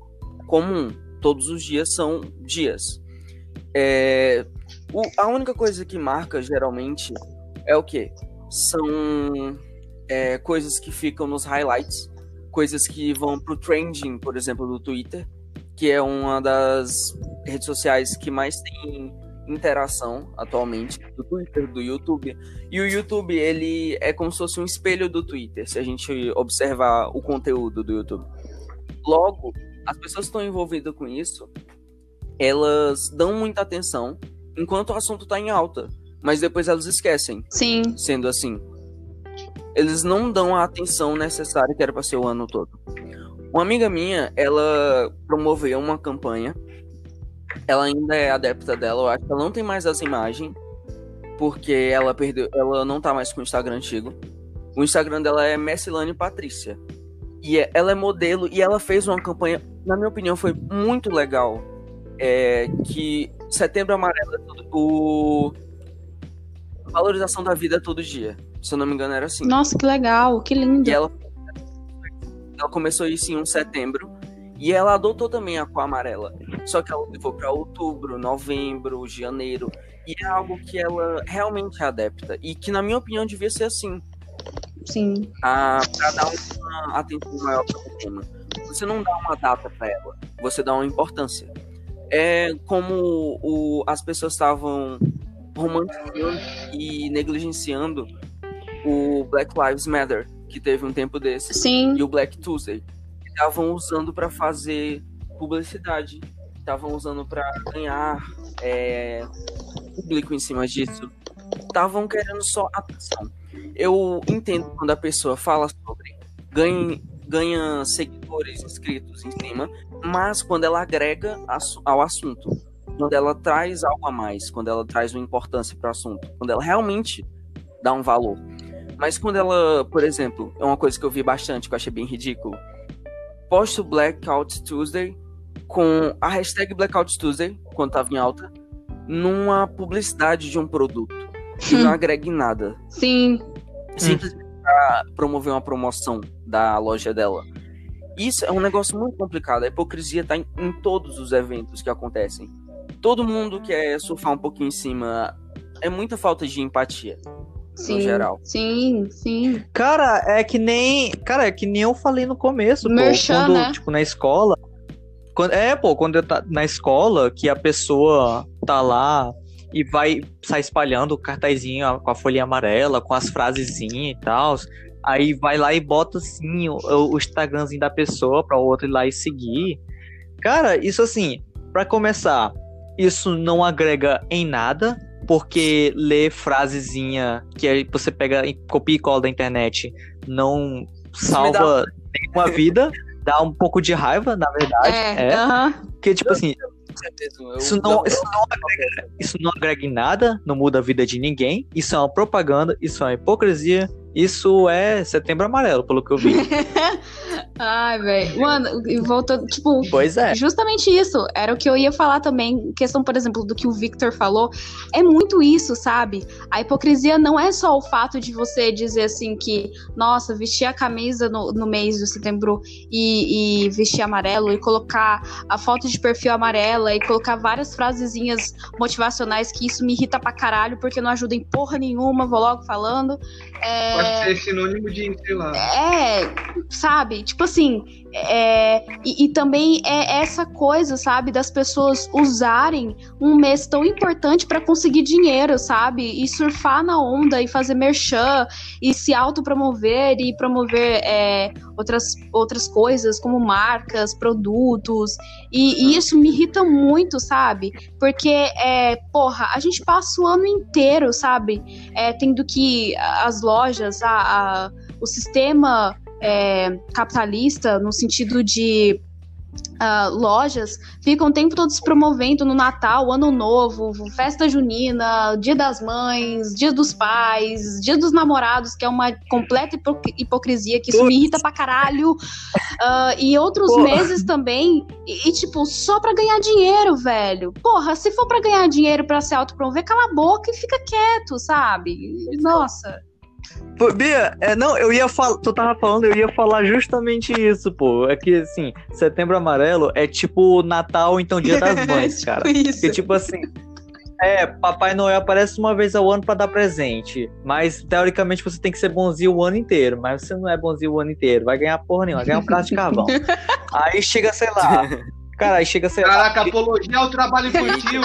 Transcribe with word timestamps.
comum. 0.48 0.90
todos 1.22 1.50
os 1.50 1.64
dias 1.64 1.94
são 1.94 2.22
dias. 2.42 3.02
É, 3.74 4.46
o, 4.94 5.02
a 5.18 5.28
única 5.28 5.54
coisa 5.54 5.86
que 5.86 5.98
marca 5.98 6.42
geralmente 6.42 7.14
é 7.66 7.76
o 7.76 7.84
que? 7.84 8.12
São 8.50 9.58
é, 10.08 10.38
coisas 10.38 10.80
que 10.80 10.92
ficam 10.92 11.28
nos 11.28 11.44
highlights, 11.44 12.10
coisas 12.52 12.88
que 12.88 13.14
vão 13.14 13.40
pro 13.40 13.58
trending, 13.58 14.18
por 14.18 14.38
exemplo, 14.38 14.66
do 14.68 14.80
Twitter, 14.80 15.28
que 15.76 15.92
é 15.92 16.02
uma 16.02 16.42
das 16.42 17.18
redes 17.46 17.66
sociais 17.66 18.16
que 18.16 18.32
mais 18.32 18.60
tem 18.62 19.14
interação 19.48 20.34
atualmente 20.38 21.00
do 21.16 21.24
Twitter, 21.24 21.72
do 21.72 21.82
YouTube. 21.82 22.38
E 22.72 22.80
o 22.80 22.88
YouTube, 22.88 23.36
ele 23.36 23.98
é 24.02 24.12
como 24.14 24.32
se 24.32 24.38
fosse 24.40 24.60
um 24.60 24.66
espelho 24.66 25.10
do 25.10 25.24
Twitter, 25.24 25.68
se 25.70 25.80
a 25.80 25.84
gente 25.84 26.32
observar 26.36 27.10
o 27.10 27.22
conteúdo 27.22 27.84
do 27.84 27.94
YouTube. 27.94 28.26
Logo, 29.06 29.54
as 29.86 29.98
pessoas 29.98 30.26
que 30.26 30.30
estão 30.30 30.44
envolvidas 30.44 30.94
com 30.94 31.08
isso, 31.08 31.50
elas 32.40 33.10
dão 33.10 33.34
muita 33.34 33.62
atenção 33.62 34.18
enquanto 34.58 34.90
o 34.90 34.96
assunto 34.96 35.24
está 35.24 35.40
em 35.40 35.50
alta, 35.50 35.88
mas 36.22 36.42
depois 36.42 36.68
elas 36.68 36.86
esquecem. 36.86 37.44
Sim. 37.50 37.98
Sendo 37.98 38.28
assim, 38.28 38.60
eles 39.76 40.04
não 40.04 40.32
dão 40.32 40.56
a 40.56 40.64
atenção 40.64 41.16
necessária 41.16 41.74
que 41.76 41.84
era 41.84 41.94
para 41.94 42.04
ser 42.04 42.18
o 42.18 42.28
ano 42.28 42.48
todo. 42.48 42.72
Uma 43.54 43.62
amiga 43.62 43.90
minha, 43.90 44.32
ela 44.36 45.14
promoveu 45.26 45.80
uma 45.80 45.98
campanha 45.98 46.56
ela 47.68 47.86
ainda 47.86 48.16
é 48.16 48.32
adepta 48.32 48.76
dela, 48.76 49.04
eu 49.04 49.08
acho 49.08 49.26
que 49.26 49.32
ela 49.32 49.44
não 49.44 49.52
tem 49.52 49.64
mais 49.64 49.86
essa 49.86 50.04
imagem, 50.04 50.54
porque 51.38 51.74
ela 51.74 52.14
perdeu, 52.14 52.50
ela 52.54 52.84
não 52.84 53.00
tá 53.00 53.14
mais 53.14 53.32
com 53.32 53.40
o 53.40 53.44
Instagram 53.44 53.76
antigo. 53.76 54.14
O 54.76 54.84
Instagram 54.84 55.22
dela 55.22 55.46
é 55.46 55.58
Messilane 55.58 56.14
Patrícia. 56.14 56.78
E 57.42 57.58
é, 57.60 57.70
ela 57.74 57.92
é 57.92 57.96
modelo 57.96 58.48
e 58.52 58.62
ela 58.62 58.80
fez 58.80 59.08
uma 59.08 59.22
campanha, 59.22 59.62
na 59.86 59.96
minha 59.96 60.10
opinião, 60.10 60.36
foi 60.36 60.54
muito 60.54 61.10
legal. 61.10 61.64
É, 62.20 62.68
que 62.84 63.32
Setembro 63.50 63.94
Amarelo 63.94 64.36
é 64.36 64.40
tudo, 64.40 64.68
o 64.72 65.54
valorização 66.92 67.44
da 67.44 67.54
vida 67.54 67.82
todo 67.82 68.02
dia. 68.02 68.36
Se 68.62 68.74
eu 68.74 68.78
não 68.78 68.86
me 68.86 68.94
engano, 68.94 69.14
era 69.14 69.28
assim. 69.28 69.46
Nossa, 69.46 69.78
que 69.78 69.86
legal, 69.86 70.42
que 70.42 70.54
lindo. 70.54 70.90
E 70.90 70.92
ela, 70.92 71.12
ela 72.60 72.70
começou 72.70 73.08
isso 73.08 73.32
em 73.32 73.38
um 73.38 73.46
setembro. 73.46 74.10
E 74.60 74.74
ela 74.74 74.94
adotou 74.94 75.30
também 75.30 75.60
a 75.60 75.66
cor 75.66 75.84
amarela. 75.84 76.34
Só 76.66 76.82
que 76.82 76.92
ela 76.92 77.08
levou 77.10 77.34
para 77.34 77.52
outubro, 77.52 78.18
novembro, 78.18 79.08
janeiro. 79.08 79.72
E 80.08 80.14
é 80.24 80.28
algo 80.28 80.58
que 80.60 80.80
ela 80.80 81.24
realmente 81.28 81.82
é 81.82 81.86
adepta. 81.86 82.38
E 82.42 82.56
que, 82.56 82.72
na 82.72 82.82
minha 82.82 82.98
opinião, 82.98 83.26
devia 83.26 83.50
ser 83.50 83.66
assim. 83.66 84.02
Sim. 84.86 85.32
Ah, 85.44 85.80
para 85.98 86.12
dar 86.12 86.26
uma 86.26 86.98
atenção 86.98 87.38
maior 87.44 87.66
para 87.66 87.78
o 87.78 87.98
tema. 87.98 88.22
Você 88.68 88.86
não 88.86 89.04
dá 89.04 89.16
uma 89.18 89.36
data 89.36 89.70
para 89.70 89.92
ela, 89.92 90.18
você 90.42 90.64
dá 90.64 90.74
uma 90.74 90.86
importância. 90.86 91.52
É 92.10 92.54
como 92.66 93.40
o, 93.44 93.84
as 93.86 94.02
pessoas 94.02 94.34
estavam 94.34 94.98
romantizando 95.56 96.40
e 96.74 97.10
negligenciando 97.10 98.08
o 98.86 99.26
Black 99.26 99.54
Lives 99.60 99.86
Matter, 99.88 100.28
que 100.48 100.60
teve 100.60 100.86
um 100.86 100.94
tempo 100.94 101.20
desse. 101.20 101.54
Sim. 101.54 101.96
E 101.98 102.04
o 102.04 102.08
Black 102.08 102.38
Tuesday 102.38 102.82
estavam 103.38 103.72
usando 103.72 104.12
para 104.12 104.32
fazer 104.32 105.04
publicidade, 105.38 106.20
estavam 106.58 106.96
usando 106.96 107.24
para 107.24 107.44
ganhar 107.72 108.18
é, 108.64 109.24
público 109.96 110.34
em 110.34 110.40
cima 110.40 110.66
disso, 110.68 111.12
estavam 111.62 112.08
querendo 112.08 112.44
só 112.44 112.68
atenção. 112.74 113.30
Eu 113.76 114.20
entendo 114.28 114.72
quando 114.72 114.90
a 114.90 114.98
pessoa 114.98 115.38
fala 115.38 115.70
sobre 115.70 116.16
ganha, 116.50 117.00
ganha 117.28 117.86
seguidores 117.86 118.64
inscritos 118.64 119.24
em 119.24 119.30
cima, 119.32 119.70
mas 120.04 120.42
quando 120.42 120.64
ela 120.64 120.82
agrega 120.82 121.40
ao 121.86 122.02
assunto, 122.02 122.50
quando 122.98 123.14
ela 123.14 123.36
traz 123.36 123.84
algo 123.84 124.08
a 124.08 124.12
mais, 124.12 124.50
quando 124.50 124.70
ela 124.70 124.84
traz 124.84 125.14
uma 125.14 125.24
importância 125.24 125.78
para 125.78 125.90
o 125.90 125.92
assunto, 125.92 126.28
quando 126.40 126.50
ela 126.50 126.64
realmente 126.64 127.24
dá 127.84 127.94
um 127.94 128.02
valor. 128.02 128.36
Mas 128.98 129.20
quando 129.20 129.36
ela, 129.36 129.86
por 129.86 130.04
exemplo, 130.04 130.52
é 130.60 130.66
uma 130.66 130.76
coisa 130.76 131.00
que 131.00 131.06
eu 131.06 131.12
vi 131.12 131.22
bastante, 131.22 131.70
que 131.70 131.76
eu 131.76 131.76
achei 131.76 131.94
bem 131.94 132.06
ridículo, 132.06 132.58
posto 133.50 133.84
Blackout 133.84 134.64
Tuesday 134.64 135.16
com 135.68 136.16
a 136.22 136.30
hashtag 136.30 136.74
Blackout 136.74 137.18
Tuesday, 137.18 137.60
quando 137.76 137.92
tava 137.92 138.14
em 138.14 138.18
alta, 138.18 138.52
numa 139.08 139.68
publicidade 139.68 140.50
de 140.50 140.58
um 140.58 140.68
produto 140.68 141.16
que 141.60 141.76
não 141.76 141.92
agrega 141.92 142.28
em 142.28 142.32
nada. 142.32 142.76
Sim. 142.90 143.42
Simplesmente 143.98 144.46
pra 144.62 145.04
promover 145.16 145.54
uma 145.54 145.62
promoção 145.62 146.22
da 146.46 146.78
loja 146.78 147.14
dela. 147.14 147.44
Isso 148.18 148.46
é 148.46 148.52
um 148.52 148.60
negócio 148.60 148.98
muito 148.98 149.18
complicado. 149.18 149.64
A 149.64 149.68
hipocrisia 149.68 150.24
tá 150.24 150.36
em, 150.36 150.46
em 150.58 150.72
todos 150.82 151.20
os 151.20 151.32
eventos 151.32 151.82
que 151.82 151.90
acontecem. 151.90 152.50
Todo 153.02 153.24
mundo 153.24 153.62
quer 153.62 154.00
surfar 154.00 154.34
um 154.34 154.38
pouquinho 154.38 154.68
em 154.68 154.72
cima. 154.72 155.38
É 155.82 155.90
muita 155.90 156.18
falta 156.18 156.48
de 156.48 156.62
empatia 156.62 157.18
sim, 157.78 157.96
no 157.96 158.02
geral. 158.02 158.40
Sim, 158.44 159.08
sim. 159.12 159.64
Cara, 159.74 160.24
é 160.28 160.44
que 160.44 160.58
nem. 160.60 161.12
Cara, 161.12 161.48
é 161.48 161.52
que 161.52 161.66
nem 161.66 161.84
eu 161.84 161.94
falei 161.94 162.26
no 162.26 162.36
começo, 162.36 162.90
Merchan, 162.90 163.42
pô. 163.42 163.46
Quando, 163.46 163.54
né? 163.54 163.72
tipo, 163.72 163.92
na 163.92 164.02
escola. 164.02 164.58
Quando, 165.34 165.54
é, 165.54 165.76
pô, 165.76 165.96
quando 165.96 166.16
eu 166.16 166.24
tá 166.24 166.44
na 166.50 166.66
escola, 166.66 167.30
que 167.30 167.48
a 167.48 167.56
pessoa 167.56 168.46
tá 168.66 168.82
lá 168.82 169.32
e 169.72 169.84
vai 169.84 170.22
sair 170.44 170.62
espalhando 170.62 171.14
o 171.14 171.18
cartazinho 171.18 172.00
com 172.00 172.10
a 172.10 172.16
folhinha 172.16 172.44
amarela, 172.44 173.02
com 173.02 173.14
as 173.14 173.30
frasezinhas 173.30 174.18
e 174.18 174.22
tal. 174.22 174.56
Aí 175.06 175.34
vai 175.34 175.58
lá 175.58 175.74
e 175.74 175.80
bota 175.80 176.18
assim 176.18 176.68
o, 176.70 176.78
o 176.84 177.18
Instagramzinho 177.18 177.80
da 177.80 177.90
pessoa 177.90 178.46
para 178.46 178.58
o 178.58 178.66
outro 178.66 178.88
ir 178.88 178.92
lá 178.92 179.06
e 179.06 179.12
seguir. 179.12 179.80
Cara, 180.42 180.78
isso 180.78 181.02
assim, 181.02 181.44
para 181.72 181.86
começar, 181.86 182.52
isso 182.98 183.36
não 183.38 183.64
agrega 183.64 184.22
em 184.30 184.46
nada, 184.46 184.98
porque 185.28 185.94
ler 185.96 186.32
frasezinha 186.32 187.46
que 187.56 187.68
aí 187.68 187.88
você 187.92 188.10
pega, 188.10 188.42
copia 188.70 188.96
e 188.96 189.00
cola 189.00 189.22
da 189.22 189.30
internet, 189.30 189.94
não 190.26 190.88
salva 191.14 191.86
nenhuma 192.16 192.50
vida, 192.50 192.90
dá 193.24 193.42
um 193.42 193.54
pouco 193.54 193.82
de 193.82 193.94
raiva, 193.94 194.36
na 194.36 194.50
verdade. 194.52 194.96
É, 194.96 195.30
É, 195.30 195.34
aham. 195.36 195.74
porque, 195.92 196.16
tipo 196.16 196.32
assim, 196.32 196.56
isso 197.58 197.80
não, 197.84 198.04
isso, 198.06 198.22
não 198.24 198.44
agrega, 198.50 199.10
isso 199.20 199.38
não 199.40 199.52
agrega 199.56 199.86
em 199.86 199.92
nada, 199.92 200.42
não 200.46 200.56
muda 200.56 200.80
a 200.80 200.82
vida 200.82 201.06
de 201.06 201.20
ninguém. 201.20 201.68
Isso 201.76 201.94
é 201.94 202.00
uma 202.00 202.10
propaganda, 202.10 202.78
isso 202.82 203.04
é 203.04 203.08
uma 203.08 203.14
hipocrisia. 203.14 203.90
Isso 204.18 204.68
é 204.68 205.04
setembro 205.04 205.46
amarelo, 205.46 205.84
pelo 205.84 206.04
que 206.04 206.12
eu 206.12 206.18
vi. 206.18 206.34
Ai, 207.60 208.00
velho. 208.00 208.42
Mano, 208.42 208.82
voltando, 209.04 209.46
tipo, 209.46 209.88
pois 209.92 210.18
é. 210.18 210.34
Justamente 210.34 210.90
isso, 210.90 211.28
era 211.36 211.54
o 211.54 211.58
que 211.58 211.70
eu 211.70 211.78
ia 211.78 211.92
falar 211.92 212.20
também, 212.20 212.72
questão, 212.76 213.04
por 213.04 213.16
exemplo, 213.16 213.46
do 213.46 213.54
que 213.54 213.68
o 213.68 213.72
Victor 213.72 214.12
falou, 214.12 214.50
é 214.92 215.04
muito 215.04 215.40
isso, 215.40 215.76
sabe? 215.76 216.26
A 216.50 216.62
hipocrisia 216.62 217.20
não 217.20 217.40
é 217.40 217.52
só 217.52 217.78
o 217.78 217.82
fato 217.82 218.20
de 218.20 218.34
você 218.34 218.72
dizer 218.72 219.04
assim 219.04 219.36
que, 219.36 219.72
nossa, 219.96 220.36
vestir 220.36 220.66
a 220.66 220.74
camisa 220.74 221.30
no, 221.30 221.52
no 221.54 221.68
mês 221.68 221.98
de 221.98 222.08
setembro 222.08 222.60
e, 222.92 223.66
e 223.66 223.70
vestir 223.70 224.02
amarelo 224.02 224.52
e 224.52 224.58
colocar 224.58 225.22
a 225.48 225.60
foto 225.60 225.88
de 225.88 226.00
perfil 226.00 226.34
amarela 226.34 226.96
e 226.96 227.00
colocar 227.00 227.36
várias 227.36 227.76
frasezinhas 227.76 228.56
motivacionais 228.80 229.52
que 229.52 229.68
isso 229.68 229.86
me 229.86 229.94
irrita 229.94 230.20
pra 230.20 230.32
caralho 230.32 230.80
porque 230.80 231.00
não 231.00 231.12
ajuda 231.12 231.36
em 231.36 231.44
porra 231.44 231.78
nenhuma, 231.78 232.26
vou 232.26 232.40
logo 232.40 232.64
falando. 232.64 233.20
É... 233.62 234.07
Pode 234.08 234.24
ser 234.24 234.36
sinônimo 234.38 234.90
de, 234.90 235.16
sei 235.26 235.36
lá. 235.36 235.52
É, 235.56 236.34
sabe? 236.70 237.24
Tipo 237.24 237.44
assim, 237.44 238.07
é, 238.14 238.86
e, 239.06 239.26
e, 239.26 239.30
também 239.30 239.82
é 239.86 240.22
essa 240.22 240.46
coisa, 240.46 240.98
sabe, 240.98 241.32
das 241.32 241.52
pessoas 241.52 242.10
usarem 242.14 242.96
um 243.20 243.36
mês 243.36 243.68
tão 243.68 243.84
importante 243.86 244.46
para 244.46 244.62
conseguir 244.62 245.04
dinheiro, 245.04 245.58
sabe? 245.60 246.24
E 246.24 246.28
surfar 246.28 246.84
na 246.84 247.00
onda 247.00 247.42
e 247.42 247.48
fazer 247.48 247.76
merchan 247.76 248.48
e 248.82 248.94
se 248.94 249.14
autopromover 249.14 250.18
e 250.20 250.36
promover 250.36 251.02
é, 251.04 251.54
outras, 251.78 252.16
outras 252.32 252.68
coisas 252.68 253.20
como 253.20 253.40
marcas, 253.40 254.14
produtos. 254.14 255.18
E, 255.52 255.86
e, 255.86 255.98
isso 255.98 256.18
me 256.18 256.30
irrita 256.30 256.64
muito, 256.64 257.20
sabe? 257.20 257.72
Porque, 258.00 258.30
é, 258.30 258.96
porra, 259.12 259.50
a 259.54 259.60
gente 259.60 259.84
passa 259.84 260.22
o 260.22 260.28
ano 260.28 260.46
inteiro, 260.46 261.12
sabe? 261.12 261.62
É, 261.96 262.14
tendo 262.14 262.46
que 262.46 262.96
as 262.98 263.42
lojas, 263.42 264.02
a, 264.02 264.10
a 264.66 264.72
o 265.00 265.06
sistema 265.06 265.96
é, 266.22 266.78
capitalista, 266.94 267.80
no 267.80 267.92
sentido 267.92 268.44
de 268.44 269.00
uh, 269.82 270.16
lojas, 270.16 270.78
ficam 271.02 271.28
o 271.28 271.32
tempo 271.32 271.56
todo 271.56 271.70
se 271.70 271.82
promovendo 271.82 272.46
no 272.46 272.54
Natal, 272.54 273.12
Ano 273.12 273.32
Novo, 273.32 273.94
festa 274.12 274.50
junina, 274.50 275.36
Dia 275.36 275.56
das 275.56 275.82
Mães, 275.82 276.54
Dia 276.54 276.72
dos 276.72 276.94
Pais, 276.94 277.80
Dia 277.82 277.98
dos 277.98 278.12
Namorados, 278.12 278.76
que 278.76 278.86
é 278.86 278.90
uma 278.90 279.14
completa 279.30 279.76
hipo 279.76 280.00
hipocrisia, 280.18 280.82
que 280.82 280.92
isso 280.92 281.04
me 281.06 281.16
irrita 281.16 281.40
pra 281.40 281.52
caralho. 281.52 282.12
Uh, 282.12 283.20
e 283.20 283.38
outros 283.38 283.70
Porra. 283.72 283.84
meses 283.84 284.24
também, 284.24 284.86
e, 285.08 285.30
e, 285.30 285.32
tipo, 285.32 285.66
só 285.66 286.00
pra 286.00 286.14
ganhar 286.14 286.40
dinheiro, 286.40 286.96
velho. 286.96 287.52
Porra, 287.54 287.96
se 287.96 288.12
for 288.12 288.28
pra 288.28 288.40
ganhar 288.40 288.68
dinheiro 288.68 289.06
pra 289.06 289.22
se 289.22 289.34
autopromover, 289.34 289.84
cala 289.84 290.06
a 290.06 290.14
boca 290.14 290.52
e 290.52 290.56
fica 290.56 290.80
quieto, 290.86 291.40
sabe? 291.40 292.16
Nossa. 292.40 293.02
Pô, 293.78 293.94
Bia, 293.94 294.36
é, 294.42 294.56
não, 294.56 294.78
eu 294.78 294.92
ia 294.92 295.08
falar. 295.08 295.38
Tu 295.38 295.54
tava 295.54 295.80
falando, 295.80 296.06
eu 296.06 296.16
ia 296.16 296.32
falar 296.34 296.64
justamente 296.66 297.32
isso, 297.34 297.72
pô. 297.72 298.10
É 298.10 298.16
que, 298.16 298.36
assim, 298.36 298.74
setembro 298.92 299.38
amarelo 299.38 299.92
é 299.94 300.08
tipo 300.08 300.64
Natal, 300.64 301.20
então 301.20 301.40
Dia 301.40 301.60
das 301.60 301.86
Mães, 301.86 302.26
cara. 302.26 302.42
Tipo 302.42 302.70
isso. 302.70 302.82
Que, 302.82 302.90
tipo 302.90 303.14
assim. 303.14 303.42
É, 304.20 304.48
Papai 304.48 304.96
Noel 304.96 305.18
aparece 305.18 305.60
uma 305.60 305.76
vez 305.76 305.94
ao 305.96 306.12
ano 306.12 306.24
pra 306.24 306.34
dar 306.34 306.48
presente. 306.48 307.30
Mas, 307.46 307.84
teoricamente, 307.84 308.44
você 308.44 308.60
tem 308.60 308.72
que 308.72 308.80
ser 308.80 308.90
bonzinho 308.90 309.36
o 309.36 309.44
ano 309.44 309.58
inteiro. 309.58 310.00
Mas 310.02 310.24
você 310.24 310.36
não 310.36 310.50
é 310.50 310.58
bonzinho 310.58 310.94
o 310.94 311.00
ano 311.00 311.12
inteiro. 311.12 311.46
Vai 311.46 311.60
ganhar 311.60 311.78
porra 311.78 312.08
nenhuma, 312.08 312.22
vai 312.22 312.26
ganhar 312.26 312.40
um 312.40 312.46
prato 312.46 312.68
de 312.68 312.76
carvão. 312.76 313.06
aí 313.72 314.02
chega, 314.02 314.34
sei 314.34 314.50
lá. 314.50 314.90
Cara, 315.38 315.58
aí 315.58 315.66
chega, 315.68 315.88
sei 315.88 316.04
lá. 316.04 316.10
Caraca, 316.10 316.42
apologia 316.42 316.98
ao 316.98 317.12
trabalho 317.12 317.50
infantil. 317.50 318.02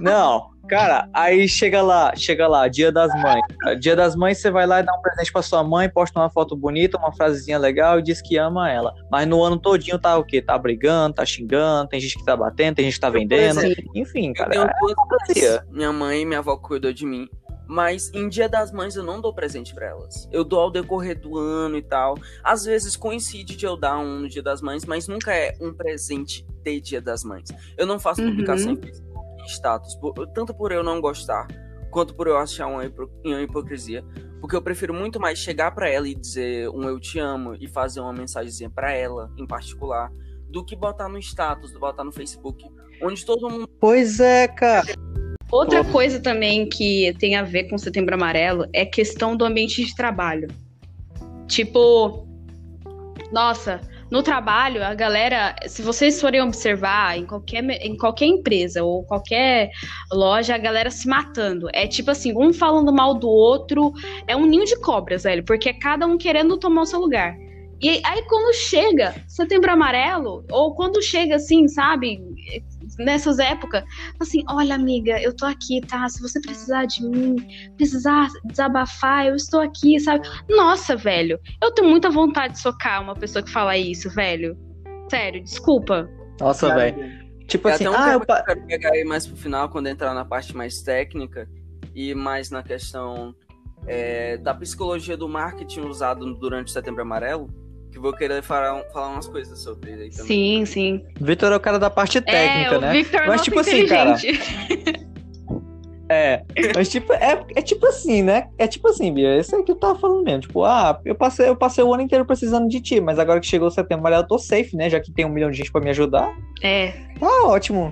Não, 0.00 0.53
cara, 0.68 1.08
aí 1.12 1.48
chega 1.48 1.82
lá, 1.82 2.14
chega 2.16 2.46
lá, 2.48 2.68
dia 2.68 2.90
das 2.90 3.10
mães. 3.22 3.42
Dia 3.80 3.94
das 3.96 4.14
mães, 4.16 4.38
você 4.38 4.50
vai 4.50 4.66
lá 4.66 4.80
e 4.80 4.82
dá 4.82 4.92
um 4.94 5.00
presente 5.02 5.32
pra 5.32 5.42
sua 5.42 5.62
mãe, 5.62 5.88
posta 5.88 6.18
uma 6.18 6.30
foto 6.30 6.56
bonita, 6.56 6.98
uma 6.98 7.12
frasezinha 7.12 7.58
legal 7.58 7.98
e 7.98 8.02
diz 8.02 8.20
que 8.20 8.36
ama 8.36 8.70
ela. 8.70 8.94
Mas 9.10 9.26
no 9.26 9.42
ano 9.42 9.58
todinho 9.58 9.98
tá 9.98 10.16
o 10.16 10.24
quê? 10.24 10.40
Tá 10.42 10.56
brigando, 10.58 11.14
tá 11.14 11.24
xingando, 11.24 11.88
tem 11.88 12.00
gente 12.00 12.16
que 12.18 12.24
tá 12.24 12.36
batendo, 12.36 12.76
tem 12.76 12.84
gente 12.86 12.94
que 12.94 13.00
tá 13.00 13.10
vendendo. 13.10 13.60
Sim. 13.60 13.74
Enfim, 13.94 14.28
Eu 14.28 14.34
cara. 14.34 14.50
tenho 14.50 14.64
é 14.64 14.70
mães. 14.80 15.60
Minha 15.70 15.92
mãe 15.92 16.22
e 16.22 16.26
minha 16.26 16.38
avó 16.40 16.56
cuidam 16.56 16.92
de 16.92 17.04
mim. 17.06 17.28
Mas 17.66 18.12
em 18.12 18.28
dia 18.28 18.46
das 18.46 18.70
mães 18.70 18.94
eu 18.94 19.02
não 19.02 19.22
dou 19.22 19.32
presente 19.32 19.74
pra 19.74 19.86
elas. 19.86 20.28
Eu 20.30 20.44
dou 20.44 20.60
ao 20.60 20.70
decorrer 20.70 21.18
do 21.18 21.38
ano 21.38 21.78
e 21.78 21.82
tal. 21.82 22.14
Às 22.42 22.64
vezes 22.66 22.94
coincide 22.94 23.56
de 23.56 23.64
eu 23.64 23.74
dar 23.74 23.98
um 23.98 24.20
no 24.20 24.28
dia 24.28 24.42
das 24.42 24.60
mães, 24.60 24.84
mas 24.84 25.08
nunca 25.08 25.32
é 25.34 25.54
um 25.60 25.72
presente 25.72 26.46
de 26.62 26.78
dia 26.80 27.00
das 27.00 27.24
mães. 27.24 27.48
Eu 27.78 27.86
não 27.86 27.98
faço 27.98 28.20
Uhum. 28.20 28.30
publicação 28.30 28.72
em 28.72 28.76
Facebook, 28.76 29.13
status, 29.48 29.94
por- 29.96 30.26
tanto 30.28 30.54
por 30.54 30.72
eu 30.72 30.82
não 30.82 31.00
gostar, 31.00 31.46
quanto 31.90 32.14
por 32.14 32.26
eu 32.26 32.36
achar 32.36 32.66
uma, 32.66 32.84
hipro- 32.84 33.10
uma 33.24 33.40
hipocrisia. 33.42 34.04
Porque 34.40 34.54
eu 34.56 34.62
prefiro 34.62 34.92
muito 34.92 35.18
mais 35.20 35.38
chegar 35.38 35.70
pra 35.74 35.88
ela 35.88 36.06
e 36.08 36.14
dizer 36.14 36.68
um 36.68 36.82
eu 36.84 37.00
te 37.00 37.18
amo 37.18 37.54
e 37.58 37.66
fazer 37.66 38.00
uma 38.00 38.12
mensagenzinha 38.12 38.68
pra 38.68 38.92
ela, 38.92 39.30
em 39.38 39.46
particular, 39.46 40.10
do 40.50 40.64
que 40.64 40.76
botar 40.76 41.08
no 41.08 41.18
status, 41.18 41.72
botar 41.72 42.04
no 42.04 42.12
Facebook, 42.12 42.64
onde 43.02 43.24
todo 43.24 43.48
mundo 43.48 43.68
Pois 43.80 44.20
é, 44.20 44.46
cara. 44.48 44.86
Outra 45.50 45.84
coisa 45.84 46.20
também 46.20 46.68
que 46.68 47.14
tem 47.18 47.36
a 47.36 47.42
ver 47.42 47.64
com 47.70 47.78
Setembro 47.78 48.14
Amarelo 48.14 48.66
é 48.72 48.84
questão 48.84 49.36
do 49.36 49.44
ambiente 49.44 49.84
de 49.84 49.94
trabalho. 49.94 50.48
Tipo, 51.46 52.26
nossa, 53.32 53.80
no 54.14 54.22
trabalho, 54.22 54.80
a 54.84 54.94
galera, 54.94 55.56
se 55.66 55.82
vocês 55.82 56.20
forem 56.20 56.40
observar 56.40 57.18
em 57.18 57.26
qualquer, 57.26 57.64
em 57.84 57.96
qualquer 57.96 58.26
empresa 58.26 58.84
ou 58.84 59.02
qualquer 59.02 59.70
loja, 60.12 60.54
a 60.54 60.58
galera 60.58 60.88
se 60.88 61.08
matando. 61.08 61.68
É 61.72 61.88
tipo 61.88 62.12
assim, 62.12 62.32
um 62.32 62.52
falando 62.52 62.92
mal 62.92 63.14
do 63.14 63.28
outro, 63.28 63.92
é 64.28 64.36
um 64.36 64.46
ninho 64.46 64.66
de 64.66 64.80
cobras, 64.80 65.24
velho, 65.24 65.44
porque 65.44 65.70
é 65.70 65.72
cada 65.72 66.06
um 66.06 66.16
querendo 66.16 66.56
tomar 66.56 66.82
o 66.82 66.86
seu 66.86 67.00
lugar. 67.00 67.34
E 67.82 68.00
aí 68.04 68.22
quando 68.28 68.54
chega 68.54 69.16
Setembro 69.26 69.72
Amarelo, 69.72 70.44
ou 70.48 70.76
quando 70.76 71.02
chega 71.02 71.34
assim, 71.34 71.66
sabe, 71.66 72.20
nessas 72.98 73.38
épocas, 73.38 73.84
assim, 74.20 74.42
olha, 74.48 74.74
amiga, 74.74 75.20
eu 75.20 75.34
tô 75.34 75.46
aqui, 75.46 75.80
tá? 75.80 76.08
Se 76.08 76.20
você 76.20 76.40
precisar 76.40 76.86
de 76.86 77.02
mim, 77.06 77.36
precisar 77.76 78.28
desabafar, 78.44 79.26
eu 79.26 79.34
estou 79.36 79.60
aqui, 79.60 79.98
sabe? 80.00 80.26
Nossa, 80.48 80.96
velho, 80.96 81.38
eu 81.62 81.72
tenho 81.72 81.88
muita 81.88 82.10
vontade 82.10 82.54
de 82.54 82.60
socar 82.60 83.02
uma 83.02 83.14
pessoa 83.14 83.42
que 83.42 83.50
fala 83.50 83.76
isso, 83.76 84.08
velho. 84.10 84.56
Sério, 85.10 85.42
desculpa. 85.42 86.08
Nossa, 86.40 86.74
velho. 86.74 87.24
Tipo 87.46 87.68
É 87.68 87.72
assim, 87.72 87.86
até 87.86 87.96
um 87.96 88.02
ah, 88.02 88.12
eu 88.14 88.20
pa- 88.24 88.42
quero 88.42 88.66
pegar 88.66 88.90
aí 88.92 89.04
mais 89.04 89.26
pro 89.26 89.36
final, 89.36 89.68
quando 89.68 89.86
entrar 89.86 90.14
na 90.14 90.24
parte 90.24 90.56
mais 90.56 90.80
técnica 90.82 91.48
e 91.94 92.14
mais 92.14 92.50
na 92.50 92.62
questão 92.62 93.34
é, 93.86 94.38
da 94.38 94.54
psicologia 94.54 95.16
do 95.16 95.28
marketing 95.28 95.80
usado 95.82 96.34
durante 96.34 96.68
o 96.68 96.70
Setembro 96.70 97.02
Amarelo, 97.02 97.48
que 97.94 98.00
vou 98.00 98.12
querer 98.12 98.42
falar, 98.42 98.82
falar 98.92 99.08
umas 99.10 99.28
coisas 99.28 99.56
sobre 99.60 99.92
ele 99.92 100.02
aí 100.02 100.10
também. 100.10 100.26
Sim, 100.26 100.66
sim. 100.66 101.04
Vitor 101.20 101.52
é 101.52 101.56
o 101.56 101.60
cara 101.60 101.78
da 101.78 101.88
parte 101.88 102.20
técnica, 102.20 102.74
é, 102.74 102.76
o 102.76 102.80
né? 102.80 102.92
Victor 102.92 103.20
é 103.20 103.26
Mas, 103.28 103.42
tipo 103.42 103.58
assim, 103.60 103.86
cara. 103.86 104.16
É, 106.06 106.44
mas 106.76 106.90
tipo, 106.90 107.14
é, 107.14 107.42
é 107.56 107.62
tipo 107.62 107.86
assim, 107.86 108.22
né? 108.22 108.48
É 108.58 108.66
tipo 108.66 108.86
assim, 108.88 109.10
Bia, 109.10 109.38
isso 109.38 109.56
aí 109.56 109.62
que 109.64 109.72
eu 109.72 109.76
tava 109.76 109.98
falando 109.98 110.22
mesmo. 110.22 110.42
Tipo, 110.42 110.62
ah, 110.62 111.00
eu 111.02 111.14
passei, 111.14 111.48
eu 111.48 111.56
passei 111.56 111.82
o 111.82 111.94
ano 111.94 112.02
inteiro 112.02 112.26
precisando 112.26 112.68
de 112.68 112.78
ti, 112.78 113.00
mas 113.00 113.18
agora 113.18 113.40
que 113.40 113.46
chegou 113.46 113.68
o 113.68 113.70
setembro 113.70 114.12
eu 114.12 114.26
tô 114.26 114.36
safe, 114.36 114.76
né? 114.76 114.90
Já 114.90 115.00
que 115.00 115.10
tem 115.10 115.24
um 115.24 115.30
milhão 115.30 115.50
de 115.50 115.56
gente 115.56 115.72
pra 115.72 115.80
me 115.80 115.88
ajudar. 115.88 116.30
É, 116.62 116.92
Tá 117.18 117.46
ótimo. 117.46 117.90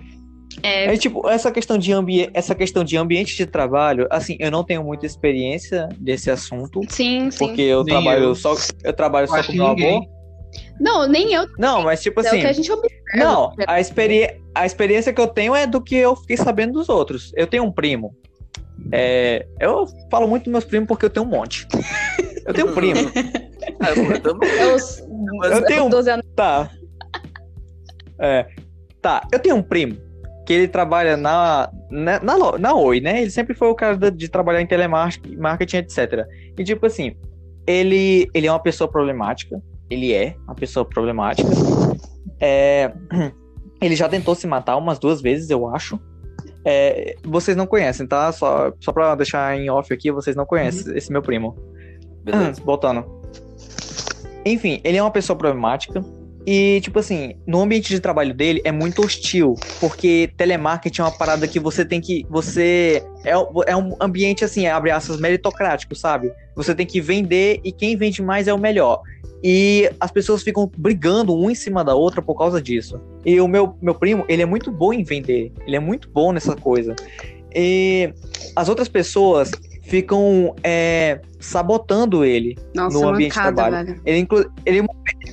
É, 0.63 0.93
É 0.93 0.97
tipo, 0.97 1.29
essa 1.29 1.51
questão 1.51 1.79
de 1.79 1.93
ambiente, 1.93 2.31
essa 2.35 2.55
questão 2.55 2.83
de 2.85 2.97
ambiente 2.97 3.37
de 3.37 3.47
trabalho, 3.47 4.07
assim, 4.11 4.37
eu 4.41 4.51
não 4.51 4.65
tenho 4.65 4.83
muita 4.83 5.07
experiência 5.07 5.89
desse 5.99 6.31
assunto, 6.31 6.81
sim, 6.89 7.31
sim. 7.31 7.39
porque 7.47 7.63
eu 7.63 7.85
Nem 7.85 7.95
trabalho 7.95 8.25
eu. 8.25 8.35
só 8.35 8.55
eu 8.85 8.93
trabalho 8.93 9.29
só 9.29 9.43
com 9.43 9.53
meu 9.53 9.67
avô. 9.67 10.07
Não, 10.81 11.07
nem 11.09 11.33
eu. 11.33 11.47
Não, 11.59 11.83
mas 11.83 12.03
tipo 12.03 12.21
é 12.21 12.25
o 12.25 12.27
assim, 12.27 12.41
que 12.41 12.47
a 12.47 12.53
gente 12.53 12.71
observa. 12.71 13.03
Não, 13.15 13.55
a, 13.67 13.81
experi 13.81 14.41
a 14.55 14.67
experiência 14.67 15.13
que 15.13 15.21
eu 15.21 15.27
tenho 15.27 15.55
é 15.55 15.67
do 15.67 15.81
que 15.81 15.97
eu 15.97 16.15
fiquei 16.17 16.37
sabendo 16.37 16.75
dos 16.75 16.89
outros. 16.89 17.33
Eu 17.37 17.47
tenho 17.47 17.65
um 17.65 17.73
primo. 17.73 18.15
É, 18.91 19.47
eu 19.61 19.87
falo 20.11 20.27
muito 20.27 20.45
dos 20.45 20.51
meus 20.53 20.65
primos 20.65 20.89
porque 20.89 21.07
eu 21.07 21.11
tenho 21.11 21.25
um 21.25 21.29
monte. 21.29 21.67
Eu 22.45 22.53
tenho 22.53 22.69
um 22.71 22.75
primo. 22.75 23.01
Ah, 23.81 23.91
eu. 23.91 25.53
É 25.53 25.57
Eu 25.57 25.65
tenho 25.65 25.85
um- 25.85 25.89
12 25.89 26.11
anos. 26.11 26.27
Tá. 26.35 26.69
É. 28.19 28.47
Tá, 29.01 29.27
eu 29.33 29.39
tenho 29.39 29.57
um 29.57 29.63
primo 29.63 29.97
que 30.47 30.53
ele 30.53 30.69
trabalha 30.69 31.17
na, 31.17 31.71
na, 31.91 32.21
na, 32.21 32.59
na 32.59 32.75
Oi, 32.75 33.01
né? 33.01 33.23
Ele 33.23 33.31
sempre 33.31 33.55
foi 33.55 33.69
o 33.69 33.75
cara 33.75 33.97
da- 33.97 34.11
de 34.11 34.29
trabalhar 34.29 34.61
em 34.61 34.67
telemarketing, 34.67 35.37
marketing, 35.37 35.77
etc. 35.79 36.27
E 36.59 36.65
tipo 36.65 36.85
assim, 36.87 37.15
ele, 37.67 38.29
ele 38.35 38.47
é 38.47 38.53
uma 38.53 38.63
pessoa 38.63 38.91
problemática. 38.91 39.61
Ele 39.89 40.13
é 40.13 40.35
uma 40.45 40.55
pessoa 40.55 40.85
problemática. 40.85 41.49
É, 42.41 42.93
ele 43.81 43.95
já 43.95 44.09
tentou 44.09 44.35
se 44.35 44.47
matar 44.47 44.77
umas 44.77 44.99
duas 44.99 45.21
vezes, 45.21 45.49
eu 45.51 45.69
acho. 45.69 46.01
É, 46.65 47.15
vocês 47.25 47.57
não 47.57 47.67
conhecem, 47.67 48.07
tá? 48.07 48.31
Só, 48.33 48.73
só 48.81 48.93
pra 48.93 49.15
deixar 49.15 49.57
em 49.59 49.69
off 49.71 49.93
aqui, 49.93 50.11
vocês 50.11 50.35
não 50.37 50.47
conhecem 50.47 50.97
esse 50.97 51.13
meu 51.13 51.23
primo. 51.23 51.57
Beleza. 52.25 52.61
Voltando. 52.65 53.05
Enfim, 54.45 54.81
ele 54.83 54.97
é 54.97 55.03
uma 55.03 55.11
pessoa 55.11 55.37
problemática. 55.37 56.05
E, 56.47 56.81
tipo 56.81 56.99
assim, 56.99 57.37
no 57.47 57.61
ambiente 57.61 57.89
de 57.89 58.01
trabalho 58.01 58.35
dele 58.35 58.61
é 58.65 58.73
muito 58.73 59.03
hostil. 59.03 59.55
Porque 59.79 60.31
telemarketing 60.37 61.01
é 61.01 61.05
uma 61.05 61.17
parada 61.17 61.47
que 61.47 61.61
você 61.61 61.85
tem 61.85 62.01
que. 62.01 62.27
Você. 62.29 63.05
É, 63.25 63.33
é 63.67 63.77
um 63.77 63.97
ambiente, 64.01 64.45
assim, 64.45 64.67
abre 64.67 64.91
aspas, 64.91 65.21
meritocrático, 65.21 65.95
sabe? 65.95 66.33
Você 66.57 66.75
tem 66.75 66.87
que 66.87 67.01
vender 67.01 67.61
e 67.63 67.71
quem 67.71 67.97
vende 67.97 68.21
mais 68.21 68.49
é 68.49 68.55
o 68.55 68.59
melhor. 68.59 69.03
E 69.43 69.91
as 69.99 70.11
pessoas 70.11 70.43
ficam 70.43 70.71
brigando 70.77 71.37
um 71.37 71.51
em 71.51 71.55
cima 71.55 71.85
da 71.85 71.95
outra 71.95 72.23
por 72.23 72.37
causa 72.37 72.63
disso. 72.63 73.01
E 73.25 73.41
o 73.41 73.49
meu, 73.49 73.77
meu 73.83 73.95
primo, 73.95 74.25
ele 74.29 74.43
é 74.43 74.47
muito 74.47 74.71
bom 74.71 74.93
em 74.93 75.03
vender. 75.03 75.53
Ele 75.67 75.77
é 75.77 75.81
muito 75.81 76.09
bom 76.09 76.33
nessa 76.33 76.55
coisa. 76.55 76.95
E 77.55 78.13
as 78.55 78.69
outras 78.69 78.89
pessoas 78.89 79.51
ficam 79.83 80.55
é, 80.63 81.21
sabotando 81.41 82.25
ele 82.25 82.57
Nossa, 82.75 82.99
no 82.99 83.09
ambiente 83.09 83.33
de 83.33 83.39
mancada, 83.39 83.57
trabalho. 83.57 83.87
velho. 83.87 84.03
Ele, 84.07 84.19
inclu... 84.19 84.53
ele 84.65 84.81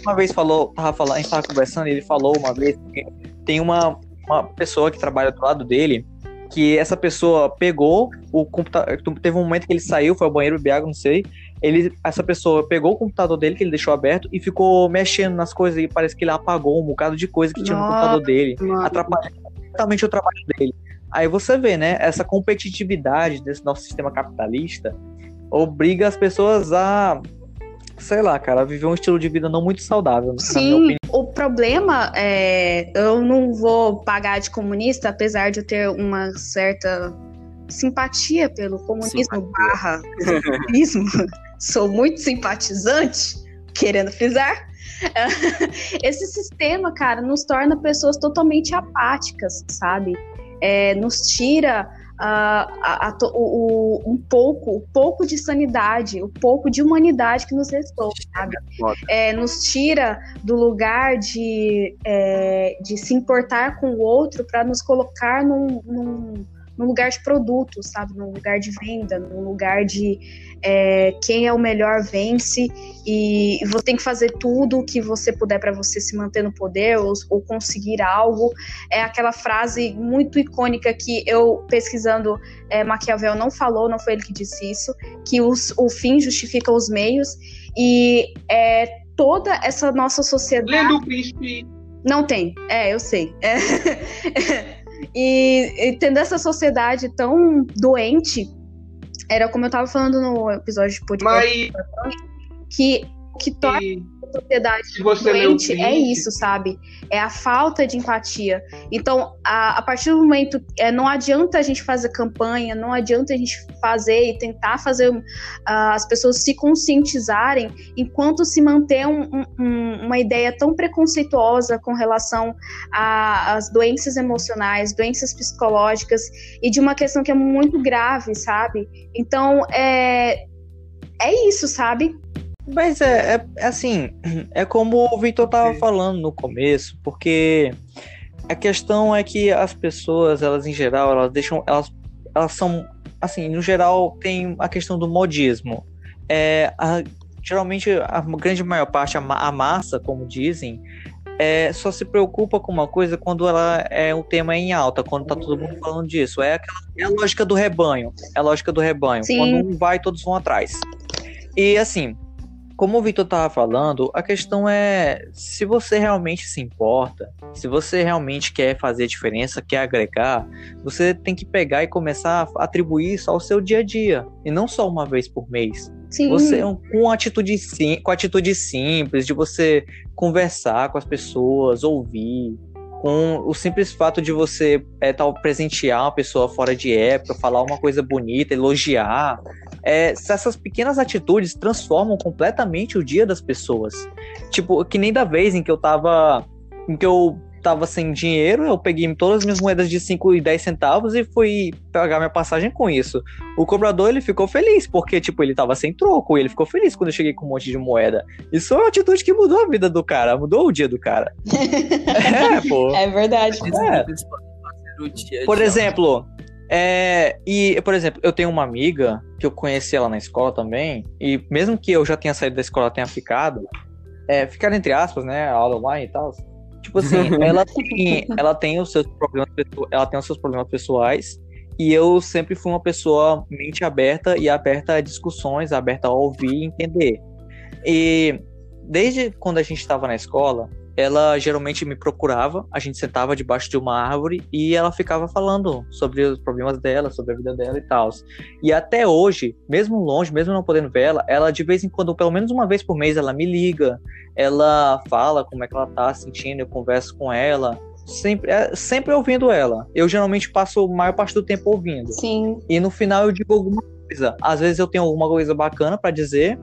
uma 0.03 0.15
vez- 0.15 0.31
falou, 0.31 0.69
tava 0.69 0.91
falando, 0.93 1.13
a 1.13 1.17
gente 1.17 1.29
tava 1.29 1.43
conversando, 1.47 1.87
ele 1.87 2.01
falou 2.01 2.35
uma 2.37 2.53
vez 2.53 2.77
que 2.93 3.05
tem 3.45 3.59
uma, 3.59 3.97
uma 4.27 4.43
pessoa 4.43 4.91
que 4.91 4.99
trabalha 4.99 5.31
do 5.31 5.41
lado 5.41 5.63
dele, 5.63 6.05
que 6.51 6.77
essa 6.77 6.97
pessoa 6.97 7.49
pegou 7.49 8.09
o 8.31 8.45
computador. 8.45 8.99
Teve 9.21 9.37
um 9.37 9.43
momento 9.43 9.67
que 9.67 9.73
ele 9.73 9.79
saiu, 9.79 10.15
foi 10.15 10.25
ao 10.25 10.33
banheiro 10.33 10.57
beber 10.57 10.71
água, 10.71 10.87
não 10.87 10.93
sei. 10.93 11.23
Ele, 11.61 11.93
essa 12.03 12.23
pessoa 12.23 12.67
pegou 12.67 12.93
o 12.93 12.97
computador 12.97 13.37
dele, 13.37 13.55
que 13.55 13.63
ele 13.63 13.69
deixou 13.69 13.93
aberto, 13.93 14.27
e 14.31 14.39
ficou 14.39 14.89
mexendo 14.89 15.35
nas 15.35 15.53
coisas, 15.53 15.79
e 15.81 15.87
parece 15.87 16.15
que 16.15 16.23
ele 16.23 16.31
apagou 16.31 16.81
um 16.81 16.85
bocado 16.85 17.15
de 17.15 17.27
coisa 17.27 17.53
que 17.53 17.61
tinha 17.61 17.77
no 17.77 17.85
computador 17.85 18.21
dele 18.23 18.55
atrapalhando 18.81 19.41
completamente 19.41 20.05
o 20.05 20.09
trabalho 20.09 20.45
dele. 20.57 20.73
Aí 21.11 21.27
você 21.27 21.57
vê, 21.57 21.75
né, 21.77 21.97
essa 21.99 22.23
competitividade 22.23 23.43
desse 23.43 23.63
nosso 23.65 23.83
sistema 23.83 24.11
capitalista 24.11 24.95
obriga 25.51 26.07
as 26.07 26.15
pessoas 26.15 26.71
a, 26.71 27.21
sei 27.97 28.21
lá, 28.21 28.37
cara, 28.37 28.61
a 28.61 28.65
viver 28.65 28.85
um 28.85 28.93
estilo 28.93 29.17
de 29.17 29.27
vida 29.27 29.49
não 29.49 29.63
muito 29.63 29.81
saudável, 29.81 30.33
na 30.33 30.35
minha 30.35 30.39
Sim, 30.39 30.73
opinião. 30.73 30.97
o 31.09 31.25
problema 31.25 32.11
é. 32.15 32.91
Eu 32.95 33.21
não 33.21 33.53
vou 33.53 34.03
pagar 34.03 34.39
de 34.39 34.51
comunista, 34.51 35.09
apesar 35.09 35.49
de 35.51 35.61
eu 35.61 35.65
ter 35.65 35.89
uma 35.89 36.31
certa 36.37 37.13
simpatia 37.67 38.49
pelo 38.49 38.79
comunismo 38.79 39.19
Simpatia. 39.19 39.51
barra 39.51 40.01
comunismo. 40.43 41.05
Sou 41.59 41.87
muito 41.87 42.19
simpatizante, 42.21 43.35
querendo 43.73 44.11
frisar. 44.11 44.69
Esse 46.03 46.25
sistema, 46.27 46.93
cara, 46.93 47.21
nos 47.21 47.43
torna 47.43 47.77
pessoas 47.77 48.17
totalmente 48.17 48.73
apáticas, 48.73 49.63
sabe? 49.67 50.13
É, 50.61 50.95
nos 50.95 51.17
tira 51.21 51.89
a- 52.21 53.07
a 53.07 53.17
o- 53.33 54.01
o- 54.05 54.11
um 54.13 54.17
pouco, 54.17 54.71
o 54.75 54.81
pouco 54.93 55.25
de 55.25 55.37
sanidade, 55.37 56.21
o 56.21 56.27
pouco 56.27 56.69
de 56.69 56.81
humanidade 56.81 57.47
que 57.47 57.55
nos 57.55 57.69
restou, 57.71 58.11
sabe? 58.35 58.57
É, 59.09 59.31
nos 59.31 59.61
tira 59.63 60.19
do 60.43 60.55
lugar 60.55 61.17
de, 61.17 61.97
é, 62.05 62.77
de 62.83 62.97
se 62.97 63.13
importar 63.13 63.79
com 63.79 63.91
o 63.91 63.99
outro 63.99 64.45
para 64.45 64.63
nos 64.65 64.81
colocar 64.81 65.45
num, 65.45 65.81
num, 65.85 66.45
no 66.79 66.85
lugar 66.85 67.09
de 67.09 67.21
produto, 67.21 67.83
sabe? 67.83 68.17
No 68.17 68.31
lugar 68.31 68.57
de 68.57 68.71
venda, 68.81 69.19
no 69.19 69.43
lugar 69.43 69.83
de 69.83 70.17
é, 70.63 71.11
quem 71.21 71.45
é 71.45 71.51
o 71.51 71.59
melhor 71.59 72.01
vence 72.01 72.69
e 73.05 73.59
você 73.67 73.83
tem 73.83 73.97
que 73.97 74.01
fazer 74.01 74.31
tudo 74.39 74.79
o 74.79 74.85
que 74.85 75.01
você 75.01 75.33
puder 75.33 75.59
para 75.59 75.73
você 75.73 75.99
se 75.99 76.15
manter 76.15 76.41
no 76.41 76.53
poder 76.53 76.97
ou, 76.97 77.11
ou, 77.29 77.41
conseguir 77.41 78.01
algo. 78.01 78.53
É 78.89 79.01
aquela 79.01 79.33
frase 79.33 79.91
muito 79.91 80.39
icônica 80.39 80.93
que 80.93 81.21
eu 81.27 81.65
pesquisando 81.69 82.39
é, 82.69 82.81
Maquiavel 82.81 83.35
não 83.35 83.51
falou, 83.51 83.89
não 83.89 83.99
foi 83.99 84.13
ele 84.13 84.23
que 84.23 84.31
disse 84.31 84.71
isso, 84.71 84.95
que 85.27 85.41
os, 85.41 85.73
o 85.77 85.89
fim 85.89 86.17
justifica 86.21 86.71
os 86.71 86.87
meios 86.87 87.35
e 87.77 88.33
é, 88.49 89.01
toda 89.17 89.53
essa 89.65 89.91
nossa 89.91 90.23
sociedade. 90.23 90.71
Lendo 90.71 90.95
o 90.95 91.05
príncipe. 91.05 91.67
Não 92.05 92.25
tem, 92.25 92.55
é, 92.69 92.93
eu 92.93 92.99
sei. 93.01 93.35
É. 93.41 93.57
e, 95.13 95.89
e 95.89 95.97
tendo 95.97 96.17
essa 96.17 96.37
sociedade 96.37 97.09
tão 97.15 97.65
doente, 97.75 98.47
era 99.29 99.47
como 99.47 99.65
eu 99.65 99.69
tava 99.69 99.87
falando 99.87 100.21
no 100.21 100.51
episódio 100.51 100.99
de 100.99 101.05
podcast, 101.05 101.71
Mas... 102.03 102.15
que 102.75 103.07
que 103.39 103.51
torna 103.51 103.79
sociedade 104.31 104.87
doente 105.23 105.73
é 105.73 105.95
isso, 105.95 106.31
sabe? 106.31 106.79
É 107.09 107.19
a 107.19 107.29
falta 107.29 107.85
de 107.85 107.97
empatia. 107.97 108.61
Então, 108.91 109.35
a, 109.43 109.77
a 109.77 109.81
partir 109.81 110.11
do 110.11 110.17
momento, 110.17 110.63
é, 110.77 110.91
não 110.91 111.07
adianta 111.07 111.57
a 111.57 111.61
gente 111.61 111.83
fazer 111.83 112.09
campanha, 112.09 112.75
não 112.75 112.91
adianta 112.93 113.33
a 113.33 113.37
gente 113.37 113.65
fazer 113.81 114.31
e 114.31 114.37
tentar 114.37 114.77
fazer 114.77 115.09
uh, 115.09 115.23
as 115.65 116.07
pessoas 116.07 116.43
se 116.43 116.53
conscientizarem 116.55 117.69
enquanto 117.97 118.45
se 118.45 118.61
manter 118.61 119.07
um, 119.07 119.45
um, 119.59 120.05
uma 120.05 120.19
ideia 120.19 120.55
tão 120.55 120.75
preconceituosa 120.75 121.79
com 121.79 121.93
relação 121.93 122.55
às 122.91 123.71
doenças 123.71 124.17
emocionais, 124.17 124.93
doenças 124.93 125.33
psicológicas 125.33 126.21
e 126.61 126.69
de 126.69 126.79
uma 126.79 126.95
questão 126.95 127.23
que 127.23 127.31
é 127.31 127.35
muito 127.35 127.81
grave, 127.81 128.35
sabe? 128.35 128.87
Então, 129.15 129.65
é, 129.71 130.45
é 131.21 131.47
isso, 131.47 131.67
sabe? 131.67 132.15
Mas 132.73 133.01
é, 133.01 133.35
é, 133.35 133.45
é 133.57 133.65
assim, 133.65 134.11
é 134.51 134.65
como 134.65 135.07
o 135.11 135.19
Victor 135.19 135.47
tava 135.47 135.73
falando 135.75 136.19
no 136.19 136.31
começo, 136.31 136.97
porque 137.03 137.73
a 138.47 138.55
questão 138.55 139.15
é 139.15 139.23
que 139.23 139.51
as 139.51 139.73
pessoas, 139.73 140.41
elas 140.41 140.65
em 140.65 140.73
geral, 140.73 141.11
elas 141.11 141.31
deixam, 141.31 141.63
elas, 141.67 141.91
elas 142.35 142.53
são, 142.53 142.87
assim, 143.21 143.49
no 143.49 143.61
geral 143.61 144.17
tem 144.21 144.55
a 144.59 144.67
questão 144.67 144.97
do 144.97 145.07
modismo. 145.07 145.85
É, 146.27 146.73
a, 146.77 147.03
geralmente 147.41 147.91
a 147.91 148.21
grande 148.21 148.63
maior 148.63 148.85
parte, 148.85 149.17
a, 149.17 149.21
a 149.21 149.51
massa, 149.51 149.99
como 149.99 150.27
dizem, 150.27 150.81
é, 151.39 151.71
só 151.71 151.89
se 151.89 152.03
preocupa 152.03 152.59
com 152.59 152.71
uma 152.71 152.87
coisa 152.87 153.17
quando 153.17 153.47
ela 153.47 153.85
é 153.89 154.13
um 154.13 154.21
tema 154.21 154.57
em 154.57 154.73
alta, 154.73 155.01
quando 155.01 155.25
tá 155.25 155.35
todo 155.35 155.57
mundo 155.57 155.77
falando 155.79 156.07
disso. 156.07 156.41
É, 156.41 156.55
aquela, 156.55 156.79
é 156.97 157.03
a 157.05 157.09
lógica 157.09 157.45
do 157.45 157.55
rebanho. 157.55 158.13
É 158.35 158.39
a 158.39 158.41
lógica 158.41 158.71
do 158.71 158.81
rebanho. 158.81 159.23
Sim. 159.23 159.37
Quando 159.37 159.69
um 159.69 159.77
vai, 159.77 159.99
todos 159.99 160.21
vão 160.21 160.35
atrás. 160.35 160.73
E 161.55 161.77
assim, 161.77 162.15
como 162.79 162.97
o 162.97 163.01
Vitor 163.01 163.25
estava 163.25 163.53
falando, 163.53 164.09
a 164.13 164.23
questão 164.23 164.67
é 164.69 165.27
se 165.33 165.65
você 165.65 165.99
realmente 165.99 166.47
se 166.47 166.61
importa, 166.61 167.29
se 167.53 167.67
você 167.67 168.03
realmente 168.03 168.53
quer 168.53 168.79
fazer 168.79 169.05
diferença, 169.05 169.61
quer 169.61 169.79
agregar, 169.79 170.47
você 170.81 171.13
tem 171.13 171.35
que 171.35 171.45
pegar 171.45 171.83
e 171.83 171.87
começar 171.87 172.47
a 172.55 172.63
atribuir 172.63 173.15
isso 173.15 173.29
ao 173.29 173.37
seu 173.37 173.59
dia 173.59 173.79
a 173.79 173.83
dia, 173.83 174.25
e 174.45 174.49
não 174.49 174.65
só 174.65 174.87
uma 174.87 175.05
vez 175.05 175.27
por 175.27 175.51
mês. 175.51 175.91
Sim. 176.09 176.29
Você 176.29 176.61
com 176.89 177.11
atitude 177.11 177.57
sim, 177.57 177.99
com 178.01 178.11
atitude 178.11 178.55
simples 178.55 179.27
de 179.27 179.33
você 179.33 179.83
conversar 180.15 180.89
com 180.89 180.97
as 180.97 181.03
pessoas, 181.03 181.83
ouvir, 181.83 182.57
com 183.01 183.43
o 183.45 183.53
simples 183.53 183.91
fato 183.91 184.21
de 184.21 184.31
você 184.31 184.81
é, 185.01 185.11
tal, 185.11 185.33
presentear 185.33 186.03
uma 186.03 186.11
pessoa 186.13 186.47
fora 186.47 186.73
de 186.73 186.93
época, 186.93 187.33
falar 187.35 187.61
uma 187.61 187.77
coisa 187.77 188.01
bonita, 188.01 188.53
elogiar, 188.53 189.41
é, 189.83 190.11
essas 190.11 190.55
pequenas 190.55 190.97
atitudes 190.97 191.53
transformam 191.53 192.17
completamente 192.17 192.97
o 192.97 193.03
dia 193.03 193.25
das 193.25 193.41
pessoas. 193.41 193.93
Tipo, 194.49 194.83
que 194.85 194.97
nem 194.97 195.13
da 195.13 195.23
vez 195.23 195.55
em 195.55 195.63
que 195.63 195.71
eu 195.71 195.77
tava. 195.77 196.45
Em 196.87 196.97
que 196.97 197.05
eu 197.05 197.39
tava 197.61 197.85
sem 197.85 198.11
dinheiro, 198.11 198.65
eu 198.65 198.77
peguei 198.77 199.13
todas 199.15 199.39
as 199.39 199.43
minhas 199.45 199.59
moedas 199.59 199.89
de 199.89 199.99
5 199.99 200.35
e 200.35 200.41
10 200.41 200.61
centavos 200.61 201.13
e 201.13 201.23
fui 201.23 201.71
pagar 201.91 202.17
minha 202.17 202.29
passagem 202.29 202.71
com 202.71 202.89
isso. 202.89 203.21
O 203.57 203.65
cobrador, 203.65 204.09
ele 204.09 204.21
ficou 204.21 204.47
feliz, 204.47 204.87
porque, 204.87 205.19
tipo, 205.19 205.43
ele 205.43 205.53
tava 205.53 205.75
sem 205.75 205.93
troco, 205.93 206.37
e 206.37 206.41
ele 206.41 206.49
ficou 206.49 206.65
feliz 206.65 206.95
quando 206.95 207.09
eu 207.09 207.13
cheguei 207.13 207.33
com 207.33 207.45
um 207.45 207.49
monte 207.49 207.65
de 207.65 207.77
moeda. 207.77 208.25
Isso 208.51 208.73
é 208.73 208.77
uma 208.77 208.87
atitude 208.87 209.23
que 209.23 209.33
mudou 209.33 209.65
a 209.65 209.67
vida 209.67 209.89
do 209.89 210.03
cara, 210.03 210.37
mudou 210.37 210.67
o 210.67 210.71
dia 210.71 210.87
do 210.87 210.99
cara. 210.99 211.33
é, 211.53 212.67
pô. 212.67 212.95
É 212.95 213.07
verdade. 213.07 213.59
É. 213.81 214.05
Por 215.45 215.61
exemplo, 215.61 216.25
é, 216.69 217.39
e, 217.47 217.81
por 217.81 217.95
exemplo, 217.95 218.21
eu 218.23 218.31
tenho 218.31 218.49
uma 218.49 218.63
amiga 218.63 219.23
que 219.39 219.45
eu 219.45 219.51
conheci 219.51 219.95
ela 219.95 220.07
na 220.07 220.17
escola 220.17 220.51
também, 220.51 221.03
e 221.19 221.43
mesmo 221.49 221.77
que 221.77 221.91
eu 221.91 222.05
já 222.05 222.15
tenha 222.15 222.33
saído 222.33 222.55
da 222.55 222.61
escola, 222.61 222.91
tenha 222.91 223.07
ficado, 223.07 223.67
é, 224.27 224.45
ficar 224.45 224.71
entre 224.73 224.93
aspas, 224.93 225.25
né, 225.25 225.49
aula 225.49 225.77
online 225.77 226.05
e 226.05 226.09
tal, 226.09 226.31
tipo 226.83 226.99
assim, 226.99 227.17
ela 227.41 227.65
tem, 227.65 228.27
ela 228.37 228.53
tem 228.53 228.79
os 228.79 228.91
seus 228.91 229.07
problemas, 229.07 229.49
ela 229.91 230.05
tem 230.05 230.19
os 230.19 230.25
seus 230.27 230.37
problemas 230.37 230.67
pessoais, 230.67 231.41
e 231.79 231.91
eu 231.91 232.21
sempre 232.21 232.53
fui 232.53 232.71
uma 232.71 232.79
pessoa 232.79 233.45
mente 233.49 233.83
aberta 233.83 234.37
e 234.37 234.47
aberta 234.47 234.95
a 234.95 235.01
discussões, 235.01 235.71
aberta 235.71 236.07
a 236.09 236.11
ouvir 236.11 236.53
e 236.53 236.65
entender. 236.65 237.19
E 237.85 238.41
desde 238.83 239.31
quando 239.31 239.59
a 239.59 239.63
gente 239.63 239.79
estava 239.79 240.05
na 240.05 240.13
escola, 240.13 240.69
ela 240.99 241.39
geralmente 241.39 241.85
me 241.85 241.95
procurava, 241.95 242.67
a 242.73 242.77
gente 242.77 242.97
sentava 242.97 243.33
debaixo 243.33 243.69
de 243.69 243.77
uma 243.77 243.97
árvore 243.97 244.43
e 244.51 244.75
ela 244.75 244.91
ficava 244.91 245.29
falando 245.29 245.85
sobre 245.89 246.23
os 246.23 246.37
problemas 246.39 246.77
dela, 246.77 247.09
sobre 247.09 247.33
a 247.33 247.37
vida 247.37 247.55
dela 247.55 247.77
e 247.77 247.81
tal. 247.81 248.09
E 248.61 248.73
até 248.73 249.07
hoje, 249.07 249.55
mesmo 249.69 249.97
longe, 250.03 250.33
mesmo 250.33 250.53
não 250.53 250.61
podendo 250.61 250.89
ver 250.89 251.03
ela, 251.03 251.23
ela 251.25 251.51
de 251.51 251.63
vez 251.63 251.85
em 251.85 251.89
quando, 251.89 252.13
pelo 252.13 252.29
menos 252.29 252.51
uma 252.51 252.67
vez 252.67 252.83
por 252.83 252.97
mês, 252.97 253.15
ela 253.15 253.31
me 253.31 253.45
liga, 253.45 253.97
ela 254.35 255.01
fala 255.09 255.45
como 255.45 255.63
é 255.63 255.69
que 255.69 255.73
ela 255.73 255.87
tá 255.87 256.13
sentindo, 256.13 256.59
eu 256.59 256.67
converso 256.67 257.15
com 257.17 257.31
ela. 257.31 257.79
Sempre, 258.05 258.51
é, 258.51 258.75
sempre 258.75 259.13
ouvindo 259.13 259.49
ela. 259.49 259.87
Eu 259.95 260.09
geralmente 260.09 260.51
passo 260.51 260.81
a 260.83 260.87
maior 260.89 261.13
parte 261.13 261.33
do 261.33 261.43
tempo 261.43 261.69
ouvindo. 261.69 262.11
Sim. 262.11 262.59
E 262.67 262.77
no 262.77 262.89
final 262.89 263.23
eu 263.23 263.31
digo 263.31 263.53
alguma 263.53 263.81
coisa. 264.05 264.35
Às 264.41 264.59
vezes 264.59 264.79
eu 264.79 264.87
tenho 264.87 265.05
alguma 265.05 265.29
coisa 265.29 265.55
bacana 265.55 265.97
para 265.97 266.11
dizer. 266.11 266.59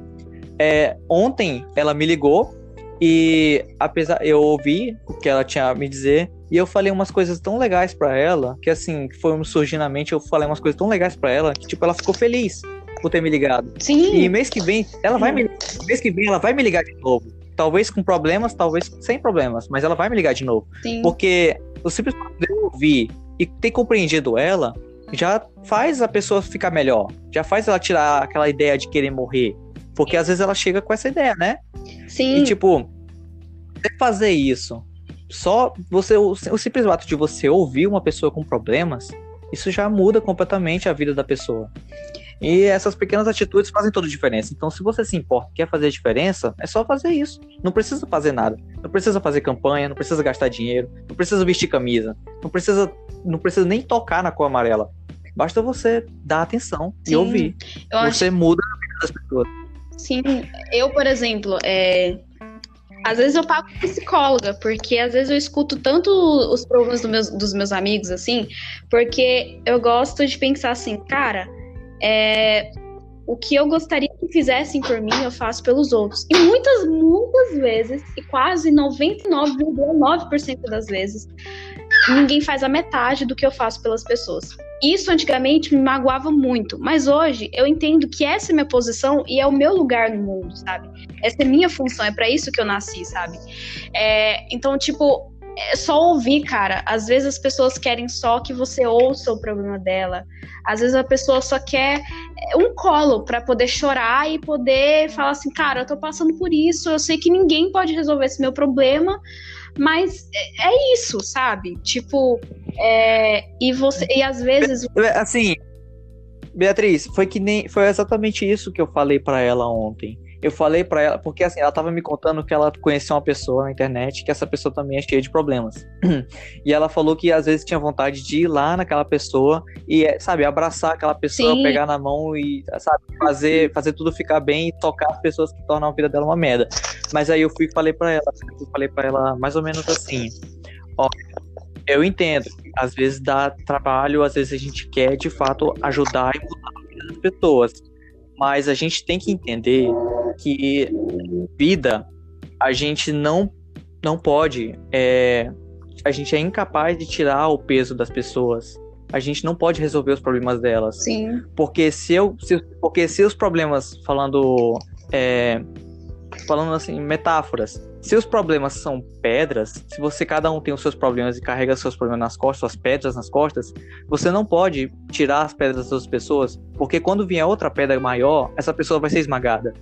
É, 0.59 0.95
ontem 1.09 1.65
ela 1.75 1.95
me 1.95 2.05
ligou 2.05 2.66
e 3.01 3.65
apesar 3.79 4.25
eu 4.25 4.41
ouvi 4.41 4.97
o 5.07 5.15
que 5.15 5.29
ela 5.29 5.45
tinha 5.45 5.69
a 5.69 5.75
me 5.75 5.89
dizer 5.89 6.31
e 6.51 6.57
eu 6.57 6.67
falei 6.67 6.93
umas 6.93 7.11
coisas 7.11 7.41
tão 7.41 7.59
legais 7.59 7.93
para 7.93 8.17
ela, 8.17 8.57
que 8.63 8.71
assim, 8.71 9.09
foi 9.21 9.43
surgindo 9.45 9.81
na 9.81 9.89
mente, 9.89 10.13
eu 10.13 10.21
falei 10.21 10.47
umas 10.47 10.61
coisas 10.61 10.79
tão 10.79 10.89
legais 10.89 11.17
para 11.17 11.31
ela, 11.31 11.53
que 11.53 11.67
tipo 11.67 11.85
ela 11.85 11.95
ficou 11.95 12.15
feliz 12.15 12.63
por 13.03 13.11
ter 13.11 13.21
me 13.21 13.29
ligado. 13.29 13.73
Sim. 13.79 14.15
E 14.15 14.29
mês 14.29 14.49
que 14.49 14.63
vem, 14.63 14.87
ela 15.03 15.19
vai 15.19 15.33
me 15.33 15.51
mês 15.87 16.01
que 16.01 16.11
vem 16.11 16.29
ela 16.29 16.39
vai 16.39 16.53
me 16.53 16.63
ligar 16.63 16.85
de 16.85 16.95
novo. 17.01 17.27
Talvez 17.57 17.91
com 17.91 18.03
problemas, 18.03 18.55
talvez 18.55 18.91
sem 19.01 19.19
problemas, 19.19 19.67
mas 19.69 19.83
ela 19.83 19.95
vai 19.95 20.09
me 20.09 20.17
ligar 20.17 20.35
de 20.35 20.45
novo. 20.45 20.67
Sim. 20.83 21.03
Porque 21.03 21.57
o 21.83 21.91
simples 21.91 22.15
fato 22.17 22.35
de 22.39 22.47
eu 22.51 22.65
ouvir 22.65 23.11
e 23.39 23.47
ter 23.47 23.71
compreendido 23.71 24.39
ela 24.39 24.75
já 25.13 25.45
faz 25.65 26.03
a 26.03 26.09
pessoa 26.09 26.43
ficar 26.43 26.71
melhor, 26.71 27.07
já 27.33 27.45
faz 27.45 27.69
ela 27.69 27.79
tirar 27.79 28.23
aquela 28.23 28.49
ideia 28.49 28.77
de 28.77 28.89
querer 28.89 29.11
morrer, 29.11 29.57
porque 29.95 30.17
às 30.17 30.27
vezes 30.27 30.41
ela 30.41 30.55
chega 30.55 30.83
com 30.83 30.93
essa 30.93 31.09
ideia, 31.09 31.35
né? 31.37 31.59
Sim. 32.09 32.39
E 32.39 32.45
tipo, 32.45 32.91
fazer 33.99 34.31
isso, 34.31 34.85
só 35.31 35.73
você 35.91 36.17
o, 36.17 36.31
o 36.31 36.59
simples 36.59 36.87
ato 36.87 37.07
de 37.07 37.15
você 37.15 37.49
ouvir 37.49 37.87
uma 37.87 38.01
pessoa 38.01 38.31
com 38.31 38.43
problemas, 38.43 39.09
isso 39.53 39.71
já 39.71 39.89
muda 39.89 40.21
completamente 40.21 40.89
a 40.89 40.93
vida 40.93 41.15
da 41.15 41.25
pessoa. 41.25 41.71
E 42.41 42.65
essas 42.65 42.95
pequenas 42.95 43.27
atitudes 43.27 43.71
fazem 43.71 43.91
toda 43.91 44.07
a 44.07 44.11
diferença. 44.11 44.53
Então, 44.53 44.71
se 44.71 44.83
você 44.83 45.05
se 45.05 45.17
importa, 45.17 45.51
quer 45.55 45.69
fazer 45.69 45.87
a 45.87 45.91
diferença, 45.91 46.55
é 46.61 46.67
só 46.67 46.85
fazer 46.85 47.09
isso. 47.09 47.41
Não 47.63 47.73
precisa 47.73 48.07
fazer 48.07 48.33
nada. 48.33 48.59
Não 48.83 48.91
precisa 48.91 49.21
fazer 49.21 49.41
campanha, 49.41 49.89
não 49.89 49.97
precisa 49.97 50.23
gastar 50.23 50.49
dinheiro, 50.49 50.91
não 51.09 51.17
precisa 51.17 51.45
vestir 51.45 51.69
camisa, 51.69 52.15
não 52.43 52.51
precisa, 52.51 52.93
não 53.25 53.39
precisa 53.39 53.67
nem 53.67 53.81
tocar 53.81 54.23
na 54.23 54.31
cor 54.31 54.47
amarela. 54.47 54.91
Basta 55.35 55.63
você 55.63 56.05
dar 56.25 56.43
atenção 56.43 56.95
Sim, 57.05 57.13
e 57.13 57.17
ouvir. 57.17 57.57
Você 58.11 58.27
acho... 58.27 58.33
muda 58.33 58.63
a 58.63 58.81
vida 58.81 58.99
das 59.01 59.11
pessoas. 59.11 59.49
Sim, 59.97 60.23
eu, 60.73 60.91
por 60.91 61.07
exemplo, 61.07 61.59
é, 61.65 62.19
às 63.05 63.19
vezes 63.19 63.37
eu 63.37 63.47
pago 63.47 63.69
psicóloga, 63.81 64.55
porque 64.55 64.99
às 64.99 65.13
vezes 65.13 65.31
eu 65.31 65.37
escuto 65.37 65.77
tanto 65.79 66.11
os 66.11 66.67
problemas 66.67 67.01
do 67.03 67.09
meus, 67.09 67.31
dos 67.31 67.55
meus 67.55 67.73
amigos, 67.73 68.11
assim, 68.11 68.49
porque 68.91 69.61
eu 69.65 69.81
gosto 69.81 70.27
de 70.27 70.37
pensar 70.37 70.73
assim, 70.73 70.97
cara, 71.09 71.49
é, 72.03 72.71
o 73.27 73.37
que 73.37 73.55
eu 73.55 73.69
gostaria 73.69 74.09
que 74.09 74.29
fizessem 74.33 74.81
por 74.81 75.01
mim, 75.01 75.15
eu 75.23 75.31
faço 75.31 75.63
pelos 75.63 75.93
outros. 75.93 76.27
E 76.31 76.37
muitas, 76.37 76.87
muitas 76.87 77.57
vezes, 77.59 78.03
e 78.17 78.23
quase 78.23 78.71
99,9% 78.71 80.61
das 80.63 80.87
vezes, 80.87 81.29
ninguém 82.09 82.41
faz 82.41 82.63
a 82.63 82.69
metade 82.69 83.25
do 83.25 83.35
que 83.35 83.45
eu 83.45 83.51
faço 83.51 83.83
pelas 83.83 84.05
pessoas. 84.05 84.57
Isso 84.83 85.11
antigamente 85.11 85.75
me 85.75 85.81
magoava 85.81 86.31
muito, 86.31 86.79
mas 86.79 87.09
hoje 87.09 87.51
eu 87.53 87.67
entendo 87.67 88.09
que 88.09 88.25
essa 88.25 88.53
é 88.53 88.55
minha 88.55 88.67
posição 88.67 89.25
e 89.27 89.41
é 89.41 89.47
o 89.47 89.53
meu 89.53 89.75
lugar 89.75 90.11
no 90.11 90.23
mundo, 90.23 90.55
sabe? 90.57 90.89
Essa 91.23 91.37
é 91.41 91.45
minha 91.45 91.69
função, 91.71 92.05
é 92.05 92.13
para 92.13 92.29
isso 92.29 92.53
que 92.53 92.61
eu 92.61 92.65
nasci, 92.65 93.05
sabe? 93.07 93.39
É, 93.95 94.47
então, 94.55 94.77
tipo, 94.77 95.33
é 95.57 95.75
só 95.75 95.99
ouvir, 95.99 96.43
cara. 96.43 96.83
Às 96.85 97.07
vezes 97.07 97.29
as 97.29 97.39
pessoas 97.39 97.79
querem 97.79 98.09
só 98.09 98.41
que 98.41 98.53
você 98.53 98.87
ouça 98.87 99.33
o 99.33 99.41
problema 99.41 99.79
dela. 99.79 100.25
Às 100.67 100.81
vezes 100.81 100.95
a 100.95 101.03
pessoa 101.03 101.41
só 101.41 101.59
quer 101.59 102.03
é, 102.53 102.57
um 102.57 102.75
colo 102.75 103.25
para 103.25 103.41
poder 103.41 103.69
chorar 103.69 104.31
e 104.31 104.39
poder 104.39 105.09
falar 105.11 105.31
assim, 105.31 105.51
cara, 105.51 105.81
eu 105.81 105.87
tô 105.87 105.97
passando 105.97 106.37
por 106.37 106.53
isso, 106.53 106.91
eu 106.91 106.99
sei 106.99 107.17
que 107.17 107.31
ninguém 107.31 107.73
pode 107.73 107.95
resolver 107.95 108.27
esse 108.27 108.41
meu 108.41 108.53
problema, 108.53 109.19
mas 109.79 110.29
é, 110.35 110.69
é 110.69 110.95
isso, 110.95 111.21
sabe? 111.21 111.77
Tipo, 111.83 112.41
é, 112.79 113.45
e 113.61 113.73
você 113.73 114.07
e 114.11 114.23
às 114.23 114.43
vezes 114.43 114.87
assim, 115.15 115.55
Beatriz, 116.55 117.07
foi 117.07 117.27
que 117.27 117.39
nem 117.39 117.69
foi 117.69 117.87
exatamente 117.89 118.51
isso 118.51 118.73
que 118.73 118.81
eu 118.81 118.87
falei 118.87 119.19
para 119.19 119.41
ela 119.41 119.69
ontem 119.69 120.19
eu 120.47 120.51
falei 120.53 120.85
para 120.85 121.03
ela, 121.03 121.19
porque 121.19 121.43
assim, 121.43 121.59
ela 121.59 121.73
tava 121.73 121.91
me 121.91 122.01
contando 122.01 122.45
que 122.45 122.55
ela 122.55 122.71
conheceu 122.81 123.17
uma 123.17 123.23
pessoa 123.23 123.65
na 123.65 123.73
internet, 123.73 124.25
que 124.25 124.31
essa 124.31 124.47
pessoa 124.47 124.73
também 124.73 124.97
é 124.97 125.03
cheia 125.03 125.21
de 125.21 125.29
problemas. 125.29 125.85
e 126.65 126.73
ela 126.73 126.89
falou 126.89 127.17
que 127.17 127.33
às 127.33 127.47
vezes 127.47 127.65
tinha 127.65 127.81
vontade 127.81 128.23
de 128.23 128.43
ir 128.43 128.47
lá 128.47 128.77
naquela 128.77 129.05
pessoa 129.05 129.65
e, 129.89 130.07
sabe, 130.21 130.45
abraçar 130.45 130.93
aquela 130.93 131.17
pessoa, 131.17 131.53
Sim. 131.55 131.65
pegar 131.65 131.85
na 131.85 131.99
mão 131.99 132.37
e, 132.37 132.63
sabe, 132.79 133.03
fazer, 133.19 133.73
fazer 133.73 133.93
tudo 133.93 134.13
ficar 134.13 134.39
bem 134.39 134.69
e 134.69 134.73
tocar 134.79 135.11
as 135.11 135.21
pessoas 135.21 135.53
que 135.53 135.67
tornam 135.67 135.89
a 135.89 135.93
vida 135.93 136.09
dela 136.09 136.27
uma 136.27 136.37
merda. 136.37 136.69
Mas 137.13 137.29
aí 137.29 137.41
eu 137.41 137.51
fui 137.51 137.67
e 137.67 137.73
falei 137.73 137.93
para 137.93 138.13
ela, 138.13 138.33
eu 138.61 138.67
falei 138.69 138.89
para 138.89 139.09
ela 139.09 139.37
mais 139.37 139.57
ou 139.57 139.65
menos 139.65 139.89
assim: 139.89 140.29
ó, 140.97 141.09
eu 141.89 142.05
entendo, 142.05 142.47
às 142.77 142.95
vezes 142.95 143.19
dá 143.21 143.51
trabalho, 143.67 144.23
às 144.23 144.35
vezes 144.35 144.53
a 144.53 144.65
gente 144.65 144.89
quer 144.91 145.17
de 145.17 145.29
fato 145.29 145.75
ajudar 145.83 146.31
e 146.37 146.39
mudar 146.39 146.71
a 146.77 146.89
vida 146.89 147.07
das 147.09 147.19
pessoas 147.19 147.96
mas 148.39 148.69
a 148.69 148.75
gente 148.75 149.05
tem 149.05 149.19
que 149.19 149.31
entender 149.31 149.89
que 150.39 150.91
vida 151.59 152.07
a 152.61 152.73
gente 152.73 153.13
não 153.13 153.53
não 154.05 154.19
pode 154.19 154.79
é, 154.93 155.51
a 156.05 156.11
gente 156.11 156.37
é 156.37 156.39
incapaz 156.39 156.97
de 156.97 157.07
tirar 157.07 157.49
o 157.49 157.59
peso 157.59 157.95
das 157.95 158.09
pessoas. 158.09 158.79
A 159.13 159.19
gente 159.19 159.45
não 159.45 159.55
pode 159.55 159.81
resolver 159.81 160.13
os 160.13 160.21
problemas 160.21 160.61
delas. 160.61 161.03
Sim. 161.03 161.43
Porque 161.57 161.91
se 161.91 162.15
eu 162.15 162.37
se, 162.41 162.59
porque 162.81 163.09
se 163.09 163.25
os 163.25 163.35
problemas 163.35 164.01
falando 164.05 164.79
é, 165.13 165.61
falando 166.47 166.73
assim 166.75 167.01
metáforas 167.01 167.81
se 168.07 168.15
os 168.15 168.25
problemas 168.25 168.75
são 168.75 169.05
pedras, 169.21 169.85
se 169.89 170.01
você 170.01 170.25
cada 170.25 170.49
um 170.53 170.61
tem 170.61 170.73
os 170.73 170.81
seus 170.81 170.95
problemas 170.95 171.37
e 171.37 171.41
carrega 171.41 171.75
seus 171.75 171.97
problemas 171.97 172.21
nas 172.21 172.37
costas, 172.37 172.61
suas 172.61 172.77
pedras 172.77 173.17
nas 173.17 173.29
costas, 173.29 173.75
você 174.07 174.31
não 174.31 174.45
pode 174.45 174.93
tirar 175.11 175.43
as 175.43 175.53
pedras 175.53 175.91
das 175.91 176.07
pessoas, 176.07 176.57
porque 176.75 177.01
quando 177.01 177.27
vier 177.27 177.45
outra 177.45 177.69
pedra 177.69 177.99
maior, 177.99 178.53
essa 178.57 178.73
pessoa 178.73 179.01
vai 179.01 179.11
ser 179.11 179.19
esmagada. 179.19 179.75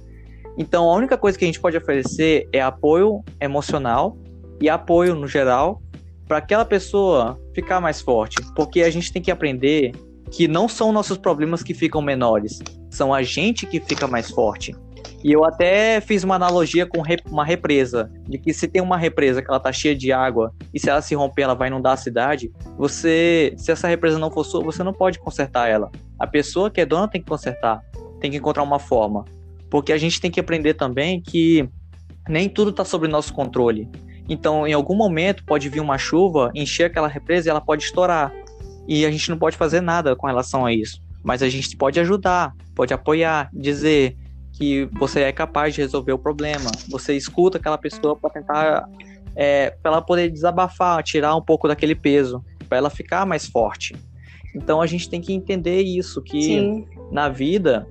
Então, 0.57 0.89
a 0.89 0.95
única 0.95 1.19
coisa 1.19 1.37
que 1.37 1.45
a 1.45 1.49
gente 1.49 1.61
pode 1.61 1.77
oferecer 1.77 2.49
é 2.51 2.63
apoio 2.63 3.23
emocional 3.39 4.17
e 4.59 4.71
apoio 4.71 5.15
no 5.15 5.29
geral 5.29 5.83
para 6.27 6.39
aquela 6.39 6.65
pessoa 6.65 7.39
ficar 7.55 7.79
mais 7.79 8.01
forte, 8.01 8.37
porque 8.57 8.81
a 8.81 8.89
gente 8.89 9.13
tem 9.13 9.21
que 9.21 9.31
aprender 9.31 9.93
que 10.31 10.49
não 10.49 10.67
são 10.67 10.93
nossos 10.93 11.19
problemas 11.19 11.63
que 11.63 11.75
ficam 11.75 12.01
menores, 12.01 12.59
são 12.89 13.13
a 13.13 13.23
gente 13.23 13.67
que 13.67 13.81
fica 13.81 14.07
mais 14.07 14.31
forte. 14.31 14.75
E 15.25 15.33
eu 15.33 15.43
até 15.43 16.03
fiz 16.03 16.23
uma 16.23 16.35
analogia 16.35 16.85
com 16.85 17.03
uma 17.31 17.45
represa, 17.47 18.11
de 18.29 18.37
que 18.37 18.53
se 18.53 18.69
tem 18.69 18.83
uma 18.83 18.99
represa 18.99 19.41
que 19.41 19.51
ela 19.51 19.59
tá 19.59 19.73
cheia 19.73 19.97
de 19.97 20.13
água 20.13 20.53
e 20.73 20.79
se 20.79 20.91
ela 20.91 21.01
se 21.01 21.15
romper 21.15 21.43
ela 21.43 21.55
vai 21.55 21.69
inundar 21.69 21.95
a 21.95 21.97
cidade, 21.97 22.53
você, 22.77 23.55
se 23.57 23.73
essa 23.73 23.89
represa 23.89 24.19
não 24.19 24.31
for 24.31 24.45
sua, 24.45 24.63
você 24.63 24.83
não 24.83 24.93
pode 24.93 25.19
consertar 25.19 25.71
ela. 25.71 25.91
A 26.19 26.27
pessoa 26.27 26.71
que 26.71 26.79
é 26.79 26.85
dona 26.85 27.09
tem 27.09 27.23
que 27.23 27.27
consertar, 27.27 27.81
tem 28.21 28.31
que 28.31 28.37
encontrar 28.37 28.63
uma 28.63 28.79
forma. 28.79 29.25
Porque 29.71 29.95
a 29.95 29.99
gente 29.99 30.21
tem 30.21 30.31
que 30.31 30.39
aprender 30.39 30.75
também 30.75 31.23
que 31.23 31.67
nem 32.29 32.47
tudo 32.47 32.71
está 32.71 32.85
sob 32.85 33.09
nosso 33.09 33.33
controle. 33.33 33.89
Então, 34.29 34.67
em 34.67 34.75
algum 34.75 34.95
momento 34.95 35.43
pode 35.47 35.71
vir 35.71 35.81
uma 35.81 35.97
chuva, 35.97 36.51
encher 36.55 36.85
aquela 36.85 37.09
represa 37.09 37.49
e 37.49 37.51
ela 37.51 37.63
pode 37.63 37.83
estourar. 37.83 38.31
E 38.87 39.07
a 39.07 39.11
gente 39.11 39.31
não 39.31 39.39
pode 39.39 39.57
fazer 39.57 39.81
nada 39.81 40.15
com 40.15 40.27
relação 40.27 40.67
a 40.67 40.73
isso. 40.73 41.01
Mas 41.23 41.43
a 41.43 41.49
gente 41.49 41.75
pode 41.79 41.99
ajudar, 41.99 42.53
pode 42.75 42.93
apoiar, 42.93 43.49
dizer: 43.55 44.19
que 44.55 44.89
você 44.93 45.21
é 45.21 45.33
capaz 45.33 45.75
de 45.75 45.81
resolver 45.81 46.13
o 46.13 46.19
problema. 46.19 46.71
Você 46.89 47.15
escuta 47.17 47.59
aquela 47.59 47.77
pessoa 47.77 48.17
para 48.17 48.31
tentar, 48.31 48.89
é, 49.35 49.71
para 49.71 49.93
ela 49.93 50.03
poder 50.03 50.31
desabafar, 50.31 51.03
tirar 51.03 51.37
um 51.37 51.43
pouco 51.43 51.69
daquele 51.69 51.95
peso, 51.95 52.43
para 52.69 52.79
ela 52.79 52.91
ficar 52.91 53.27
mais 53.27 53.47
forte. 53.47 53.95
Então 54.55 54.81
a 54.81 54.87
gente 54.87 55.09
tem 55.11 55.21
que 55.21 55.33
entender 55.33 55.83
isso 55.83 56.23
que 56.23 56.43
Sim. 56.43 56.87
na 57.11 57.29
vida, 57.29 57.87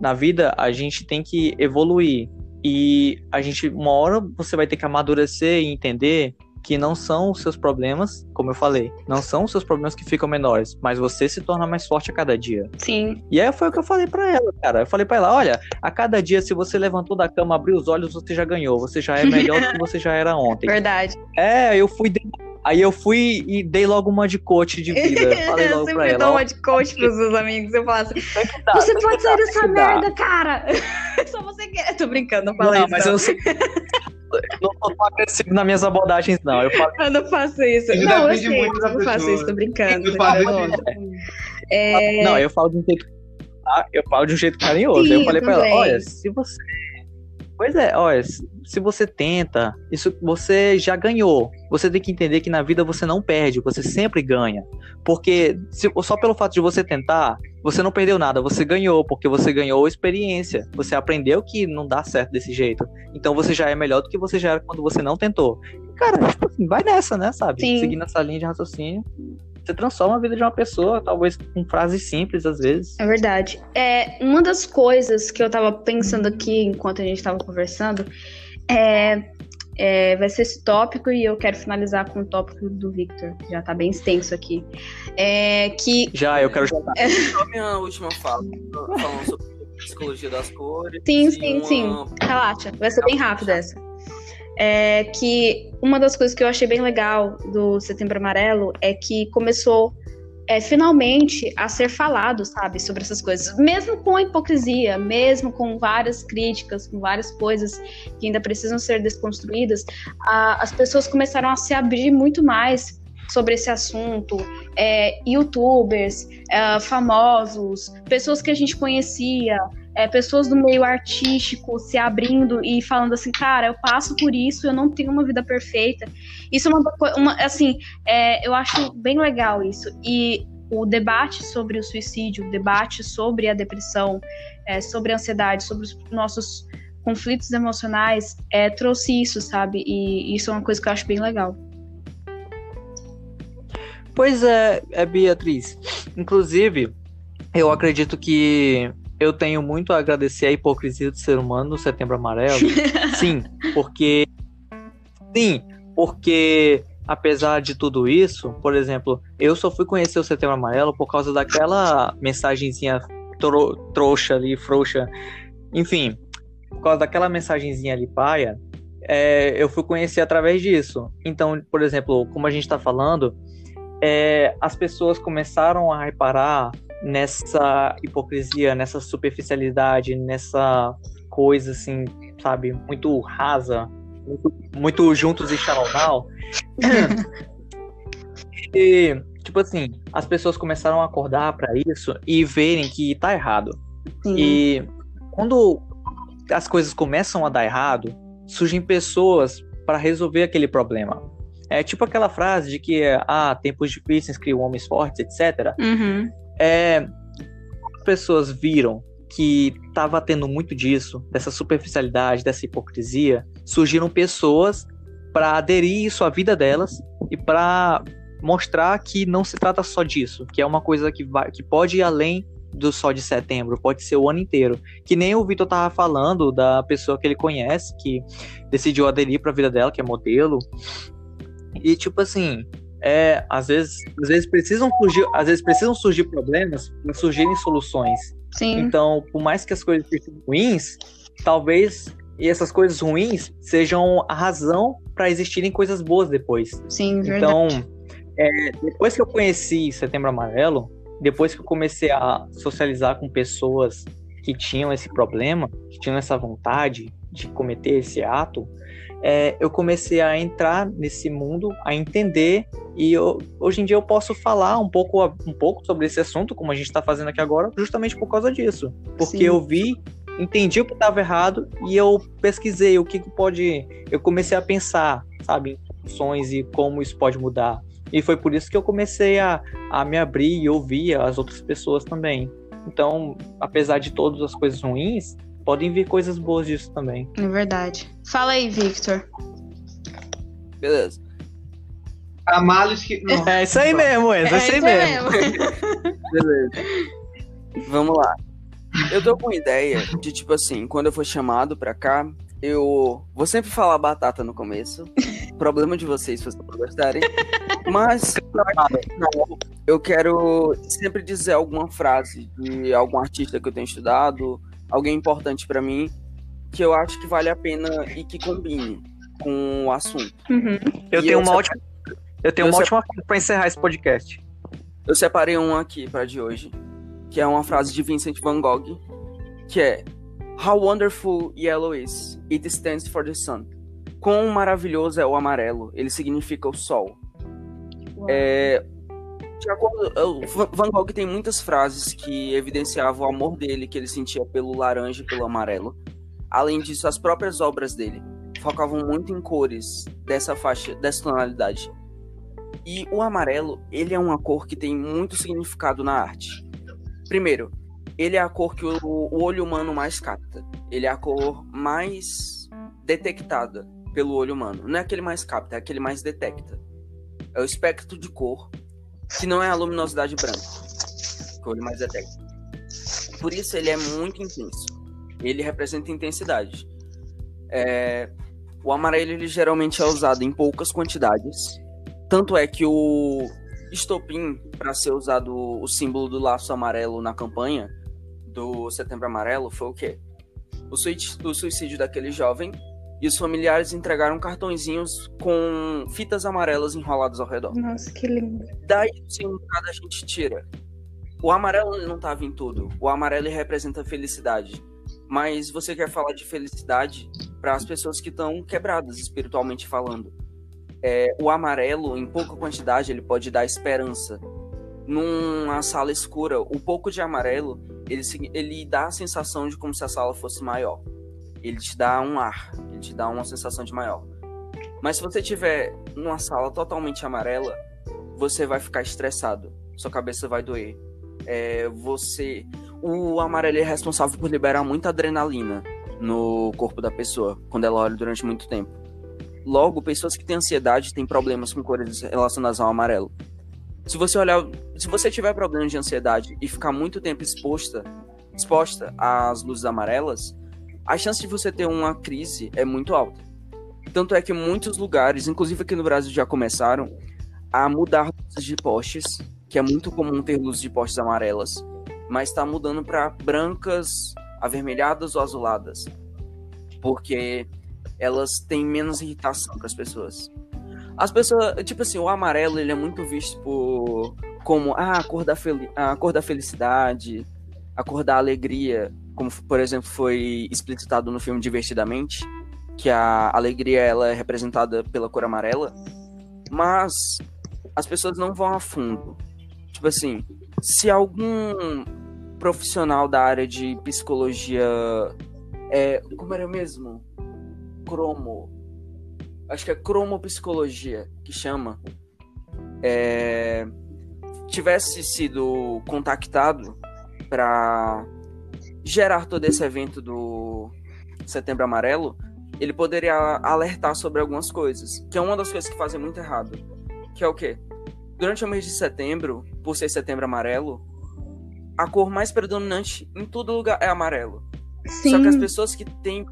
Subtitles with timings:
[0.00, 2.28] na vida a gente tem que evoluir
[2.64, 7.30] e a gente uma hora você vai ter que amadurecer e entender que não são
[7.30, 10.98] os seus problemas, como eu falei, não são os seus problemas que ficam menores, mas
[10.98, 12.70] você se torna mais forte a cada dia.
[12.78, 13.22] Sim.
[13.30, 14.80] E aí foi o que eu falei para ela, cara.
[14.80, 17.88] Eu falei para ela, olha, a cada dia se você levantou da cama, abriu os
[17.88, 20.66] olhos, você já ganhou, você já é melhor do que você já era ontem.
[20.66, 21.16] Verdade.
[21.36, 22.12] É, eu fui
[22.62, 25.36] Aí eu fui e dei logo uma de coach de vida.
[25.46, 26.18] Falei logo eu sempre pra ela.
[26.18, 27.72] dou uma de coach pros meus amigos.
[27.72, 28.20] Eu falo assim:
[28.74, 30.66] você pode sair dessa merda, cara.
[31.26, 31.96] Só você quer.
[31.96, 32.90] Tô brincando, não fala não, isso.
[32.90, 33.12] Mas não.
[33.12, 33.38] eu sei
[34.60, 36.62] não tô tão agressivo nas minhas abordagens, não.
[36.62, 36.92] Eu, falo...
[37.00, 37.92] eu não faço isso.
[37.92, 40.08] Ele não, eu sei, muito eu não faço isso, tô brincando.
[40.08, 40.16] Eu
[41.70, 42.24] é...
[42.24, 43.06] Não, eu falo de um jeito.
[43.92, 45.06] Eu falo de um jeito carinhoso.
[45.06, 46.56] Sim, eu falei eu pra ela, olha, se você.
[47.60, 51.50] Pois é, olha, se você tenta, isso você já ganhou.
[51.70, 54.64] Você tem que entender que na vida você não perde, você sempre ganha.
[55.04, 59.28] Porque se, só pelo fato de você tentar, você não perdeu nada, você ganhou, porque
[59.28, 60.66] você ganhou experiência.
[60.74, 62.88] Você aprendeu que não dá certo desse jeito.
[63.14, 65.60] Então você já é melhor do que você já era quando você não tentou.
[65.96, 67.60] Cara, tipo assim, vai nessa, né, sabe?
[67.60, 67.78] Sim.
[67.78, 69.04] Seguindo essa linha de raciocínio.
[69.64, 72.98] Você transforma a vida de uma pessoa, talvez com frases simples às vezes.
[72.98, 73.60] É verdade.
[73.74, 78.04] É, uma das coisas que eu tava pensando aqui enquanto a gente tava conversando
[78.68, 79.30] é,
[79.76, 83.50] é, vai ser esse tópico e eu quero finalizar com o tópico do Victor, que
[83.50, 84.64] já tá bem extenso aqui.
[85.16, 86.10] É que.
[86.12, 86.66] Já, eu quero.
[86.96, 87.08] É...
[87.08, 91.02] Só minha última fala, falando sobre psicologia das cores.
[91.06, 91.64] Sim, sim, uma...
[91.64, 92.14] sim.
[92.20, 93.89] Relaxa, vai ser bem rápido essa.
[94.62, 99.24] É que uma das coisas que eu achei bem legal do Setembro Amarelo é que
[99.30, 99.94] começou
[100.50, 105.78] é, finalmente a ser falado, sabe, sobre essas coisas, mesmo com a hipocrisia, mesmo com
[105.78, 107.80] várias críticas, com várias coisas
[108.18, 109.84] que ainda precisam ser desconstruídas,
[110.22, 114.38] a, as pessoas começaram a se abrir muito mais sobre esse assunto,
[114.76, 119.56] é, youtubers, é, famosos, pessoas que a gente conhecia,
[119.94, 124.66] é, pessoas do meio artístico se abrindo e falando assim, cara, eu passo por isso,
[124.66, 126.06] eu não tenho uma vida perfeita.
[126.52, 129.88] Isso é uma, uma assim, é, eu acho bem legal isso.
[130.04, 134.20] E o debate sobre o suicídio, o debate sobre a depressão,
[134.66, 136.66] é, sobre a ansiedade, sobre os nossos
[137.02, 139.82] conflitos emocionais, é, trouxe isso, sabe?
[139.86, 141.56] E isso é uma coisa que eu acho bem legal.
[144.14, 145.78] Pois é, é Beatriz.
[146.16, 146.92] Inclusive,
[147.54, 152.16] eu acredito que eu tenho muito a agradecer a hipocrisia do ser humano no Setembro
[152.16, 152.58] Amarelo.
[153.16, 153.44] sim,
[153.74, 154.26] porque.
[155.36, 155.62] Sim,
[155.94, 161.06] porque apesar de tudo isso, por exemplo, eu só fui conhecer o Setembro Amarelo por
[161.06, 163.00] causa daquela mensagenzinha
[163.38, 165.08] tro trouxa ali, frouxa,
[165.72, 166.16] enfim,
[166.68, 168.58] por causa daquela mensagenzinha ali paia,
[169.02, 171.10] é, eu fui conhecer através disso.
[171.24, 173.34] Então, por exemplo, como a gente está falando,
[174.02, 176.70] é, as pessoas começaram a reparar
[177.02, 180.94] nessa hipocrisia, nessa superficialidade, nessa
[181.28, 182.04] coisa assim,
[182.42, 183.88] sabe, muito rasa,
[184.26, 186.26] muito, muito juntos e shalom
[188.74, 193.70] e, tipo assim, as pessoas começaram a acordar para isso e verem que tá errado.
[194.22, 194.34] Sim.
[194.36, 194.88] E
[195.30, 195.80] quando
[196.50, 198.14] as coisas começam a dar errado,
[198.46, 201.22] surgem pessoas para resolver aquele problema.
[201.68, 205.74] É tipo aquela frase de que, ah, tempos difíceis criam homens fortes, etc.
[205.78, 206.28] Uhum.
[206.60, 207.08] É,
[208.04, 214.86] pessoas viram que estava tendo muito disso, dessa superficialidade, dessa hipocrisia, surgiram pessoas
[215.32, 217.00] para aderir isso à vida delas
[217.30, 218.02] e para
[218.42, 221.98] mostrar que não se trata só disso, que é uma coisa que, vai, que pode
[221.98, 224.78] ir além do só de setembro, pode ser o ano inteiro.
[225.04, 228.22] Que nem o Vitor tava falando da pessoa que ele conhece, que
[228.70, 230.58] decidiu aderir para a vida dela, que é modelo.
[231.82, 232.64] E tipo assim,
[233.02, 238.18] é, às vezes, às vezes precisam surgir, às vezes precisam surgir problemas para surgirem soluções.
[238.52, 238.80] Sim.
[238.80, 240.96] Então, por mais que as coisas sejam ruins,
[241.44, 246.82] talvez essas coisas ruins sejam a razão para existirem coisas boas depois.
[246.88, 247.36] Sim, verdade.
[247.36, 247.68] Então,
[248.38, 250.90] é, depois que eu conheci Setembro Amarelo,
[251.20, 254.04] depois que eu comecei a socializar com pessoas
[254.42, 258.66] que tinham esse problema, que tinham essa vontade de cometer esse ato,
[259.22, 262.66] é, eu comecei a entrar nesse mundo, a entender
[262.96, 266.54] e eu, hoje em dia eu posso falar um pouco, um pouco sobre esse assunto,
[266.54, 269.44] como a gente está fazendo aqui agora, justamente por causa disso, porque Sim.
[269.44, 269.96] eu vi,
[270.38, 274.62] entendi o que estava errado e eu pesquisei o que, que pode, eu comecei a
[274.62, 277.80] pensar, sabe, soluções e como isso pode mudar.
[278.12, 281.60] E foi por isso que eu comecei a, a me abrir e ouvir as outras
[281.60, 282.50] pessoas também.
[282.86, 287.28] Então, apesar de todas as coisas ruins, podem vir coisas boas disso também.
[287.36, 288.10] É verdade.
[288.26, 289.28] Fala aí, Victor.
[290.78, 291.20] Beleza.
[292.46, 293.20] A males que.
[293.22, 293.46] Não.
[293.46, 295.30] É isso aí mesmo, é, é isso aí mesmo.
[296.32, 296.70] Beleza.
[297.88, 298.34] Vamos lá.
[299.12, 302.26] Eu tô com ideia de, tipo assim, quando eu for chamado pra cá,
[302.60, 305.04] eu vou sempre falar batata no começo.
[305.58, 307.22] Problema de vocês, se vocês não gostarem.
[307.90, 308.34] Mas,
[309.86, 314.60] eu quero sempre dizer alguma frase de algum artista que eu tenho estudado,
[314.90, 316.10] alguém importante para mim,
[316.72, 319.02] que eu acho que vale a pena e que combine
[319.40, 320.34] com o assunto.
[320.48, 320.78] Uhum.
[321.10, 321.76] Eu, tenho eu uma ótima,
[322.42, 324.42] eu tenho eu uma ótima frase para encerrar esse podcast.
[325.06, 326.70] Eu separei um aqui para de hoje,
[327.30, 329.00] que é uma frase de Vincent Van Gogh,
[329.68, 330.04] que é
[330.62, 332.38] How wonderful yellow is.
[332.50, 333.64] It stands for the sun.
[334.20, 335.90] Quão maravilhoso é o amarelo.
[335.94, 337.16] Ele significa o sol.
[338.28, 338.84] É,
[340.72, 345.22] Van Gogh tem muitas frases que evidenciavam o amor dele, que ele sentia pelo laranja
[345.22, 345.96] e pelo amarelo.
[346.50, 348.22] Além disso, as próprias obras dele
[348.60, 351.90] focavam muito em cores dessa faixa, dessa tonalidade.
[352.84, 356.66] E o amarelo, ele é uma cor que tem muito significado na arte.
[357.28, 357.70] Primeiro,
[358.16, 360.64] ele é a cor que o, o olho humano mais capta.
[360.90, 362.68] Ele é a cor mais
[363.04, 364.82] detectada pelo olho humano.
[364.86, 366.78] Não é aquele mais capta, é aquele mais detecta.
[367.54, 368.70] É o espectro de cor
[369.38, 372.30] que não é a luminosidade branca, que o olho mais detecta.
[373.40, 374.86] Por isso ele é muito intenso.
[375.42, 376.86] Ele representa intensidade.
[377.70, 378.30] É...
[378.82, 381.80] O amarelo ele geralmente é usado em poucas quantidades.
[382.28, 383.50] Tanto é que o
[383.92, 387.90] estopim para ser usado o símbolo do laço amarelo na campanha
[388.46, 390.18] do Setembro Amarelo foi o quê?
[390.90, 392.72] O suicídio daquele jovem
[393.20, 397.74] e os familiares entregaram cartõezinhos com fitas amarelas enroladas ao redor.
[397.76, 398.64] Nossa, que lindo.
[398.86, 400.66] Daí o significado a gente tira.
[401.42, 402.88] O amarelo não estava em tudo.
[402.98, 404.82] O amarelo representa felicidade.
[405.28, 407.30] Mas você quer falar de felicidade
[407.60, 410.32] para as pessoas que estão quebradas espiritualmente falando.
[411.02, 414.40] É, o amarelo, em pouca quantidade, ele pode dar esperança.
[415.06, 418.22] Numa sala escura, o pouco de amarelo, ele,
[418.54, 421.02] ele dá a sensação de como se a sala fosse maior
[421.62, 424.24] ele te dá um ar, ele te dá uma sensação de maior.
[425.02, 427.74] Mas se você tiver numa sala totalmente amarela,
[428.36, 430.98] você vai ficar estressado, sua cabeça vai doer.
[431.46, 432.66] É, você,
[433.02, 435.82] o amarelo é responsável por liberar muita adrenalina
[436.20, 438.90] no corpo da pessoa quando ela olha durante muito tempo.
[439.64, 443.30] Logo, pessoas que têm ansiedade têm problemas com cores relacionadas ao amarelo.
[444.06, 444.66] Se você olhar,
[444.96, 448.02] se você tiver problemas de ansiedade e ficar muito tempo exposta,
[448.54, 450.56] exposta às luzes amarelas,
[451.10, 453.40] a chance de você ter uma crise é muito alta.
[454.12, 457.18] Tanto é que muitos lugares, inclusive aqui no Brasil, já começaram
[457.72, 461.84] a mudar luzes de postes, que é muito comum ter luzes de postes amarelas,
[462.28, 466.04] mas está mudando para brancas, avermelhadas ou azuladas,
[467.02, 467.66] porque
[468.16, 470.48] elas têm menos irritação para as pessoas.
[471.16, 475.44] As pessoas, tipo assim, o amarelo ele é muito visto por como ah, a cor
[475.44, 475.54] da
[475.96, 477.44] a cor da felicidade,
[477.96, 482.46] a cor da alegria, como por exemplo foi explicitado no filme Divertidamente,
[482.98, 485.94] que a alegria ela é representada pela cor amarela,
[486.70, 487.10] mas
[487.96, 489.38] as pessoas não vão a fundo.
[489.94, 490.44] Tipo assim,
[490.82, 492.04] se algum
[492.58, 494.84] profissional da área de psicologia
[495.90, 497.24] é, como era mesmo?
[498.06, 498.68] Cromo.
[499.70, 501.98] Acho que é cromopsicologia que chama.
[503.02, 503.86] É,
[504.68, 506.94] tivesse sido contactado
[507.48, 508.26] para
[509.04, 510.90] gerar todo esse evento do
[511.46, 512.36] Setembro Amarelo,
[512.78, 516.72] ele poderia alertar sobre algumas coisas, que é uma das coisas que fazem muito errado,
[517.34, 517.78] que é o quê?
[518.38, 521.04] Durante o mês de setembro, por ser Setembro Amarelo,
[521.96, 524.62] a cor mais predominante em todo lugar é amarelo.
[525.06, 525.30] Sim.
[525.30, 526.46] Só que as pessoas que têm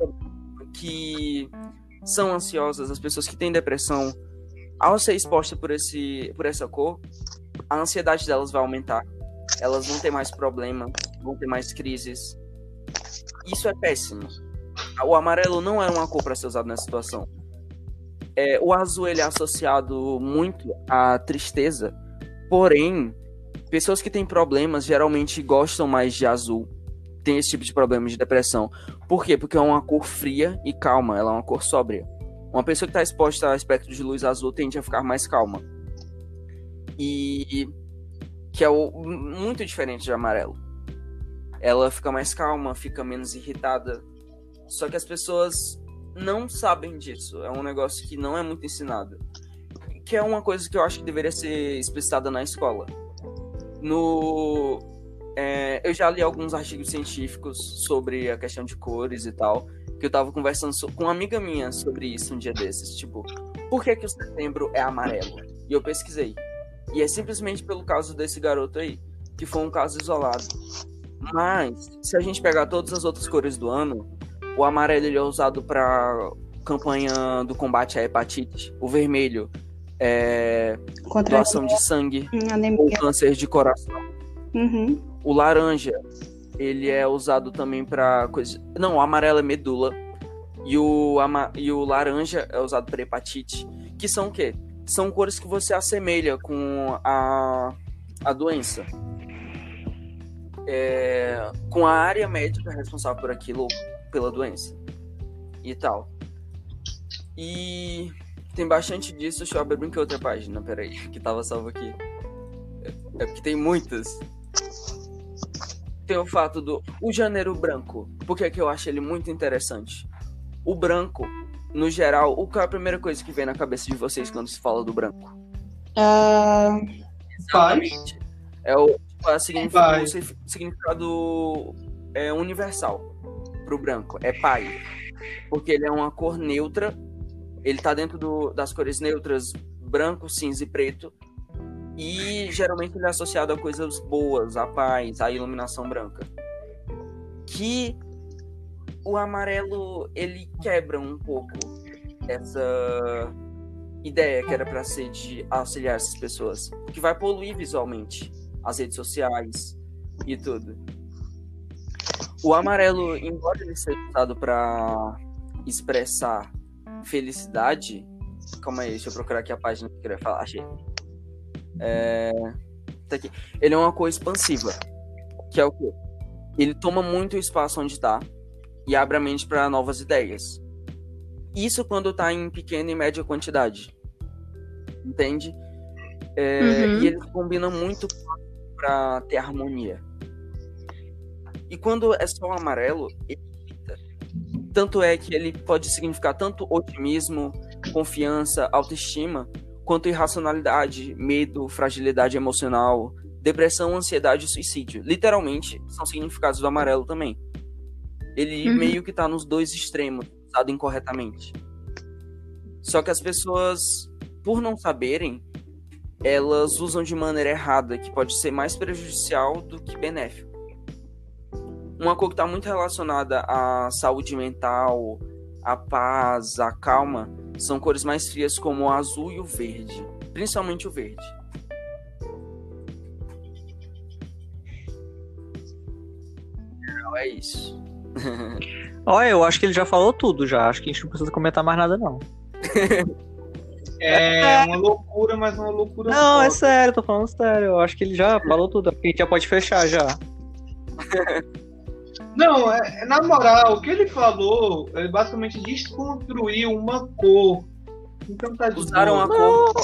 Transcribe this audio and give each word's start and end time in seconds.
que 0.74 1.50
são 2.04 2.32
ansiosas, 2.32 2.90
as 2.90 2.98
pessoas 2.98 3.26
que 3.26 3.36
têm 3.36 3.50
depressão, 3.50 4.12
ao 4.78 4.98
ser 4.98 5.14
exposta 5.14 5.56
por 5.56 5.70
esse 5.70 6.32
por 6.36 6.44
essa 6.44 6.68
cor, 6.68 7.00
a 7.68 7.80
ansiedade 7.80 8.26
delas 8.26 8.52
vai 8.52 8.60
aumentar. 8.60 9.02
Elas 9.60 9.86
vão 9.86 9.98
ter 9.98 10.10
mais 10.10 10.30
problemas, 10.30 10.92
vão 11.22 11.36
ter 11.36 11.46
mais 11.46 11.72
crises. 11.72 12.37
Isso 13.52 13.68
é 13.68 13.74
péssimo. 13.74 14.28
O 15.04 15.14
amarelo 15.14 15.60
não 15.60 15.82
é 15.82 15.90
uma 15.90 16.06
cor 16.06 16.22
para 16.22 16.34
ser 16.34 16.46
usado 16.46 16.66
nessa 16.66 16.84
situação. 16.84 17.28
É, 18.36 18.58
o 18.60 18.72
azul 18.72 19.08
ele 19.08 19.20
é 19.20 19.24
associado 19.24 20.20
muito 20.20 20.72
à 20.88 21.18
tristeza, 21.18 21.92
porém, 22.48 23.12
pessoas 23.68 24.00
que 24.00 24.08
têm 24.08 24.24
problemas 24.24 24.84
geralmente 24.84 25.42
gostam 25.42 25.88
mais 25.88 26.14
de 26.14 26.24
azul. 26.24 26.68
Tem 27.24 27.36
esse 27.36 27.50
tipo 27.50 27.64
de 27.64 27.74
problema 27.74 28.06
de 28.06 28.16
depressão. 28.16 28.70
Por 29.08 29.24
quê? 29.24 29.36
Porque 29.36 29.56
é 29.56 29.60
uma 29.60 29.82
cor 29.82 30.04
fria 30.04 30.58
e 30.64 30.72
calma, 30.72 31.18
ela 31.18 31.32
é 31.32 31.34
uma 31.34 31.42
cor 31.42 31.62
sóbria. 31.62 32.06
Uma 32.52 32.62
pessoa 32.62 32.86
que 32.86 32.90
está 32.90 33.02
exposta 33.02 33.48
ao 33.48 33.56
espectro 33.56 33.92
de 33.92 34.02
luz 34.02 34.24
azul 34.24 34.52
tende 34.52 34.78
a 34.78 34.82
ficar 34.82 35.02
mais 35.02 35.26
calma 35.26 35.60
e 36.98 37.68
que 38.52 38.64
é 38.64 38.68
o, 38.68 38.90
muito 38.90 39.64
diferente 39.64 40.02
de 40.02 40.12
amarelo. 40.12 40.56
Ela 41.60 41.90
fica 41.90 42.12
mais 42.12 42.34
calma, 42.34 42.74
fica 42.74 43.02
menos 43.02 43.34
irritada. 43.34 44.02
Só 44.66 44.88
que 44.88 44.96
as 44.96 45.04
pessoas 45.04 45.80
não 46.14 46.48
sabem 46.48 46.98
disso. 46.98 47.42
É 47.42 47.50
um 47.50 47.62
negócio 47.62 48.06
que 48.06 48.16
não 48.16 48.36
é 48.36 48.42
muito 48.42 48.64
ensinado. 48.64 49.18
Que 50.04 50.16
é 50.16 50.22
uma 50.22 50.42
coisa 50.42 50.68
que 50.68 50.76
eu 50.76 50.82
acho 50.82 50.98
que 50.98 51.04
deveria 51.04 51.32
ser 51.32 51.78
explicitada 51.78 52.30
na 52.30 52.42
escola. 52.42 52.86
No 53.80 54.78
é, 55.40 55.80
eu 55.84 55.94
já 55.94 56.10
li 56.10 56.20
alguns 56.20 56.52
artigos 56.52 56.88
científicos 56.88 57.84
sobre 57.84 58.28
a 58.28 58.36
questão 58.36 58.64
de 58.64 58.76
cores 58.76 59.24
e 59.24 59.30
tal, 59.30 59.68
que 60.00 60.06
eu 60.06 60.10
tava 60.10 60.32
conversando 60.32 60.74
com 60.96 61.04
uma 61.04 61.12
amiga 61.12 61.38
minha 61.38 61.70
sobre 61.70 62.08
isso 62.08 62.34
um 62.34 62.38
dia 62.38 62.52
desses, 62.52 62.96
tipo, 62.96 63.22
por 63.70 63.84
que 63.84 63.94
que 63.94 64.04
o 64.04 64.08
setembro 64.08 64.68
é 64.74 64.80
amarelo? 64.80 65.40
E 65.68 65.72
eu 65.72 65.80
pesquisei. 65.80 66.34
E 66.92 67.02
é 67.02 67.06
simplesmente 67.06 67.62
pelo 67.62 67.84
caso 67.84 68.16
desse 68.16 68.40
garoto 68.40 68.80
aí, 68.80 69.00
que 69.36 69.46
foi 69.46 69.64
um 69.64 69.70
caso 69.70 70.00
isolado. 70.00 70.44
Mas, 71.20 71.98
se 72.02 72.16
a 72.16 72.20
gente 72.20 72.40
pegar 72.40 72.66
todas 72.66 72.92
as 72.92 73.04
outras 73.04 73.28
cores 73.28 73.56
do 73.56 73.68
ano, 73.68 74.06
o 74.56 74.64
amarelo 74.64 75.06
ele 75.06 75.16
é 75.18 75.22
usado 75.22 75.62
para 75.62 76.30
campanha 76.64 77.44
do 77.46 77.54
combate 77.54 77.98
à 77.98 78.04
hepatite, 78.04 78.74
o 78.80 78.88
vermelho 78.88 79.50
é 79.98 80.78
Contra 81.04 81.36
doação 81.36 81.66
de 81.66 81.80
sangue, 81.82 82.28
hum, 82.32 82.76
ou 82.78 82.90
câncer 82.90 83.32
de 83.32 83.46
coração. 83.46 84.00
Uhum. 84.54 85.00
O 85.24 85.32
laranja, 85.32 85.98
ele 86.58 86.88
é 86.88 87.06
usado 87.06 87.50
também 87.50 87.84
para 87.84 88.28
coisa. 88.28 88.60
Não, 88.78 88.96
o 88.96 89.00
amarelo 89.00 89.38
é 89.38 89.42
medula. 89.42 89.92
E 90.64 90.76
o, 90.76 91.18
ama... 91.20 91.50
e 91.56 91.72
o 91.72 91.84
laranja 91.84 92.46
é 92.50 92.60
usado 92.60 92.90
para 92.90 93.02
hepatite. 93.02 93.66
Que 93.98 94.06
são 94.06 94.28
o 94.28 94.30
quê? 94.30 94.54
são 94.88 95.10
cores 95.10 95.38
que 95.38 95.46
você 95.46 95.74
assemelha 95.74 96.38
com 96.38 96.98
a, 97.04 97.74
a 98.24 98.32
doença. 98.32 98.84
É, 100.70 101.50
com 101.70 101.86
a 101.86 101.92
área 101.92 102.28
médica 102.28 102.70
responsável 102.70 103.18
por 103.18 103.30
aquilo, 103.30 103.66
pela 104.12 104.30
doença 104.30 104.76
e 105.64 105.74
tal. 105.74 106.10
E 107.34 108.12
tem 108.54 108.68
bastante 108.68 109.12
disso. 109.12 109.38
Deixa 109.38 109.56
eu 109.56 109.62
abrir 109.62 109.82
aqui 109.82 109.98
outra 109.98 110.18
página, 110.18 110.60
peraí, 110.60 110.90
que 111.08 111.18
tava 111.18 111.42
salvo 111.42 111.68
aqui. 111.68 111.94
É, 112.82 112.88
é 113.22 113.26
porque 113.26 113.40
tem 113.40 113.56
muitas. 113.56 114.18
Tem 116.06 116.18
o 116.18 116.26
fato 116.26 116.60
do 116.60 116.82
o 117.00 117.10
janeiro 117.10 117.54
branco. 117.54 118.06
Porque 118.26 118.44
é 118.44 118.50
que 118.50 118.60
eu 118.60 118.68
acho 118.68 118.90
ele 118.90 119.00
muito 119.00 119.30
interessante. 119.30 120.06
O 120.66 120.74
branco 120.74 121.26
no 121.72 121.88
geral, 121.88 122.34
o 122.36 122.46
que 122.46 122.58
é 122.58 122.62
a 122.62 122.68
primeira 122.68 122.98
coisa 122.98 123.24
que 123.24 123.32
vem 123.32 123.46
na 123.46 123.54
cabeça 123.54 123.86
de 123.86 123.96
vocês 123.96 124.30
quando 124.30 124.48
se 124.48 124.60
fala 124.60 124.84
do 124.84 124.92
branco? 124.92 125.34
Uh... 125.96 127.08
Exatamente. 127.38 128.18
É 128.64 128.76
o, 128.76 128.98
tipo, 129.18 129.28
a 129.28 129.38
significado, 129.38 130.04
o 130.04 130.50
significado 130.50 131.74
é 132.14 132.32
universal 132.32 133.00
pro 133.64 133.78
branco. 133.78 134.18
É 134.22 134.32
pai. 134.32 134.80
Porque 135.50 135.72
ele 135.72 135.86
é 135.86 135.90
uma 135.90 136.10
cor 136.10 136.38
neutra. 136.38 136.96
Ele 137.64 137.78
tá 137.78 137.92
dentro 137.92 138.16
do, 138.16 138.52
das 138.52 138.72
cores 138.72 139.00
neutras 139.00 139.52
branco, 139.80 140.28
cinza 140.28 140.64
e 140.64 140.66
preto. 140.66 141.12
E 141.96 142.50
geralmente 142.52 142.96
ele 142.96 143.06
é 143.06 143.10
associado 143.10 143.52
a 143.52 143.58
coisas 143.58 143.98
boas, 144.00 144.56
a 144.56 144.66
paz, 144.66 145.20
a 145.20 145.30
iluminação 145.30 145.88
branca. 145.88 146.26
Que 147.46 147.96
o 149.04 149.16
amarelo 149.16 150.08
ele 150.14 150.48
quebra 150.62 151.00
um 151.00 151.18
pouco 151.18 151.58
essa 152.28 153.32
ideia 154.04 154.44
que 154.44 154.54
era 154.54 154.64
para 154.64 154.84
ser 154.84 155.10
de 155.10 155.44
auxiliar 155.50 155.96
essas 155.96 156.16
pessoas, 156.16 156.70
que 156.92 157.00
vai 157.00 157.18
poluir 157.18 157.56
visualmente 157.56 158.32
as 158.68 158.78
redes 158.78 158.96
sociais 158.96 159.78
e 160.26 160.36
tudo. 160.36 160.76
O 162.44 162.54
amarelo, 162.54 163.16
embora 163.16 163.62
ele 163.62 163.74
seja 163.74 163.98
usado 164.10 164.36
para 164.36 165.16
expressar 165.66 166.52
felicidade, 167.04 168.06
calma 168.62 168.82
aí, 168.82 168.90
deixa 168.90 169.08
eu 169.08 169.12
procurar 169.14 169.40
aqui 169.40 169.52
a 169.52 169.56
página 169.56 169.88
que 169.88 169.96
eu 169.96 170.00
queria 170.00 170.18
falar, 170.18 170.42
achei. 170.42 170.62
É... 171.80 172.30
Tá 173.08 173.16
aqui. 173.16 173.30
Ele 173.60 173.74
é 173.74 173.78
uma 173.78 173.92
cor 173.92 174.08
expansiva, 174.08 174.72
que 175.50 175.60
é 175.60 175.64
o 175.64 175.72
quê? 175.72 175.90
Ele 176.58 176.74
toma 176.74 177.02
muito 177.02 177.38
espaço 177.38 177.80
onde 177.80 177.94
está 177.94 178.20
e 178.86 178.94
abre 178.94 179.16
a 179.16 179.20
mente 179.20 179.46
para 179.46 179.70
novas 179.70 180.00
ideias. 180.00 180.62
Isso 181.54 181.84
quando 181.84 182.10
está 182.10 182.32
em 182.32 182.50
pequena 182.50 182.90
e 182.90 182.94
média 182.94 183.24
quantidade. 183.24 183.94
Entende? 185.04 185.54
É, 186.36 186.60
uhum. 186.60 187.02
E 187.02 187.06
ele 187.06 187.18
combina 187.32 187.70
muito 187.70 188.06
para 188.78 189.20
ter 189.22 189.36
harmonia. 189.36 190.00
E 191.68 191.76
quando 191.76 192.14
é 192.14 192.26
só 192.26 192.52
amarelo, 192.52 193.08
ele 193.28 193.48
tanto 194.72 195.02
é 195.02 195.16
que 195.16 195.34
ele 195.34 195.52
pode 195.52 195.92
significar 195.92 196.36
tanto 196.36 196.64
otimismo, 196.70 197.52
confiança, 197.92 198.68
autoestima, 198.70 199.50
quanto 199.84 200.08
irracionalidade, 200.08 201.16
medo, 201.16 201.68
fragilidade 201.68 202.36
emocional, 202.36 203.12
depressão, 203.40 203.96
ansiedade 203.96 204.44
e 204.44 204.48
suicídio. 204.48 205.02
Literalmente, 205.02 205.82
são 205.88 206.06
significados 206.06 206.60
do 206.60 206.66
amarelo 206.66 207.04
também. 207.04 207.36
Ele 208.36 208.68
uhum. 208.68 208.76
meio 208.76 209.02
que 209.02 209.12
tá 209.12 209.26
nos 209.26 209.44
dois 209.44 209.72
extremos, 209.72 210.26
usado 210.48 210.70
incorretamente. 210.70 211.52
Só 212.82 213.02
que 213.02 213.10
as 213.10 213.20
pessoas, 213.20 213.80
por 214.44 214.60
não 214.60 214.76
saberem, 214.76 215.42
elas 216.22 216.80
usam 216.80 217.02
de 217.02 217.14
maneira 217.14 217.50
errada, 217.50 217.96
que 217.96 218.10
pode 218.10 218.34
ser 218.34 218.50
mais 218.50 218.76
prejudicial 218.76 219.60
do 219.60 219.80
que 219.80 219.96
benéfico. 219.96 220.48
Uma 222.00 222.14
coisa 222.14 222.30
que 222.30 222.34
está 222.34 222.46
muito 222.46 222.64
relacionada 222.64 223.40
à 223.40 223.90
saúde 223.90 224.36
mental, 224.36 225.18
à 225.64 225.76
paz, 225.76 226.58
à 226.58 226.72
calma, 226.72 227.28
são 227.58 227.80
cores 227.80 228.04
mais 228.04 228.28
frias 228.28 228.58
como 228.58 228.84
o 228.84 228.90
azul 228.90 229.32
e 229.32 229.40
o 229.40 229.44
verde, 229.44 230.06
principalmente 230.32 230.86
o 230.86 230.90
verde. 230.90 231.24
Então 236.88 237.16
é 237.16 237.28
isso. 237.28 237.82
Olha, 239.06 239.30
eu 239.30 239.42
acho 239.42 239.58
que 239.58 239.66
ele 239.66 239.72
já 239.72 239.84
falou 239.84 240.12
tudo 240.12 240.46
já. 240.46 240.68
Acho 240.68 240.82
que 240.82 240.90
a 240.90 240.92
gente 240.92 241.02
não 241.02 241.10
precisa 241.10 241.30
comentar 241.30 241.64
mais 241.64 241.78
nada, 241.78 241.96
não. 241.96 242.18
É 244.00 244.64
uma 244.64 244.76
loucura, 244.76 245.36
mas 245.36 245.58
uma 245.58 245.70
loucura. 245.70 246.10
Não, 246.10 246.42
é 246.42 246.50
sério, 246.50 246.94
tô 246.94 247.02
falando 247.02 247.26
sério. 247.26 247.66
Eu 247.66 247.80
acho 247.80 247.96
que 247.96 248.04
ele 248.04 248.14
já 248.14 248.40
falou 248.40 248.68
tudo. 248.68 248.90
A 248.90 249.06
gente 249.06 249.18
já 249.18 249.26
pode 249.26 249.46
fechar 249.46 249.86
já. 249.86 250.06
Não, 252.36 252.72
é, 252.72 253.04
na 253.06 253.20
moral, 253.20 253.74
o 253.74 253.80
que 253.80 253.90
ele 253.90 254.06
falou, 254.06 254.88
ele 254.94 255.08
basicamente 255.08 255.60
desconstruiu 255.60 256.70
uma 256.70 257.06
cor. 257.16 257.64
Então 258.28 258.54
tá 258.56 258.68
Usaram 258.76 259.20
a 259.20 259.26
cor, 259.26 259.74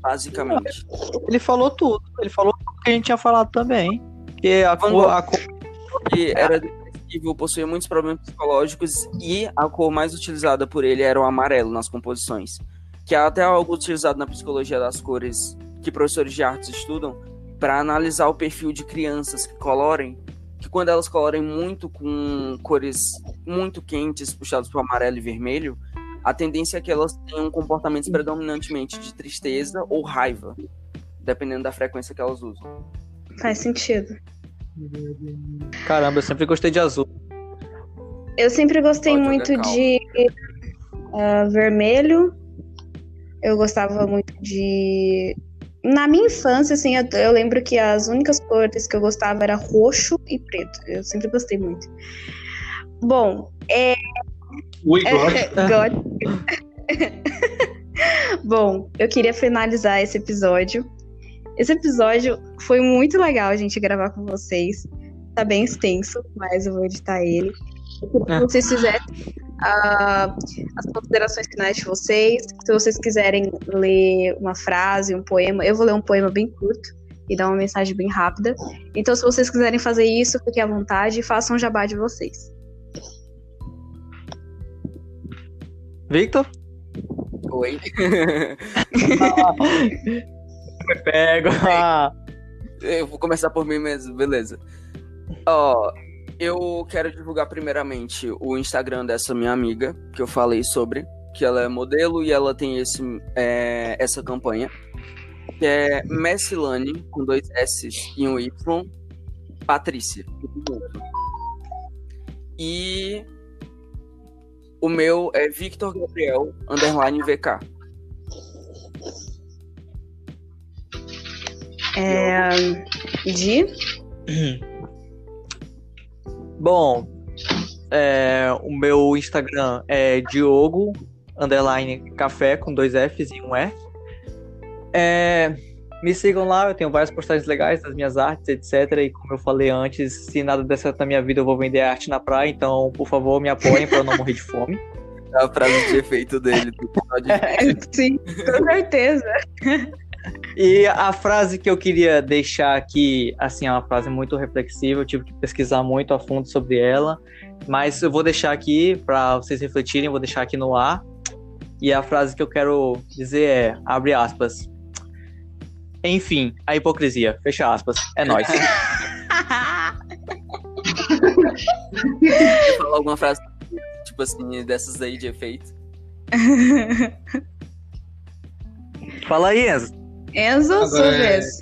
basicamente. 0.00 0.84
Ele 1.28 1.38
falou 1.38 1.70
tudo. 1.70 2.02
Ele 2.18 2.30
falou 2.30 2.52
tudo 2.52 2.80
que 2.82 2.90
a 2.90 2.92
gente 2.94 3.04
tinha 3.04 3.16
falado 3.16 3.50
também. 3.52 4.02
Que 4.38 4.64
a 4.64 4.74
Van 4.74 4.90
cor, 4.90 5.10
a 5.10 5.22
cor 5.22 5.38
que 6.10 6.32
era 6.36 6.60
depressivo, 6.60 7.34
possuía 7.34 7.66
muitos 7.66 7.86
problemas 7.86 8.20
psicológicos 8.22 9.08
e 9.20 9.48
a 9.54 9.68
cor 9.68 9.90
mais 9.90 10.14
utilizada 10.14 10.66
por 10.66 10.84
ele 10.84 11.02
era 11.02 11.20
o 11.20 11.24
amarelo 11.24 11.70
nas 11.70 11.88
composições, 11.88 12.58
que 13.08 13.14
é 13.14 13.18
até 13.18 13.42
algo 13.42 13.72
utilizado 13.72 14.18
na 14.18 14.26
psicologia 14.26 14.78
das 14.78 15.00
cores 15.00 15.56
que 15.80 15.90
professores 15.90 16.34
de 16.34 16.42
artes 16.42 16.68
estudam 16.68 17.16
para 17.58 17.80
analisar 17.80 18.28
o 18.28 18.34
perfil 18.34 18.70
de 18.70 18.84
crianças 18.84 19.46
que 19.46 19.54
colorem, 19.54 20.18
que 20.60 20.68
quando 20.68 20.90
elas 20.90 21.08
colorem 21.08 21.40
muito 21.40 21.88
com 21.88 22.58
cores 22.62 23.12
muito 23.46 23.80
quentes, 23.80 24.34
puxadas 24.34 24.68
para 24.68 24.82
amarelo 24.82 25.16
e 25.16 25.20
vermelho, 25.22 25.78
a 26.22 26.34
tendência 26.34 26.76
é 26.76 26.80
que 26.82 26.92
elas 26.92 27.16
tenham 27.26 27.50
comportamentos 27.50 28.10
predominantemente 28.10 28.98
de 28.98 29.14
tristeza 29.14 29.82
ou 29.88 30.02
raiva, 30.02 30.54
dependendo 31.18 31.62
da 31.62 31.72
frequência 31.72 32.14
que 32.14 32.20
elas 32.20 32.42
usam. 32.42 32.84
Faz 33.40 33.56
sentido. 33.56 34.18
Caramba, 35.86 36.18
eu 36.18 36.22
sempre 36.22 36.44
gostei 36.44 36.70
de 36.70 36.78
azul. 36.78 37.08
Eu 38.36 38.50
sempre 38.50 38.82
gostei 38.82 39.14
Pode 39.14 39.24
muito 39.26 39.56
de 39.62 39.98
ah, 41.14 41.44
vermelho. 41.50 42.37
Eu 43.42 43.56
gostava 43.56 44.06
muito 44.06 44.32
de. 44.40 45.36
Na 45.84 46.08
minha 46.08 46.26
infância, 46.26 46.74
assim, 46.74 46.96
eu, 46.96 47.04
eu 47.12 47.32
lembro 47.32 47.62
que 47.62 47.78
as 47.78 48.08
únicas 48.08 48.40
cores 48.40 48.86
que 48.86 48.96
eu 48.96 49.00
gostava 49.00 49.44
era 49.44 49.54
roxo 49.54 50.18
e 50.26 50.38
preto. 50.38 50.80
Eu 50.86 51.04
sempre 51.04 51.28
gostei 51.28 51.58
muito. 51.58 51.88
Bom, 53.00 53.50
é. 53.70 53.94
Ui, 54.84 55.02
gosta. 55.02 55.68
God. 55.68 55.92
Bom, 58.44 58.90
eu 58.98 59.08
queria 59.08 59.32
finalizar 59.32 60.02
esse 60.02 60.18
episódio. 60.18 60.84
Esse 61.56 61.72
episódio 61.72 62.38
foi 62.60 62.80
muito 62.80 63.18
legal 63.18 63.50
a 63.50 63.56
gente 63.56 63.78
gravar 63.80 64.10
com 64.10 64.24
vocês. 64.24 64.86
Tá 65.34 65.44
bem 65.44 65.64
extenso, 65.64 66.22
mas 66.36 66.66
eu 66.66 66.74
vou 66.74 66.84
editar 66.84 67.22
ele. 67.22 67.52
É. 68.28 68.40
que 68.40 68.52
vocês 68.52 68.68
fizessem 68.68 69.34
ah, 69.60 70.34
as 70.76 70.86
considerações 70.92 71.46
finais 71.46 71.76
de 71.76 71.84
vocês. 71.84 72.42
Se 72.64 72.72
vocês 72.72 72.98
quiserem 72.98 73.50
ler 73.66 74.36
uma 74.38 74.54
frase, 74.54 75.14
um 75.14 75.22
poema, 75.22 75.64
eu 75.64 75.74
vou 75.74 75.86
ler 75.86 75.94
um 75.94 76.00
poema 76.00 76.30
bem 76.30 76.48
curto 76.50 76.96
e 77.28 77.36
dar 77.36 77.48
uma 77.48 77.56
mensagem 77.56 77.94
bem 77.94 78.08
rápida. 78.08 78.54
Então, 78.94 79.14
se 79.14 79.22
vocês 79.22 79.50
quiserem 79.50 79.78
fazer 79.78 80.04
isso, 80.04 80.38
fiquem 80.44 80.62
à 80.62 80.66
vontade 80.66 81.20
e 81.20 81.22
façam 81.22 81.56
o 81.56 81.58
jabá 81.58 81.86
de 81.86 81.96
vocês. 81.96 82.50
Victor? 86.10 86.46
Oi? 87.50 87.78
Pego. 91.04 91.50
Eu 92.80 93.06
vou 93.06 93.18
começar 93.18 93.50
por 93.50 93.66
mim 93.66 93.78
mesmo, 93.78 94.14
beleza. 94.14 94.58
Ó, 95.46 95.92
eu 96.38 96.86
quero 96.88 97.10
divulgar 97.10 97.48
primeiramente 97.48 98.30
o 98.40 98.56
Instagram 98.56 99.04
dessa 99.04 99.34
minha 99.34 99.52
amiga, 99.52 99.94
que 100.14 100.22
eu 100.22 100.26
falei 100.26 100.62
sobre, 100.62 101.04
que 101.34 101.44
ela 101.44 101.62
é 101.62 101.68
modelo 101.68 102.22
e 102.22 102.30
ela 102.30 102.54
tem 102.54 102.78
esse, 102.78 103.02
é, 103.34 103.96
essa 103.98 104.22
campanha, 104.22 104.70
que 105.58 105.66
é 105.66 106.02
Messilane, 106.04 107.02
com 107.10 107.24
dois 107.24 107.50
S 107.50 107.88
e 108.16 108.28
um 108.28 108.38
Y, 108.38 108.84
Patrícia. 109.66 110.24
E 112.58 113.24
o 114.80 114.88
meu 114.88 115.30
é 115.34 115.48
Victor 115.48 115.92
Gabriel, 115.92 116.54
underline 116.70 117.20
VK. 117.22 117.58
É, 121.96 122.50
de 123.24 123.66
Bom, 126.58 127.06
é, 127.90 128.48
o 128.62 128.70
meu 128.70 129.16
Instagram 129.16 129.82
é 129.88 130.20
Diogo 130.20 130.92
underline 131.38 132.10
café 132.16 132.56
com 132.56 132.74
dois 132.74 132.92
Fs 132.92 133.30
e 133.30 133.40
um 133.40 133.54
E. 133.54 133.72
É, 134.92 135.54
me 136.02 136.14
sigam 136.14 136.46
lá, 136.46 136.68
eu 136.68 136.74
tenho 136.74 136.90
várias 136.90 137.10
postagens 137.10 137.46
legais 137.46 137.82
das 137.82 137.94
minhas 137.94 138.16
artes, 138.16 138.48
etc. 138.48 138.98
E 138.98 139.10
como 139.10 139.34
eu 139.34 139.38
falei 139.38 139.70
antes, 139.70 140.26
se 140.26 140.42
nada 140.42 140.62
der 140.64 140.76
certo 140.76 140.98
na 140.98 141.06
minha 141.06 141.22
vida, 141.22 141.40
eu 141.40 141.44
vou 141.44 141.56
vender 141.56 141.80
arte 141.80 142.08
na 142.08 142.20
praia. 142.20 142.48
Então, 142.48 142.90
por 142.92 143.08
favor, 143.08 143.40
me 143.40 143.48
apoiem 143.48 143.86
para 143.86 143.98
eu 143.98 144.04
não 144.04 144.16
morrer 144.16 144.32
de 144.32 144.42
fome. 144.42 144.78
É 145.34 145.44
a 145.44 145.48
frase 145.48 145.92
de 145.92 145.98
efeito 145.98 146.40
dele. 146.40 146.70
do 146.70 146.84
episódio. 146.84 147.86
Sim, 147.92 148.18
com 148.18 148.64
certeza. 148.64 149.24
E 150.56 150.86
a 150.86 151.12
frase 151.12 151.58
que 151.58 151.70
eu 151.70 151.76
queria 151.76 152.20
deixar 152.20 152.76
aqui, 152.76 153.34
assim, 153.38 153.66
é 153.66 153.72
uma 153.72 153.82
frase 153.82 154.10
muito 154.10 154.36
reflexiva, 154.36 155.00
eu 155.00 155.06
tive 155.06 155.24
que 155.24 155.32
pesquisar 155.34 155.82
muito 155.82 156.12
a 156.12 156.18
fundo 156.18 156.48
sobre 156.48 156.78
ela, 156.78 157.18
mas 157.66 158.02
eu 158.02 158.10
vou 158.10 158.22
deixar 158.22 158.52
aqui 158.52 158.96
para 159.06 159.36
vocês 159.36 159.60
refletirem, 159.60 160.08
vou 160.08 160.18
deixar 160.18 160.42
aqui 160.42 160.56
no 160.56 160.74
ar. 160.74 161.02
E 161.80 161.92
a 161.92 162.02
frase 162.02 162.34
que 162.34 162.42
eu 162.42 162.48
quero 162.48 162.98
dizer 163.08 163.48
é, 163.48 163.78
abre 163.86 164.12
aspas. 164.12 164.68
Enfim, 166.02 166.54
a 166.66 166.74
hipocrisia, 166.74 167.38
fecha 167.42 167.72
aspas. 167.72 167.98
É 168.16 168.24
nóis. 168.24 168.46
Quer 172.20 172.78
falar 172.78 172.96
alguma 172.96 173.16
frase, 173.16 173.40
tipo 174.04 174.22
assim, 174.22 174.64
dessas 174.64 175.00
aí 175.00 175.16
de 175.16 175.28
efeito? 175.28 175.72
Fala 179.26 179.48
aí, 179.48 179.68
Enzo. 179.68 179.97
Enzo, 180.34 180.72
Agora 180.72 180.88
sua 180.88 181.06
é- 181.06 181.18
vez. 181.18 181.60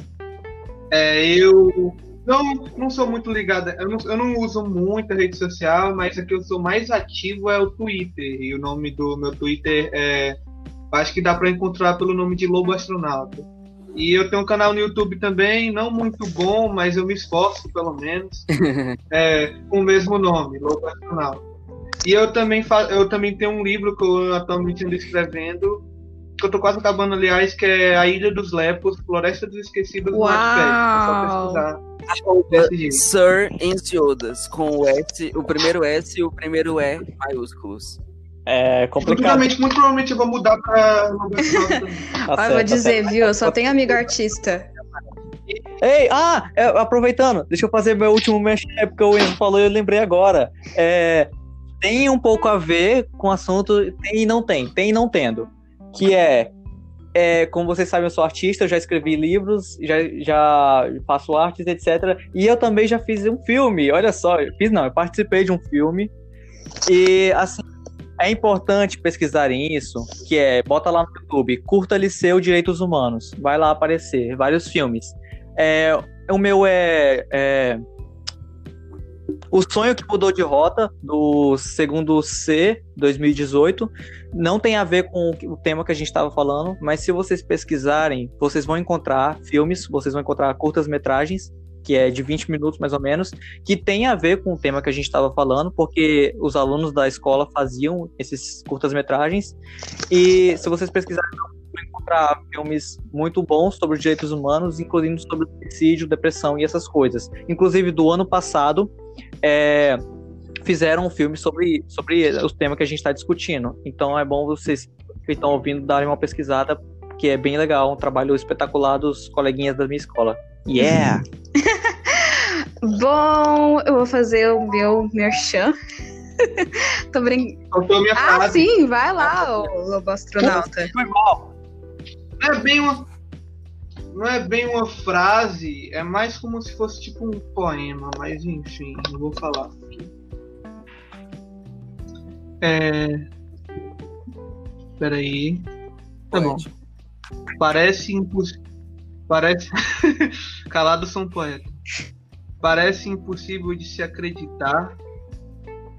É, 0.90 1.26
eu 1.26 1.94
não, 2.26 2.54
não 2.76 2.90
sou 2.90 3.08
muito 3.08 3.30
ligado, 3.30 3.70
eu 3.70 3.88
não, 3.88 3.98
eu 4.04 4.16
não 4.16 4.38
uso 4.40 4.64
muita 4.64 5.14
rede 5.14 5.36
social, 5.36 5.94
mas 5.94 6.18
a 6.18 6.24
que 6.24 6.34
eu 6.34 6.42
sou 6.42 6.60
mais 6.60 6.90
ativo 6.90 7.48
é 7.50 7.58
o 7.58 7.70
Twitter. 7.70 8.40
E 8.40 8.54
o 8.54 8.58
nome 8.58 8.90
do 8.90 9.16
meu 9.16 9.34
Twitter 9.34 9.90
é. 9.92 10.36
Acho 10.92 11.12
que 11.12 11.20
dá 11.20 11.34
pra 11.34 11.50
encontrar 11.50 11.94
pelo 11.94 12.14
nome 12.14 12.36
de 12.36 12.46
Lobo 12.46 12.72
Astronauta. 12.72 13.38
E 13.94 14.12
eu 14.12 14.28
tenho 14.30 14.42
um 14.42 14.46
canal 14.46 14.72
no 14.72 14.80
YouTube 14.80 15.18
também, 15.18 15.72
não 15.72 15.90
muito 15.90 16.26
bom, 16.30 16.72
mas 16.72 16.96
eu 16.96 17.06
me 17.06 17.14
esforço 17.14 17.70
pelo 17.72 17.94
menos. 17.94 18.44
é, 19.10 19.54
com 19.68 19.80
o 19.80 19.82
mesmo 19.82 20.18
nome, 20.18 20.58
Lobo 20.58 20.86
Astronauta. 20.86 21.42
E 22.04 22.12
eu 22.12 22.32
também, 22.32 22.62
fa 22.62 22.82
eu 22.84 23.08
também 23.08 23.36
tenho 23.36 23.50
um 23.50 23.62
livro 23.62 23.96
que 23.96 24.04
eu 24.04 24.34
atualmente 24.34 24.84
ando 24.84 24.94
escrevendo, 24.94 25.82
que 26.36 26.46
eu 26.46 26.50
tô 26.50 26.58
quase 26.58 26.78
acabando, 26.78 27.14
aliás, 27.14 27.54
que 27.54 27.64
é 27.64 27.96
A 27.96 28.06
Ilha 28.06 28.32
dos 28.32 28.52
Lepos, 28.52 28.98
Floresta 29.06 29.46
dos 29.46 29.58
Esquecidos 29.58 30.12
do 30.12 30.18
Uau! 30.18 31.52
Wattpad. 31.52 31.86
É 32.02 32.16
só 32.16 32.42
pesquisar. 32.42 32.76
Jeito. 32.76 32.94
Sir 32.94 33.48
Ensiodas, 33.60 34.48
com 34.48 34.70
o 34.70 34.86
S, 34.86 35.32
o 35.34 35.42
primeiro 35.42 35.84
S 35.84 36.18
e 36.18 36.22
o 36.22 36.30
primeiro 36.30 36.80
E 36.80 37.00
maiúsculos. 37.18 37.98
É 38.44 38.86
complicado. 38.86 39.16
Futuramente, 39.16 39.60
muito 39.60 39.74
provavelmente 39.74 40.12
eu 40.12 40.16
vou 40.16 40.28
mudar 40.28 40.56
pra. 40.58 41.10
Tá 42.26 42.32
Olha, 42.32 42.36
certo, 42.36 42.48
vou 42.48 42.56
tá 42.56 42.62
dizer, 42.62 43.06
viu? 43.08 43.26
Eu 43.26 43.34
só 43.34 43.50
tenho 43.50 43.70
amigo 43.70 43.92
artista. 43.92 44.70
Ei, 45.80 46.08
ah, 46.10 46.50
é, 46.56 46.66
aproveitando, 46.66 47.44
deixa 47.44 47.66
eu 47.66 47.70
fazer 47.70 47.94
meu 47.94 48.10
último 48.10 48.40
mexe, 48.40 48.66
porque 48.88 49.04
o 49.04 49.16
Enzo 49.16 49.36
falou 49.36 49.60
e 49.60 49.64
eu 49.64 49.70
lembrei 49.70 49.98
agora. 49.98 50.50
É, 50.74 51.28
tem 51.80 52.08
um 52.08 52.18
pouco 52.18 52.48
a 52.48 52.56
ver 52.56 53.08
com 53.16 53.28
o 53.28 53.30
assunto, 53.30 53.92
tem 54.02 54.22
e 54.22 54.26
não 54.26 54.42
tem, 54.42 54.68
tem 54.68 54.90
e 54.90 54.92
não 54.92 55.08
tendo. 55.08 55.48
Que 55.94 56.14
é, 56.14 56.50
é, 57.14 57.46
como 57.46 57.66
vocês 57.66 57.88
sabem, 57.88 58.04
eu 58.04 58.10
sou 58.10 58.22
artista, 58.22 58.64
eu 58.64 58.68
já 58.68 58.76
escrevi 58.76 59.16
livros, 59.16 59.78
já, 59.80 59.96
já 60.18 60.84
faço 61.06 61.34
artes, 61.34 61.66
etc. 61.66 62.18
E 62.34 62.46
eu 62.46 62.56
também 62.56 62.86
já 62.86 62.98
fiz 62.98 63.26
um 63.26 63.38
filme, 63.38 63.90
olha 63.90 64.12
só, 64.12 64.38
eu 64.38 64.52
fiz 64.56 64.70
não, 64.70 64.84
eu 64.84 64.92
participei 64.92 65.42
de 65.42 65.50
um 65.50 65.58
filme. 65.58 66.10
E 66.90 67.32
assim, 67.34 67.62
é 68.20 68.30
importante 68.30 68.98
pesquisarem 68.98 69.74
isso, 69.74 69.98
que 70.28 70.36
é, 70.36 70.62
bota 70.62 70.90
lá 70.90 71.04
no 71.04 71.20
YouTube, 71.20 71.56
curta 71.62 71.96
Liceu 71.96 72.38
Direitos 72.38 72.82
Humanos, 72.82 73.34
vai 73.38 73.56
lá 73.56 73.70
aparecer, 73.70 74.36
vários 74.36 74.68
filmes. 74.68 75.06
É, 75.58 75.98
o 76.30 76.36
meu 76.36 76.66
é, 76.66 77.24
é- 77.32 77.78
O 79.50 79.62
Sonho 79.62 79.94
que 79.94 80.04
Mudou 80.06 80.32
de 80.32 80.42
Rota, 80.42 80.90
do 81.02 81.56
segundo 81.56 82.20
C, 82.22 82.82
2018, 82.96 83.90
não 84.34 84.58
tem 84.58 84.76
a 84.76 84.84
ver 84.84 85.10
com 85.10 85.30
o 85.44 85.56
tema 85.56 85.84
que 85.84 85.92
a 85.92 85.94
gente 85.94 86.08
estava 86.08 86.30
falando, 86.30 86.76
mas 86.80 87.00
se 87.00 87.12
vocês 87.12 87.42
pesquisarem, 87.42 88.30
vocês 88.40 88.64
vão 88.64 88.76
encontrar 88.76 89.38
filmes, 89.44 89.86
vocês 89.88 90.12
vão 90.12 90.22
encontrar 90.22 90.52
curtas-metragens, 90.54 91.52
que 91.84 91.94
é 91.94 92.10
de 92.10 92.22
20 92.22 92.50
minutos 92.50 92.80
mais 92.80 92.92
ou 92.92 93.00
menos, 93.00 93.30
que 93.64 93.76
tem 93.76 94.06
a 94.06 94.16
ver 94.16 94.42
com 94.42 94.54
o 94.54 94.58
tema 94.58 94.82
que 94.82 94.88
a 94.90 94.92
gente 94.92 95.04
estava 95.04 95.32
falando, 95.32 95.70
porque 95.70 96.34
os 96.40 96.56
alunos 96.56 96.92
da 96.92 97.06
escola 97.06 97.48
faziam 97.52 98.10
esses 98.18 98.62
curtas-metragens. 98.68 99.56
E 100.10 100.56
se 100.56 100.68
vocês 100.68 100.90
pesquisarem, 100.90 101.30
vão 101.38 101.84
encontrar 101.84 102.42
filmes 102.52 102.98
muito 103.12 103.40
bons 103.42 103.76
sobre 103.76 103.96
os 103.96 104.02
direitos 104.02 104.32
humanos, 104.32 104.80
incluindo 104.80 105.20
sobre 105.20 105.46
suicídio, 105.62 106.08
depressão 106.08 106.58
e 106.58 106.64
essas 106.64 106.88
coisas. 106.88 107.30
Inclusive, 107.48 107.92
do 107.92 108.10
ano 108.10 108.26
passado, 108.26 108.90
é, 109.46 109.96
fizeram 110.64 111.06
um 111.06 111.10
filme 111.10 111.36
sobre, 111.36 111.84
sobre 111.86 112.28
o 112.38 112.50
tema 112.50 112.76
que 112.76 112.82
a 112.82 112.86
gente 112.86 112.98
está 112.98 113.12
discutindo. 113.12 113.80
Então 113.84 114.18
é 114.18 114.24
bom 114.24 114.44
vocês 114.44 114.90
que 115.24 115.32
estão 115.32 115.50
ouvindo 115.50 115.86
darem 115.86 116.08
uma 116.08 116.16
pesquisada, 116.16 116.80
que 117.16 117.28
é 117.28 117.36
bem 117.36 117.56
legal, 117.56 117.92
um 117.92 117.96
trabalho 117.96 118.34
espetacular 118.34 118.98
dos 118.98 119.28
coleguinhas 119.28 119.76
da 119.76 119.86
minha 119.86 119.98
escola. 119.98 120.36
Yeah! 120.66 121.22
bom, 123.00 123.80
eu 123.86 123.94
vou 123.94 124.06
fazer 124.06 124.50
o 124.50 124.68
meu 124.68 125.08
merchan. 125.12 125.72
Tô 127.12 127.20
brincando. 127.20 127.86
Ah, 128.16 128.48
sim, 128.48 128.86
vai 128.88 129.12
lá, 129.12 129.62
o 129.62 129.90
lobo 129.90 130.10
astronauta. 130.10 130.88
Foi 130.92 131.04
mal. 131.04 131.54
É 132.42 132.58
bem 132.58 132.80
uma 132.80 133.06
não 134.16 134.24
é 134.24 134.40
bem 134.40 134.66
uma 134.66 134.86
frase, 134.86 135.90
é 135.92 136.02
mais 136.02 136.38
como 136.38 136.60
se 136.62 136.74
fosse 136.74 137.02
tipo 137.02 137.26
um 137.26 137.38
poema, 137.52 138.10
mas 138.16 138.46
enfim, 138.46 138.96
não 139.12 139.20
vou 139.20 139.32
falar 139.38 139.66
aqui. 139.66 140.10
É. 142.62 143.28
Peraí. 144.98 145.60
Tá 146.30 146.40
bom. 146.40 146.56
Parece 147.58 148.14
impossível. 148.14 148.62
Parece. 149.28 149.68
Calado 150.70 151.04
são 151.04 151.28
poeta. 151.28 151.68
Parece 152.58 153.10
impossível 153.10 153.74
de 153.74 153.84
se 153.84 154.02
acreditar. 154.02 154.96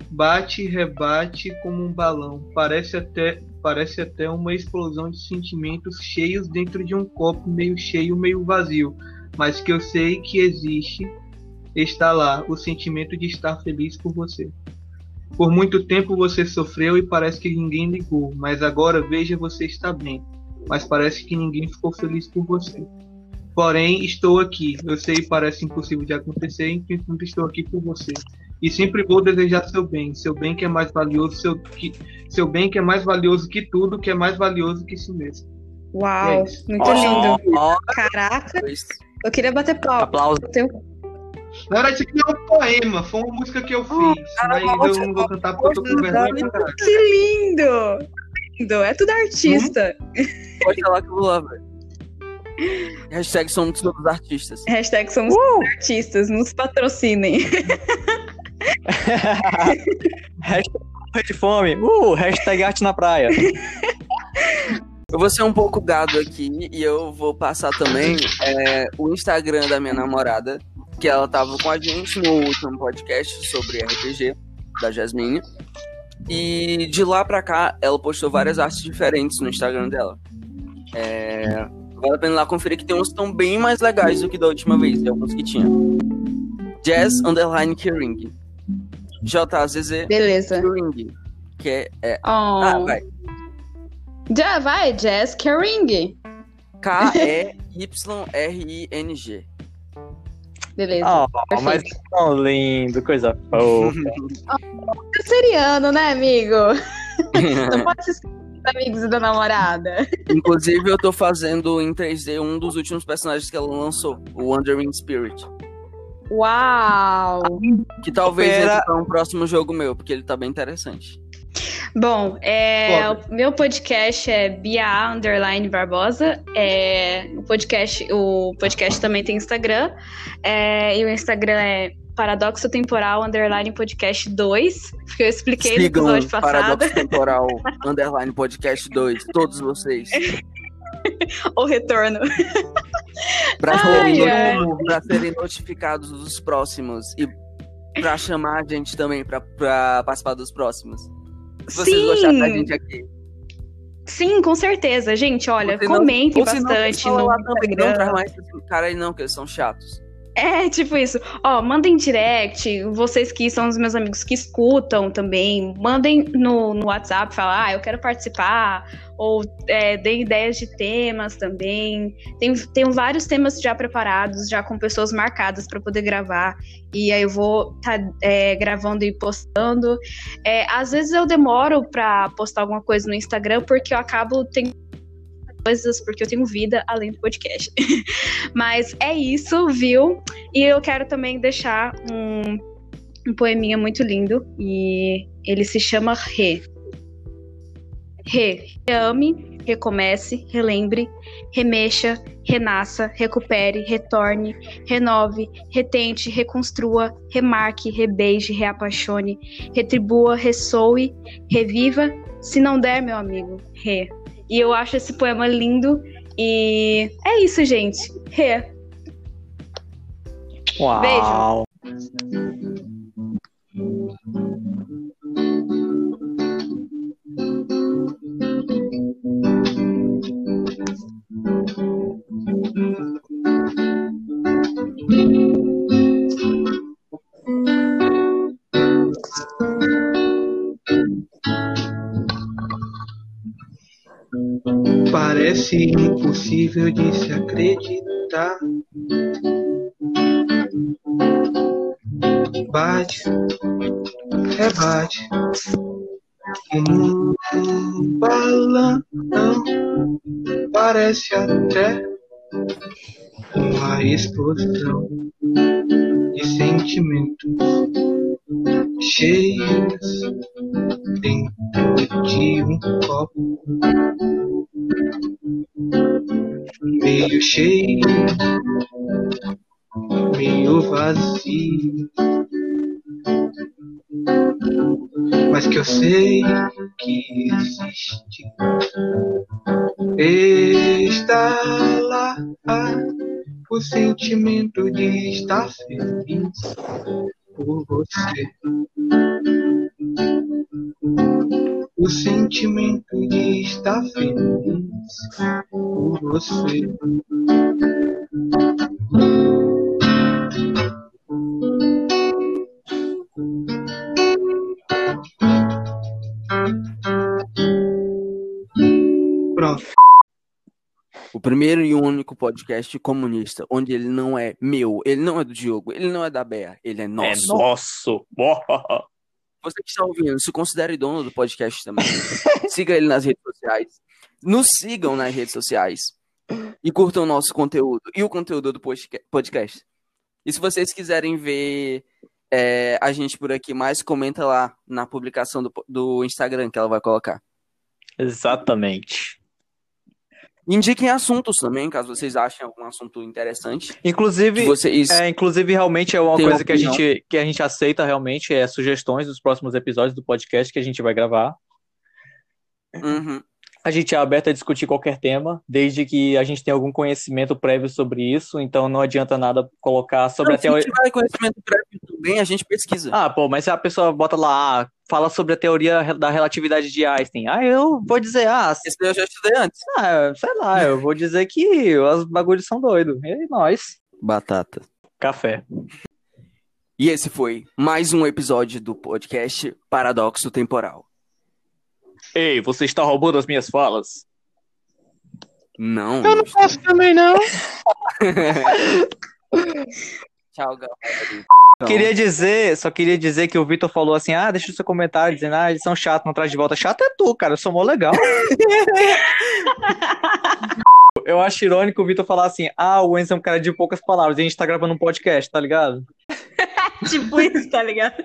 Bate 0.09 0.63
e 0.63 0.67
rebate 0.67 1.51
como 1.61 1.85
um 1.85 1.93
balão. 1.93 2.49
Parece 2.55 2.97
até 2.97 3.43
parece 3.67 3.99
até 3.99 4.29
uma 4.29 4.55
explosão 4.55 5.11
de 5.11 5.19
sentimentos 5.19 5.97
cheios 5.99 6.47
dentro 6.47 6.85
de 6.85 6.95
um 6.95 7.03
copo 7.03 7.49
meio 7.49 7.77
cheio, 7.77 8.15
meio 8.15 8.41
vazio, 8.45 8.95
mas 9.35 9.59
que 9.59 9.73
eu 9.73 9.81
sei 9.81 10.21
que 10.21 10.39
existe, 10.39 11.05
está 11.75 12.13
lá, 12.13 12.45
o 12.47 12.55
sentimento 12.55 13.17
de 13.17 13.25
estar 13.25 13.57
feliz 13.57 13.97
por 13.97 14.13
você. 14.13 14.49
Por 15.35 15.51
muito 15.51 15.83
tempo 15.83 16.15
você 16.15 16.45
sofreu 16.45 16.97
e 16.97 17.03
parece 17.03 17.41
que 17.41 17.53
ninguém 17.53 17.91
ligou, 17.91 18.33
mas 18.37 18.63
agora 18.63 19.05
veja 19.05 19.35
você 19.35 19.65
está 19.65 19.91
bem, 19.91 20.23
mas 20.69 20.85
parece 20.85 21.25
que 21.25 21.35
ninguém 21.35 21.67
ficou 21.67 21.91
feliz 21.91 22.25
por 22.25 22.45
você. 22.45 22.87
Porém, 23.53 24.05
estou 24.05 24.39
aqui. 24.39 24.77
Eu 24.81 24.95
sei 24.95 25.23
parece 25.23 25.65
impossível 25.65 26.05
de 26.05 26.13
acontecer, 26.13 26.69
então 26.69 27.17
estou 27.21 27.43
aqui 27.43 27.63
por 27.63 27.81
você 27.81 28.13
e 28.61 28.69
sempre 28.69 29.03
vou 29.03 29.21
desejar 29.21 29.67
seu 29.67 29.85
bem, 29.85 30.13
seu 30.15 30.33
bem 30.33 30.55
que 30.55 30.65
é 30.65 30.67
mais 30.67 30.91
valioso, 30.91 31.35
seu, 31.35 31.59
que, 31.59 31.93
seu 32.29 32.47
bem 32.47 32.69
que 32.69 32.79
é 32.79 32.81
mais 32.81 33.03
valioso 33.03 33.47
que 33.47 33.61
tudo, 33.69 33.99
que 33.99 34.09
é 34.09 34.13
mais 34.13 34.37
valioso 34.37 34.85
que 34.85 34.97
si 34.97 35.13
mesmo. 35.13 35.47
Uau, 35.93 36.31
é 36.31 36.43
muito 36.67 36.89
oh, 36.89 36.93
lindo. 36.93 37.57
Oh, 37.57 37.77
Caraca, 37.93 38.61
eu 39.23 39.31
queria 39.31 39.51
bater 39.51 39.79
palma. 39.79 40.03
Aplausos. 40.03 40.39
Tenho... 40.51 40.67
Na 41.69 41.81
verdade, 41.81 41.93
isso 41.95 42.03
aqui 42.03 42.19
é 42.19 42.31
um 42.31 42.45
poema, 42.45 43.03
foi 43.03 43.21
uma 43.21 43.35
música 43.35 43.61
que 43.61 43.73
eu 43.73 43.83
fiz, 43.83 43.93
oh, 43.93 44.47
mas 44.47 44.97
eu 44.97 45.07
não 45.07 45.13
vou 45.13 45.27
cantar 45.27 45.53
porque 45.55 45.79
eu 45.79 45.83
tô 45.83 45.83
com 45.83 46.01
vergonha. 46.01 46.51
Que 46.77 46.97
lindo! 46.97 48.09
Lindo, 48.59 48.73
é 48.75 48.93
tudo 48.93 49.11
artista. 49.11 49.95
Hum? 50.01 50.23
Pode 50.63 50.81
falar 50.81 51.01
que 51.01 51.07
eu 51.07 51.15
vou 51.15 51.25
lá, 51.25 51.39
velho. 51.39 51.67
Hashtag 53.11 53.51
somos 53.51 53.81
todos 53.81 54.03
artistas. 54.05 54.63
Hashtag 54.67 55.13
somos 55.13 55.35
uh! 55.35 55.61
artistas, 55.61 56.29
nos 56.29 56.53
patrocinem. 56.53 57.39
hashtag 60.41 61.27
de 61.27 61.33
fome. 61.33 61.75
Uh, 61.75 62.13
hashtag 62.13 62.63
arte 62.63 62.83
na 62.83 62.93
praia. 62.93 63.29
Eu 65.09 65.19
vou 65.19 65.29
ser 65.29 65.43
um 65.43 65.53
pouco 65.53 65.79
gado 65.79 66.19
aqui 66.19 66.69
e 66.69 66.83
eu 66.83 67.13
vou 67.13 67.33
passar 67.33 67.69
também 67.77 68.17
é, 68.43 68.87
o 68.97 69.13
Instagram 69.13 69.67
da 69.69 69.79
minha 69.79 69.93
namorada, 69.93 70.59
que 70.99 71.07
ela 71.07 71.27
tava 71.27 71.57
com 71.57 71.69
a 71.69 71.79
gente 71.79 72.19
no 72.19 72.45
último 72.45 72.77
podcast 72.77 73.47
sobre 73.47 73.79
RPG 73.79 74.35
da 74.81 74.91
Jasmine. 74.91 75.41
E 76.29 76.87
de 76.87 77.05
lá 77.05 77.23
pra 77.23 77.41
cá, 77.41 77.77
ela 77.81 77.97
postou 77.97 78.29
várias 78.29 78.59
artes 78.59 78.83
diferentes 78.83 79.39
no 79.39 79.47
Instagram 79.47 79.87
dela. 79.87 80.19
É, 80.93 81.67
vale 81.95 82.15
a 82.15 82.17
pena 82.17 82.35
lá 82.35 82.45
conferir 82.45 82.77
que 82.77 82.85
tem 82.85 82.95
uns 82.95 83.07
estão 83.07 83.33
bem 83.33 83.57
mais 83.57 83.79
legais 83.79 84.21
do 84.21 84.27
que 84.27 84.37
da 84.37 84.47
última 84.47 84.77
vez, 84.77 85.01
tem 85.01 85.09
alguns 85.09 85.33
que 85.33 85.43
tinha. 85.43 85.65
Jazz 86.83 87.21
Underline 87.23 87.75
Kering. 87.75 88.33
JZZ. 89.27 90.07
Beleza. 90.07 90.61
Kering. 90.61 91.13
Que 91.57 91.69
é. 91.69 91.89
é... 92.01 92.19
Oh. 92.23 92.61
Ah, 92.63 92.79
vai. 92.79 93.01
Já 94.35 94.59
vai, 94.59 94.93
Jazz 94.93 95.35
Kering. 95.35 96.17
K-E-Y-R-I-N-G. 96.81 97.55
Beleza. 100.75 101.07
Oh, 101.09 101.27
mas 101.61 101.83
tão 102.11 102.43
lindo, 102.43 103.01
coisa 103.01 103.35
fofa. 103.49 103.99
oh, 104.53 105.23
seriano, 105.23 105.91
né, 105.91 106.11
amigo? 106.11 106.55
Não 107.71 107.83
pode 107.83 108.03
se 108.03 108.21
amigos 108.67 109.09
da 109.09 109.19
namorada. 109.19 110.07
Inclusive, 110.29 110.89
eu 110.89 110.97
tô 110.97 111.11
fazendo 111.11 111.81
em 111.81 111.93
3D 111.93 112.41
um 112.41 112.59
dos 112.59 112.75
últimos 112.75 113.05
personagens 113.05 113.49
que 113.49 113.57
ela 113.57 113.67
lançou, 113.67 114.19
o 114.33 114.49
Wandering 114.49 114.91
Spirit. 114.91 115.45
Uau! 116.29 117.41
Que 118.03 118.11
talvez 118.11 118.49
Pera... 118.49 118.73
entre 118.73 118.85
pra 118.85 118.95
um 118.95 119.05
próximo 119.05 119.47
jogo 119.47 119.73
meu, 119.73 119.95
porque 119.95 120.13
ele 120.13 120.23
tá 120.23 120.35
bem 120.35 120.49
interessante. 120.49 121.19
Bom, 121.95 122.37
é, 122.41 123.09
o 123.09 123.17
meu 123.33 123.51
podcast 123.51 124.29
é 124.29 124.49
Bia 124.49 125.11
Underline 125.11 125.67
Barbosa. 125.69 126.43
É, 126.55 127.27
o, 127.35 127.41
podcast, 127.41 128.07
o 128.11 128.53
podcast 128.59 129.01
também 129.01 129.23
tem 129.23 129.35
Instagram. 129.35 129.91
É, 130.43 130.97
e 130.97 131.03
o 131.03 131.09
Instagram 131.09 131.59
é 131.59 131.91
Paradoxo 132.15 132.69
Temporal 132.69 133.23
Underline 133.23 133.71
Podcast 133.71 134.29
2. 134.29 134.91
Que 135.15 135.23
eu 135.23 135.27
expliquei 135.27 135.77
Sigam 135.77 136.03
no 136.03 136.17
episódio 136.17 136.29
passado. 136.29 136.51
Paradoxo 136.51 136.93
Temporal 136.95 137.47
Underline 137.85 138.33
Podcast 138.33 138.89
2. 138.89 139.23
Todos 139.33 139.59
vocês. 139.59 140.09
o 141.55 141.65
retorno. 141.65 142.19
Para 143.59 143.77
serem, 143.77 144.23
pra 144.85 145.01
serem 145.01 145.31
notificados 145.31 146.11
dos 146.11 146.39
próximos 146.39 147.13
e 147.17 147.27
para 148.01 148.17
chamar 148.17 148.61
a 148.61 148.67
gente 148.67 148.95
também 148.95 149.25
para 149.25 150.03
participar 150.03 150.33
dos 150.33 150.51
próximos. 150.51 151.01
Se 151.67 151.77
vocês 151.77 151.97
Sim. 151.97 152.05
gostarem 152.07 152.39
da 152.39 152.49
gente 152.49 152.73
aqui. 152.73 153.05
Sim, 154.05 154.41
com 154.41 154.55
certeza. 154.55 155.15
Gente, 155.15 155.49
olha, 155.49 155.77
comentem 155.77 156.43
bastante 156.43 157.09
no 157.09 157.21
Instagram. 157.33 157.87
Não 157.87 157.93
traz 157.93 158.11
mais 158.11 158.33
cara 158.69 158.87
aí 158.87 158.95
não, 158.95 159.13
que 159.13 159.21
eles 159.21 159.33
são 159.33 159.45
chatos. 159.45 160.01
É, 160.37 160.69
tipo 160.69 160.95
isso. 160.95 161.19
Ó, 161.43 161.63
mandem 161.63 161.97
direct, 161.97 162.83
vocês 162.91 163.31
que 163.31 163.49
são 163.49 163.67
os 163.67 163.75
meus 163.75 163.95
amigos 163.95 164.23
que 164.23 164.35
escutam 164.35 165.09
também, 165.09 165.73
mandem 165.79 166.25
no, 166.25 166.75
no 166.75 166.85
WhatsApp, 166.85 167.33
falar, 167.33 167.65
ah, 167.65 167.73
eu 167.73 167.79
quero 167.79 167.99
participar, 167.99 168.85
ou 169.17 169.43
é, 169.67 169.97
deem 169.97 170.21
ideias 170.21 170.57
de 170.57 170.67
temas 170.77 171.35
também. 171.37 172.15
Tem, 172.39 172.53
tenho 172.53 172.91
vários 172.91 173.25
temas 173.25 173.59
já 173.59 173.73
preparados, 173.73 174.47
já 174.47 174.61
com 174.61 174.77
pessoas 174.77 175.11
marcadas 175.11 175.65
para 175.65 175.81
poder 175.81 176.03
gravar, 176.03 176.55
e 176.93 177.11
aí 177.11 177.23
eu 177.23 177.29
vou 177.29 177.73
estar 177.77 177.97
tá, 177.97 178.13
é, 178.21 178.55
gravando 178.57 179.03
e 179.03 179.11
postando. 179.11 179.97
É, 180.45 180.69
às 180.69 180.91
vezes 180.91 181.13
eu 181.13 181.25
demoro 181.25 181.83
para 181.89 182.29
postar 182.37 182.61
alguma 182.61 182.83
coisa 182.83 183.07
no 183.07 183.15
Instagram, 183.15 183.63
porque 183.63 183.91
eu 183.91 183.97
acabo 183.97 184.45
tendo 184.45 184.86
coisas, 185.63 186.03
porque 186.03 186.23
eu 186.23 186.27
tenho 186.27 186.45
vida 186.45 186.83
além 186.87 187.11
do 187.11 187.19
podcast. 187.19 187.71
Mas 188.53 188.95
é 188.99 189.13
isso, 189.13 189.67
viu? 189.67 190.21
E 190.53 190.63
eu 190.63 190.79
quero 190.81 191.07
também 191.07 191.39
deixar 191.39 191.93
um, 192.11 192.57
um 193.29 193.35
poeminha 193.35 193.77
muito 193.77 194.03
lindo, 194.03 194.45
e 194.59 195.27
ele 195.45 195.63
se 195.63 195.79
chama 195.79 196.13
Re. 196.13 196.61
Re, 198.25 198.65
reame, 198.87 199.57
recomece, 199.67 200.45
relembre, 200.49 201.09
remexa, 201.53 202.21
renasça, 202.45 203.11
recupere, 203.13 203.83
retorne, 203.83 204.55
renove, 204.87 205.49
retente, 205.71 206.29
reconstrua, 206.29 207.13
remarque, 207.31 207.91
rebeije, 207.91 208.53
reapaixone, 208.53 209.37
retribua, 209.75 210.35
ressoe, 210.35 211.13
reviva. 211.51 212.09
Se 212.41 212.61
não 212.61 212.79
der, 212.79 213.01
meu 213.01 213.17
amigo, 213.17 213.57
re. 213.73 214.07
E 214.49 214.59
eu 214.59 214.73
acho 214.73 214.97
esse 214.97 215.13
poema 215.13 215.47
lindo. 215.47 216.01
E 216.37 217.11
é 217.25 217.43
isso, 217.43 217.63
gente. 217.65 218.11
Rê. 218.29 218.63
Uau. 220.79 221.01
Beijo. 221.01 221.67
Thank 231.47 231.77
you. 231.77 231.86
Parece 245.11 245.75
impossível 245.83 246.91
de 246.91 247.13
se 247.13 247.33
acreditar. 247.33 248.57
Bate, 252.71 253.23
rebate, 254.57 255.29
um 256.75 258.19
balão. 258.19 259.03
Parece 260.73 261.33
até 261.35 262.05
uma 263.55 264.03
explosão 264.03 265.07
de 265.41 266.47
sentimentos 266.47 268.06
cheios 269.01 270.21
dentro 271.21 272.21
de 272.23 272.63
um 272.63 272.79
copo 273.05 273.59
meio 276.81 277.41
cheio, 277.41 277.99
meio 280.35 280.81
vazio. 280.89 282.09
Mas 285.51 285.67
que 285.67 285.77
eu 285.77 285.85
sei 285.85 286.41
que 286.99 287.49
existe. 287.51 288.43
Está 290.17 291.61
lá 292.01 292.35
o 293.69 293.81
sentimento 293.81 294.89
de 294.91 295.29
estar 295.31 295.69
feliz 295.69 296.75
por 297.57 297.83
você. 297.85 298.51
O 301.97 302.09
sentimento 302.09 303.19
de 303.29 303.61
estar 303.61 304.03
feliz 304.09 304.85
por 305.69 306.19
você. 306.21 306.87
O 321.37 321.39
primeiro 321.39 321.85
e 321.85 321.93
único 321.93 322.35
podcast 322.35 322.97
comunista, 322.97 323.63
onde 323.69 323.93
ele 323.93 324.09
não 324.09 324.39
é 324.39 324.55
meu, 324.59 325.01
ele 325.05 325.21
não 325.21 325.39
é 325.39 325.43
do 325.43 325.53
Diogo, 325.53 325.93
ele 325.93 326.11
não 326.11 326.25
é 326.25 326.31
da 326.31 326.43
Bea, 326.43 326.79
ele 326.83 327.03
é 327.03 327.07
nosso. 327.07 327.43
É 327.43 327.55
nosso. 327.55 328.27
Você 329.63 329.83
que 329.83 329.87
está 329.87 330.03
ouvindo, 330.03 330.41
se 330.41 330.51
considere 330.51 330.97
dono 330.97 331.23
do 331.23 331.31
podcast 331.31 331.83
também. 331.83 332.03
Siga 332.69 332.97
ele 332.97 333.05
nas 333.05 333.23
redes 333.23 333.43
sociais. 333.43 334.01
Nos 334.41 334.67
sigam 334.79 335.15
nas 335.15 335.31
redes 335.31 335.53
sociais. 335.53 335.99
E 336.83 336.91
curtam 336.91 337.21
o 337.21 337.27
nosso 337.27 337.53
conteúdo. 337.53 338.01
E 338.15 338.23
o 338.23 338.29
conteúdo 338.29 338.73
do 338.73 338.79
podca- 338.79 339.21
podcast. 339.29 339.85
E 340.43 340.51
se 340.51 340.59
vocês 340.59 340.91
quiserem 340.91 341.37
ver 341.37 342.03
é, 342.51 342.97
a 342.99 343.11
gente 343.11 343.37
por 343.37 343.51
aqui 343.51 343.75
mais, 343.75 344.01
comenta 344.01 344.43
lá 344.43 344.75
na 344.87 345.05
publicação 345.05 345.61
do, 345.61 345.71
do 345.87 346.25
Instagram 346.25 346.71
que 346.71 346.79
ela 346.79 346.87
vai 346.87 346.99
colocar. 346.99 347.43
Exatamente. 348.17 349.36
Indiquem 350.67 351.09
assuntos 351.09 351.57
também, 351.57 351.89
caso 351.89 352.09
vocês 352.09 352.35
achem 352.35 352.65
algum 352.65 352.83
assunto 352.85 353.23
interessante. 353.23 353.97
Inclusive, 354.03 354.65
vocês... 354.65 355.09
é, 355.09 355.29
inclusive 355.29 355.71
realmente 355.71 356.15
é 356.15 356.19
uma 356.19 356.35
coisa 356.35 356.63
que 356.63 356.73
a, 356.73 356.75
gente, 356.75 357.25
que 357.29 357.37
a 357.37 357.45
gente 357.45 357.63
aceita 357.63 358.05
realmente, 358.05 358.53
é 358.53 358.67
sugestões 358.67 359.27
dos 359.27 359.39
próximos 359.39 359.73
episódios 359.73 360.13
do 360.13 360.21
podcast 360.21 360.73
que 360.73 360.79
a 360.79 360.83
gente 360.83 361.01
vai 361.01 361.13
gravar. 361.13 361.55
Uhum. 362.95 363.41
A 363.87 363.91
gente 363.91 364.13
é 364.13 364.17
aberto 364.17 364.49
a 364.49 364.51
discutir 364.51 364.85
qualquer 364.85 365.17
tema, 365.17 365.63
desde 365.65 366.05
que 366.05 366.35
a 366.35 366.43
gente 366.43 366.61
tenha 366.61 366.75
algum 366.75 366.91
conhecimento 366.91 367.55
prévio 367.55 367.87
sobre 367.87 368.21
isso, 368.21 368.59
então 368.59 368.89
não 368.89 368.99
adianta 368.99 369.37
nada 369.37 369.69
colocar 369.79 370.27
sobre 370.27 370.55
a 370.55 370.57
Se 370.57 370.63
teoria. 370.63 370.83
tiver 370.83 371.09
conhecimento 371.09 371.61
prévio 371.63 371.85
também, 372.05 372.37
a 372.37 372.43
gente 372.43 372.65
pesquisa. 372.65 373.09
Ah, 373.13 373.29
pô, 373.29 373.47
mas 373.47 373.63
se 373.63 373.69
a 373.69 373.77
pessoa 373.77 374.11
bota 374.11 374.35
lá, 374.35 374.81
ah, 374.81 374.89
fala 375.09 375.29
sobre 375.29 375.53
a 375.53 375.57
teoria 375.57 376.13
da 376.13 376.29
relatividade 376.29 376.91
de 376.91 377.05
Einstein, 377.05 377.47
ah, 377.47 377.63
eu 377.63 378.01
vou 378.05 378.19
dizer, 378.19 378.45
ah, 378.49 378.75
Esse 378.85 378.97
eu 378.99 379.13
já 379.13 379.23
estudei 379.23 379.57
antes. 379.57 379.79
ah, 379.97 380.33
sei 380.35 380.53
lá, 380.55 380.83
eu 380.83 380.99
vou 380.99 381.13
dizer 381.13 381.45
que 381.45 381.97
os 381.97 382.25
bagulhos 382.25 382.65
são 382.65 382.81
doidos. 382.81 383.17
E 383.23 383.47
nós, 383.49 384.01
Batata. 384.21 384.81
café. 385.17 385.63
E 386.99 387.09
esse 387.09 387.29
foi 387.29 387.63
mais 387.79 388.11
um 388.11 388.27
episódio 388.27 388.81
do 388.81 388.93
podcast 388.93 389.73
Paradoxo 389.89 390.51
Temporal. 390.51 391.06
Ei, 392.37 392.61
você 392.61 392.85
está 392.85 393.01
roubando 393.01 393.39
as 393.39 393.47
minhas 393.47 393.67
falas? 393.67 394.23
Não. 395.75 396.23
Eu 396.23 396.35
não 396.35 396.43
posso 396.43 396.79
também, 396.83 397.11
não. 397.11 397.33
Tchau, 400.53 400.77
galera. 400.77 400.95
Queria 401.87 402.13
dizer, 402.13 402.77
só 402.77 402.91
queria 402.91 403.17
dizer 403.17 403.47
que 403.47 403.57
o 403.57 403.65
Vitor 403.65 403.89
falou 403.89 404.13
assim: 404.13 404.35
ah, 404.35 404.51
deixa 404.51 404.71
o 404.71 404.75
seu 404.75 404.85
comentário 404.85 405.33
dizendo, 405.33 405.55
ah, 405.55 405.71
eles 405.71 405.81
são 405.81 405.95
chatos, 405.95 406.27
não 406.27 406.33
traz 406.33 406.51
de 406.51 406.57
volta. 406.57 406.75
Chato 406.75 407.01
é 407.01 407.09
tu, 407.17 407.33
cara, 407.33 407.53
eu 407.53 407.57
sou 407.57 407.71
mó 407.71 407.81
legal. 407.81 408.13
eu 411.25 411.41
acho 411.41 411.65
irônico 411.65 412.03
o 412.03 412.05
Vitor 412.05 412.23
falar 412.23 412.45
assim: 412.45 412.69
ah, 412.77 413.01
o 413.01 413.17
Enzo 413.17 413.33
é 413.33 413.35
um 413.35 413.41
cara 413.41 413.59
de 413.59 413.73
poucas 413.73 413.99
palavras, 413.99 414.37
e 414.37 414.41
a 414.41 414.43
gente 414.43 414.55
tá 414.55 414.67
gravando 414.67 414.93
um 414.93 414.99
podcast, 414.99 415.49
tá 415.49 415.59
ligado? 415.59 416.05
tipo 417.09 417.41
isso, 417.41 417.67
tá 417.71 417.81
ligado? 417.81 418.23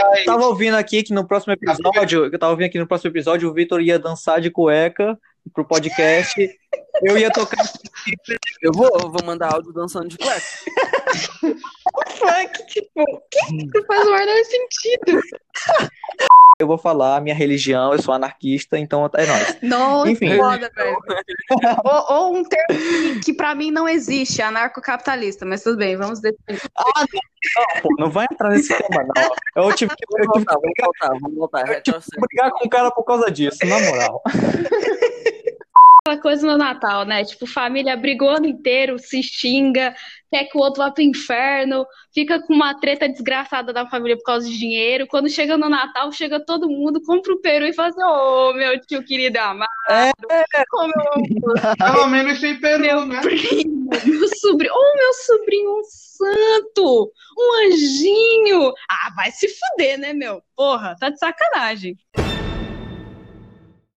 Eu 0.00 0.24
tava 0.24 0.46
ouvindo 0.46 0.76
aqui 0.76 1.02
que 1.02 1.12
no 1.12 1.26
próximo 1.26 1.52
episódio, 1.52 2.26
eu 2.26 2.38
tava 2.38 2.52
ouvindo 2.52 2.66
aqui 2.66 2.78
no 2.78 2.86
próximo 2.86 3.10
episódio, 3.10 3.50
o 3.50 3.52
Vitor 3.52 3.80
ia 3.80 3.98
dançar 3.98 4.40
de 4.40 4.48
cueca 4.48 5.18
pro 5.52 5.64
podcast. 5.64 6.34
Eu 7.02 7.18
ia 7.18 7.30
tocar 7.30 7.64
Eu 8.62 8.72
vou, 8.72 8.86
eu 8.86 9.10
vou 9.10 9.24
mandar 9.24 9.52
áudio 9.52 9.72
dançando 9.72 10.08
de 10.08 10.16
cueca. 10.16 10.40
Fuck, 11.10 12.66
tipo, 12.66 13.04
que 13.30 13.68
que 13.70 13.82
faz 13.86 14.06
o 14.06 14.12
menor 14.12 14.44
sentido? 14.44 15.20
eu 16.60 16.66
vou 16.66 16.76
falar 16.78 17.20
minha 17.20 17.34
religião, 17.34 17.92
eu 17.92 18.02
sou 18.02 18.12
anarquista, 18.12 18.76
então 18.78 19.08
é 19.14 19.26
nóis. 19.26 19.56
Nossa, 19.62 20.10
Enfim. 20.10 20.36
foda, 20.36 20.70
velho. 20.74 20.98
ou, 21.84 22.16
ou 22.16 22.36
um 22.36 22.42
termo 22.44 22.66
que, 23.14 23.20
que 23.20 23.32
pra 23.32 23.54
mim 23.54 23.70
não 23.70 23.88
existe, 23.88 24.42
anarcocapitalista, 24.42 25.46
mas 25.46 25.62
tudo 25.62 25.76
bem, 25.78 25.96
vamos 25.96 26.20
definir. 26.20 26.60
Pô, 27.82 27.88
não 27.98 28.10
vai 28.10 28.26
entrar 28.30 28.50
nesse 28.50 28.76
tema, 28.76 29.04
não. 29.54 29.64
Eu 29.64 29.72
tive, 29.74 29.94
que- 29.94 30.04
eu 30.04 30.24
Vamos 30.26 30.32
tive 30.34 30.46
que 30.46 30.54
voltar, 30.54 30.58
vamos 30.60 30.74
voltar, 30.80 31.08
vamos 31.20 31.36
voltar. 31.38 31.64
Retrocesso. 31.64 32.10
brigar 32.20 32.50
com 32.50 32.66
o 32.66 32.68
cara 32.70 32.90
por 32.90 33.04
causa 33.04 33.30
disso, 33.30 33.58
na 33.64 33.78
moral. 33.80 34.22
Aquela 36.08 36.22
coisa 36.22 36.46
no 36.46 36.56
Natal, 36.56 37.04
né? 37.04 37.22
Tipo, 37.22 37.46
família 37.46 37.94
briga 37.94 38.24
o 38.24 38.30
ano 38.30 38.46
inteiro, 38.46 38.98
se 38.98 39.22
xinga, 39.22 39.94
quer 40.30 40.44
que 40.44 40.56
o 40.56 40.60
outro 40.60 40.82
vá 40.82 40.90
pro 40.90 41.02
inferno, 41.02 41.84
fica 42.14 42.40
com 42.40 42.54
uma 42.54 42.72
treta 42.80 43.06
desgraçada 43.06 43.74
da 43.74 43.86
família 43.86 44.16
por 44.16 44.22
causa 44.22 44.48
de 44.48 44.58
dinheiro. 44.58 45.06
Quando 45.06 45.28
chega 45.28 45.58
no 45.58 45.68
Natal, 45.68 46.10
chega 46.10 46.42
todo 46.42 46.66
mundo, 46.66 47.02
compra 47.02 47.34
o 47.34 47.40
peru 47.42 47.66
e 47.66 47.74
fala 47.74 47.88
assim: 47.88 48.02
Ô, 48.02 48.54
meu 48.54 48.80
tio 48.86 49.04
querido 49.04 49.38
amado, 49.38 49.68
como 50.70 50.92
eu 50.96 51.12
amo 51.12 51.76
Pelo 51.76 52.06
menos 52.06 52.40
sem 52.40 52.58
peru, 52.58 52.82
meu 52.82 53.06
né? 53.06 53.20
primo, 53.20 53.90
meu 54.06 54.28
sobrinho, 54.28 54.72
ô, 54.72 54.96
meu 54.96 55.12
sobrinho, 55.12 55.78
um 55.78 55.82
santo, 55.84 57.12
um 57.38 57.66
anjinho. 57.66 58.72
Ah, 58.90 59.12
vai 59.14 59.30
se 59.30 59.46
fuder, 59.46 59.98
né, 59.98 60.14
meu? 60.14 60.40
Porra, 60.56 60.96
tá 60.98 61.10
de 61.10 61.18
sacanagem. 61.18 61.94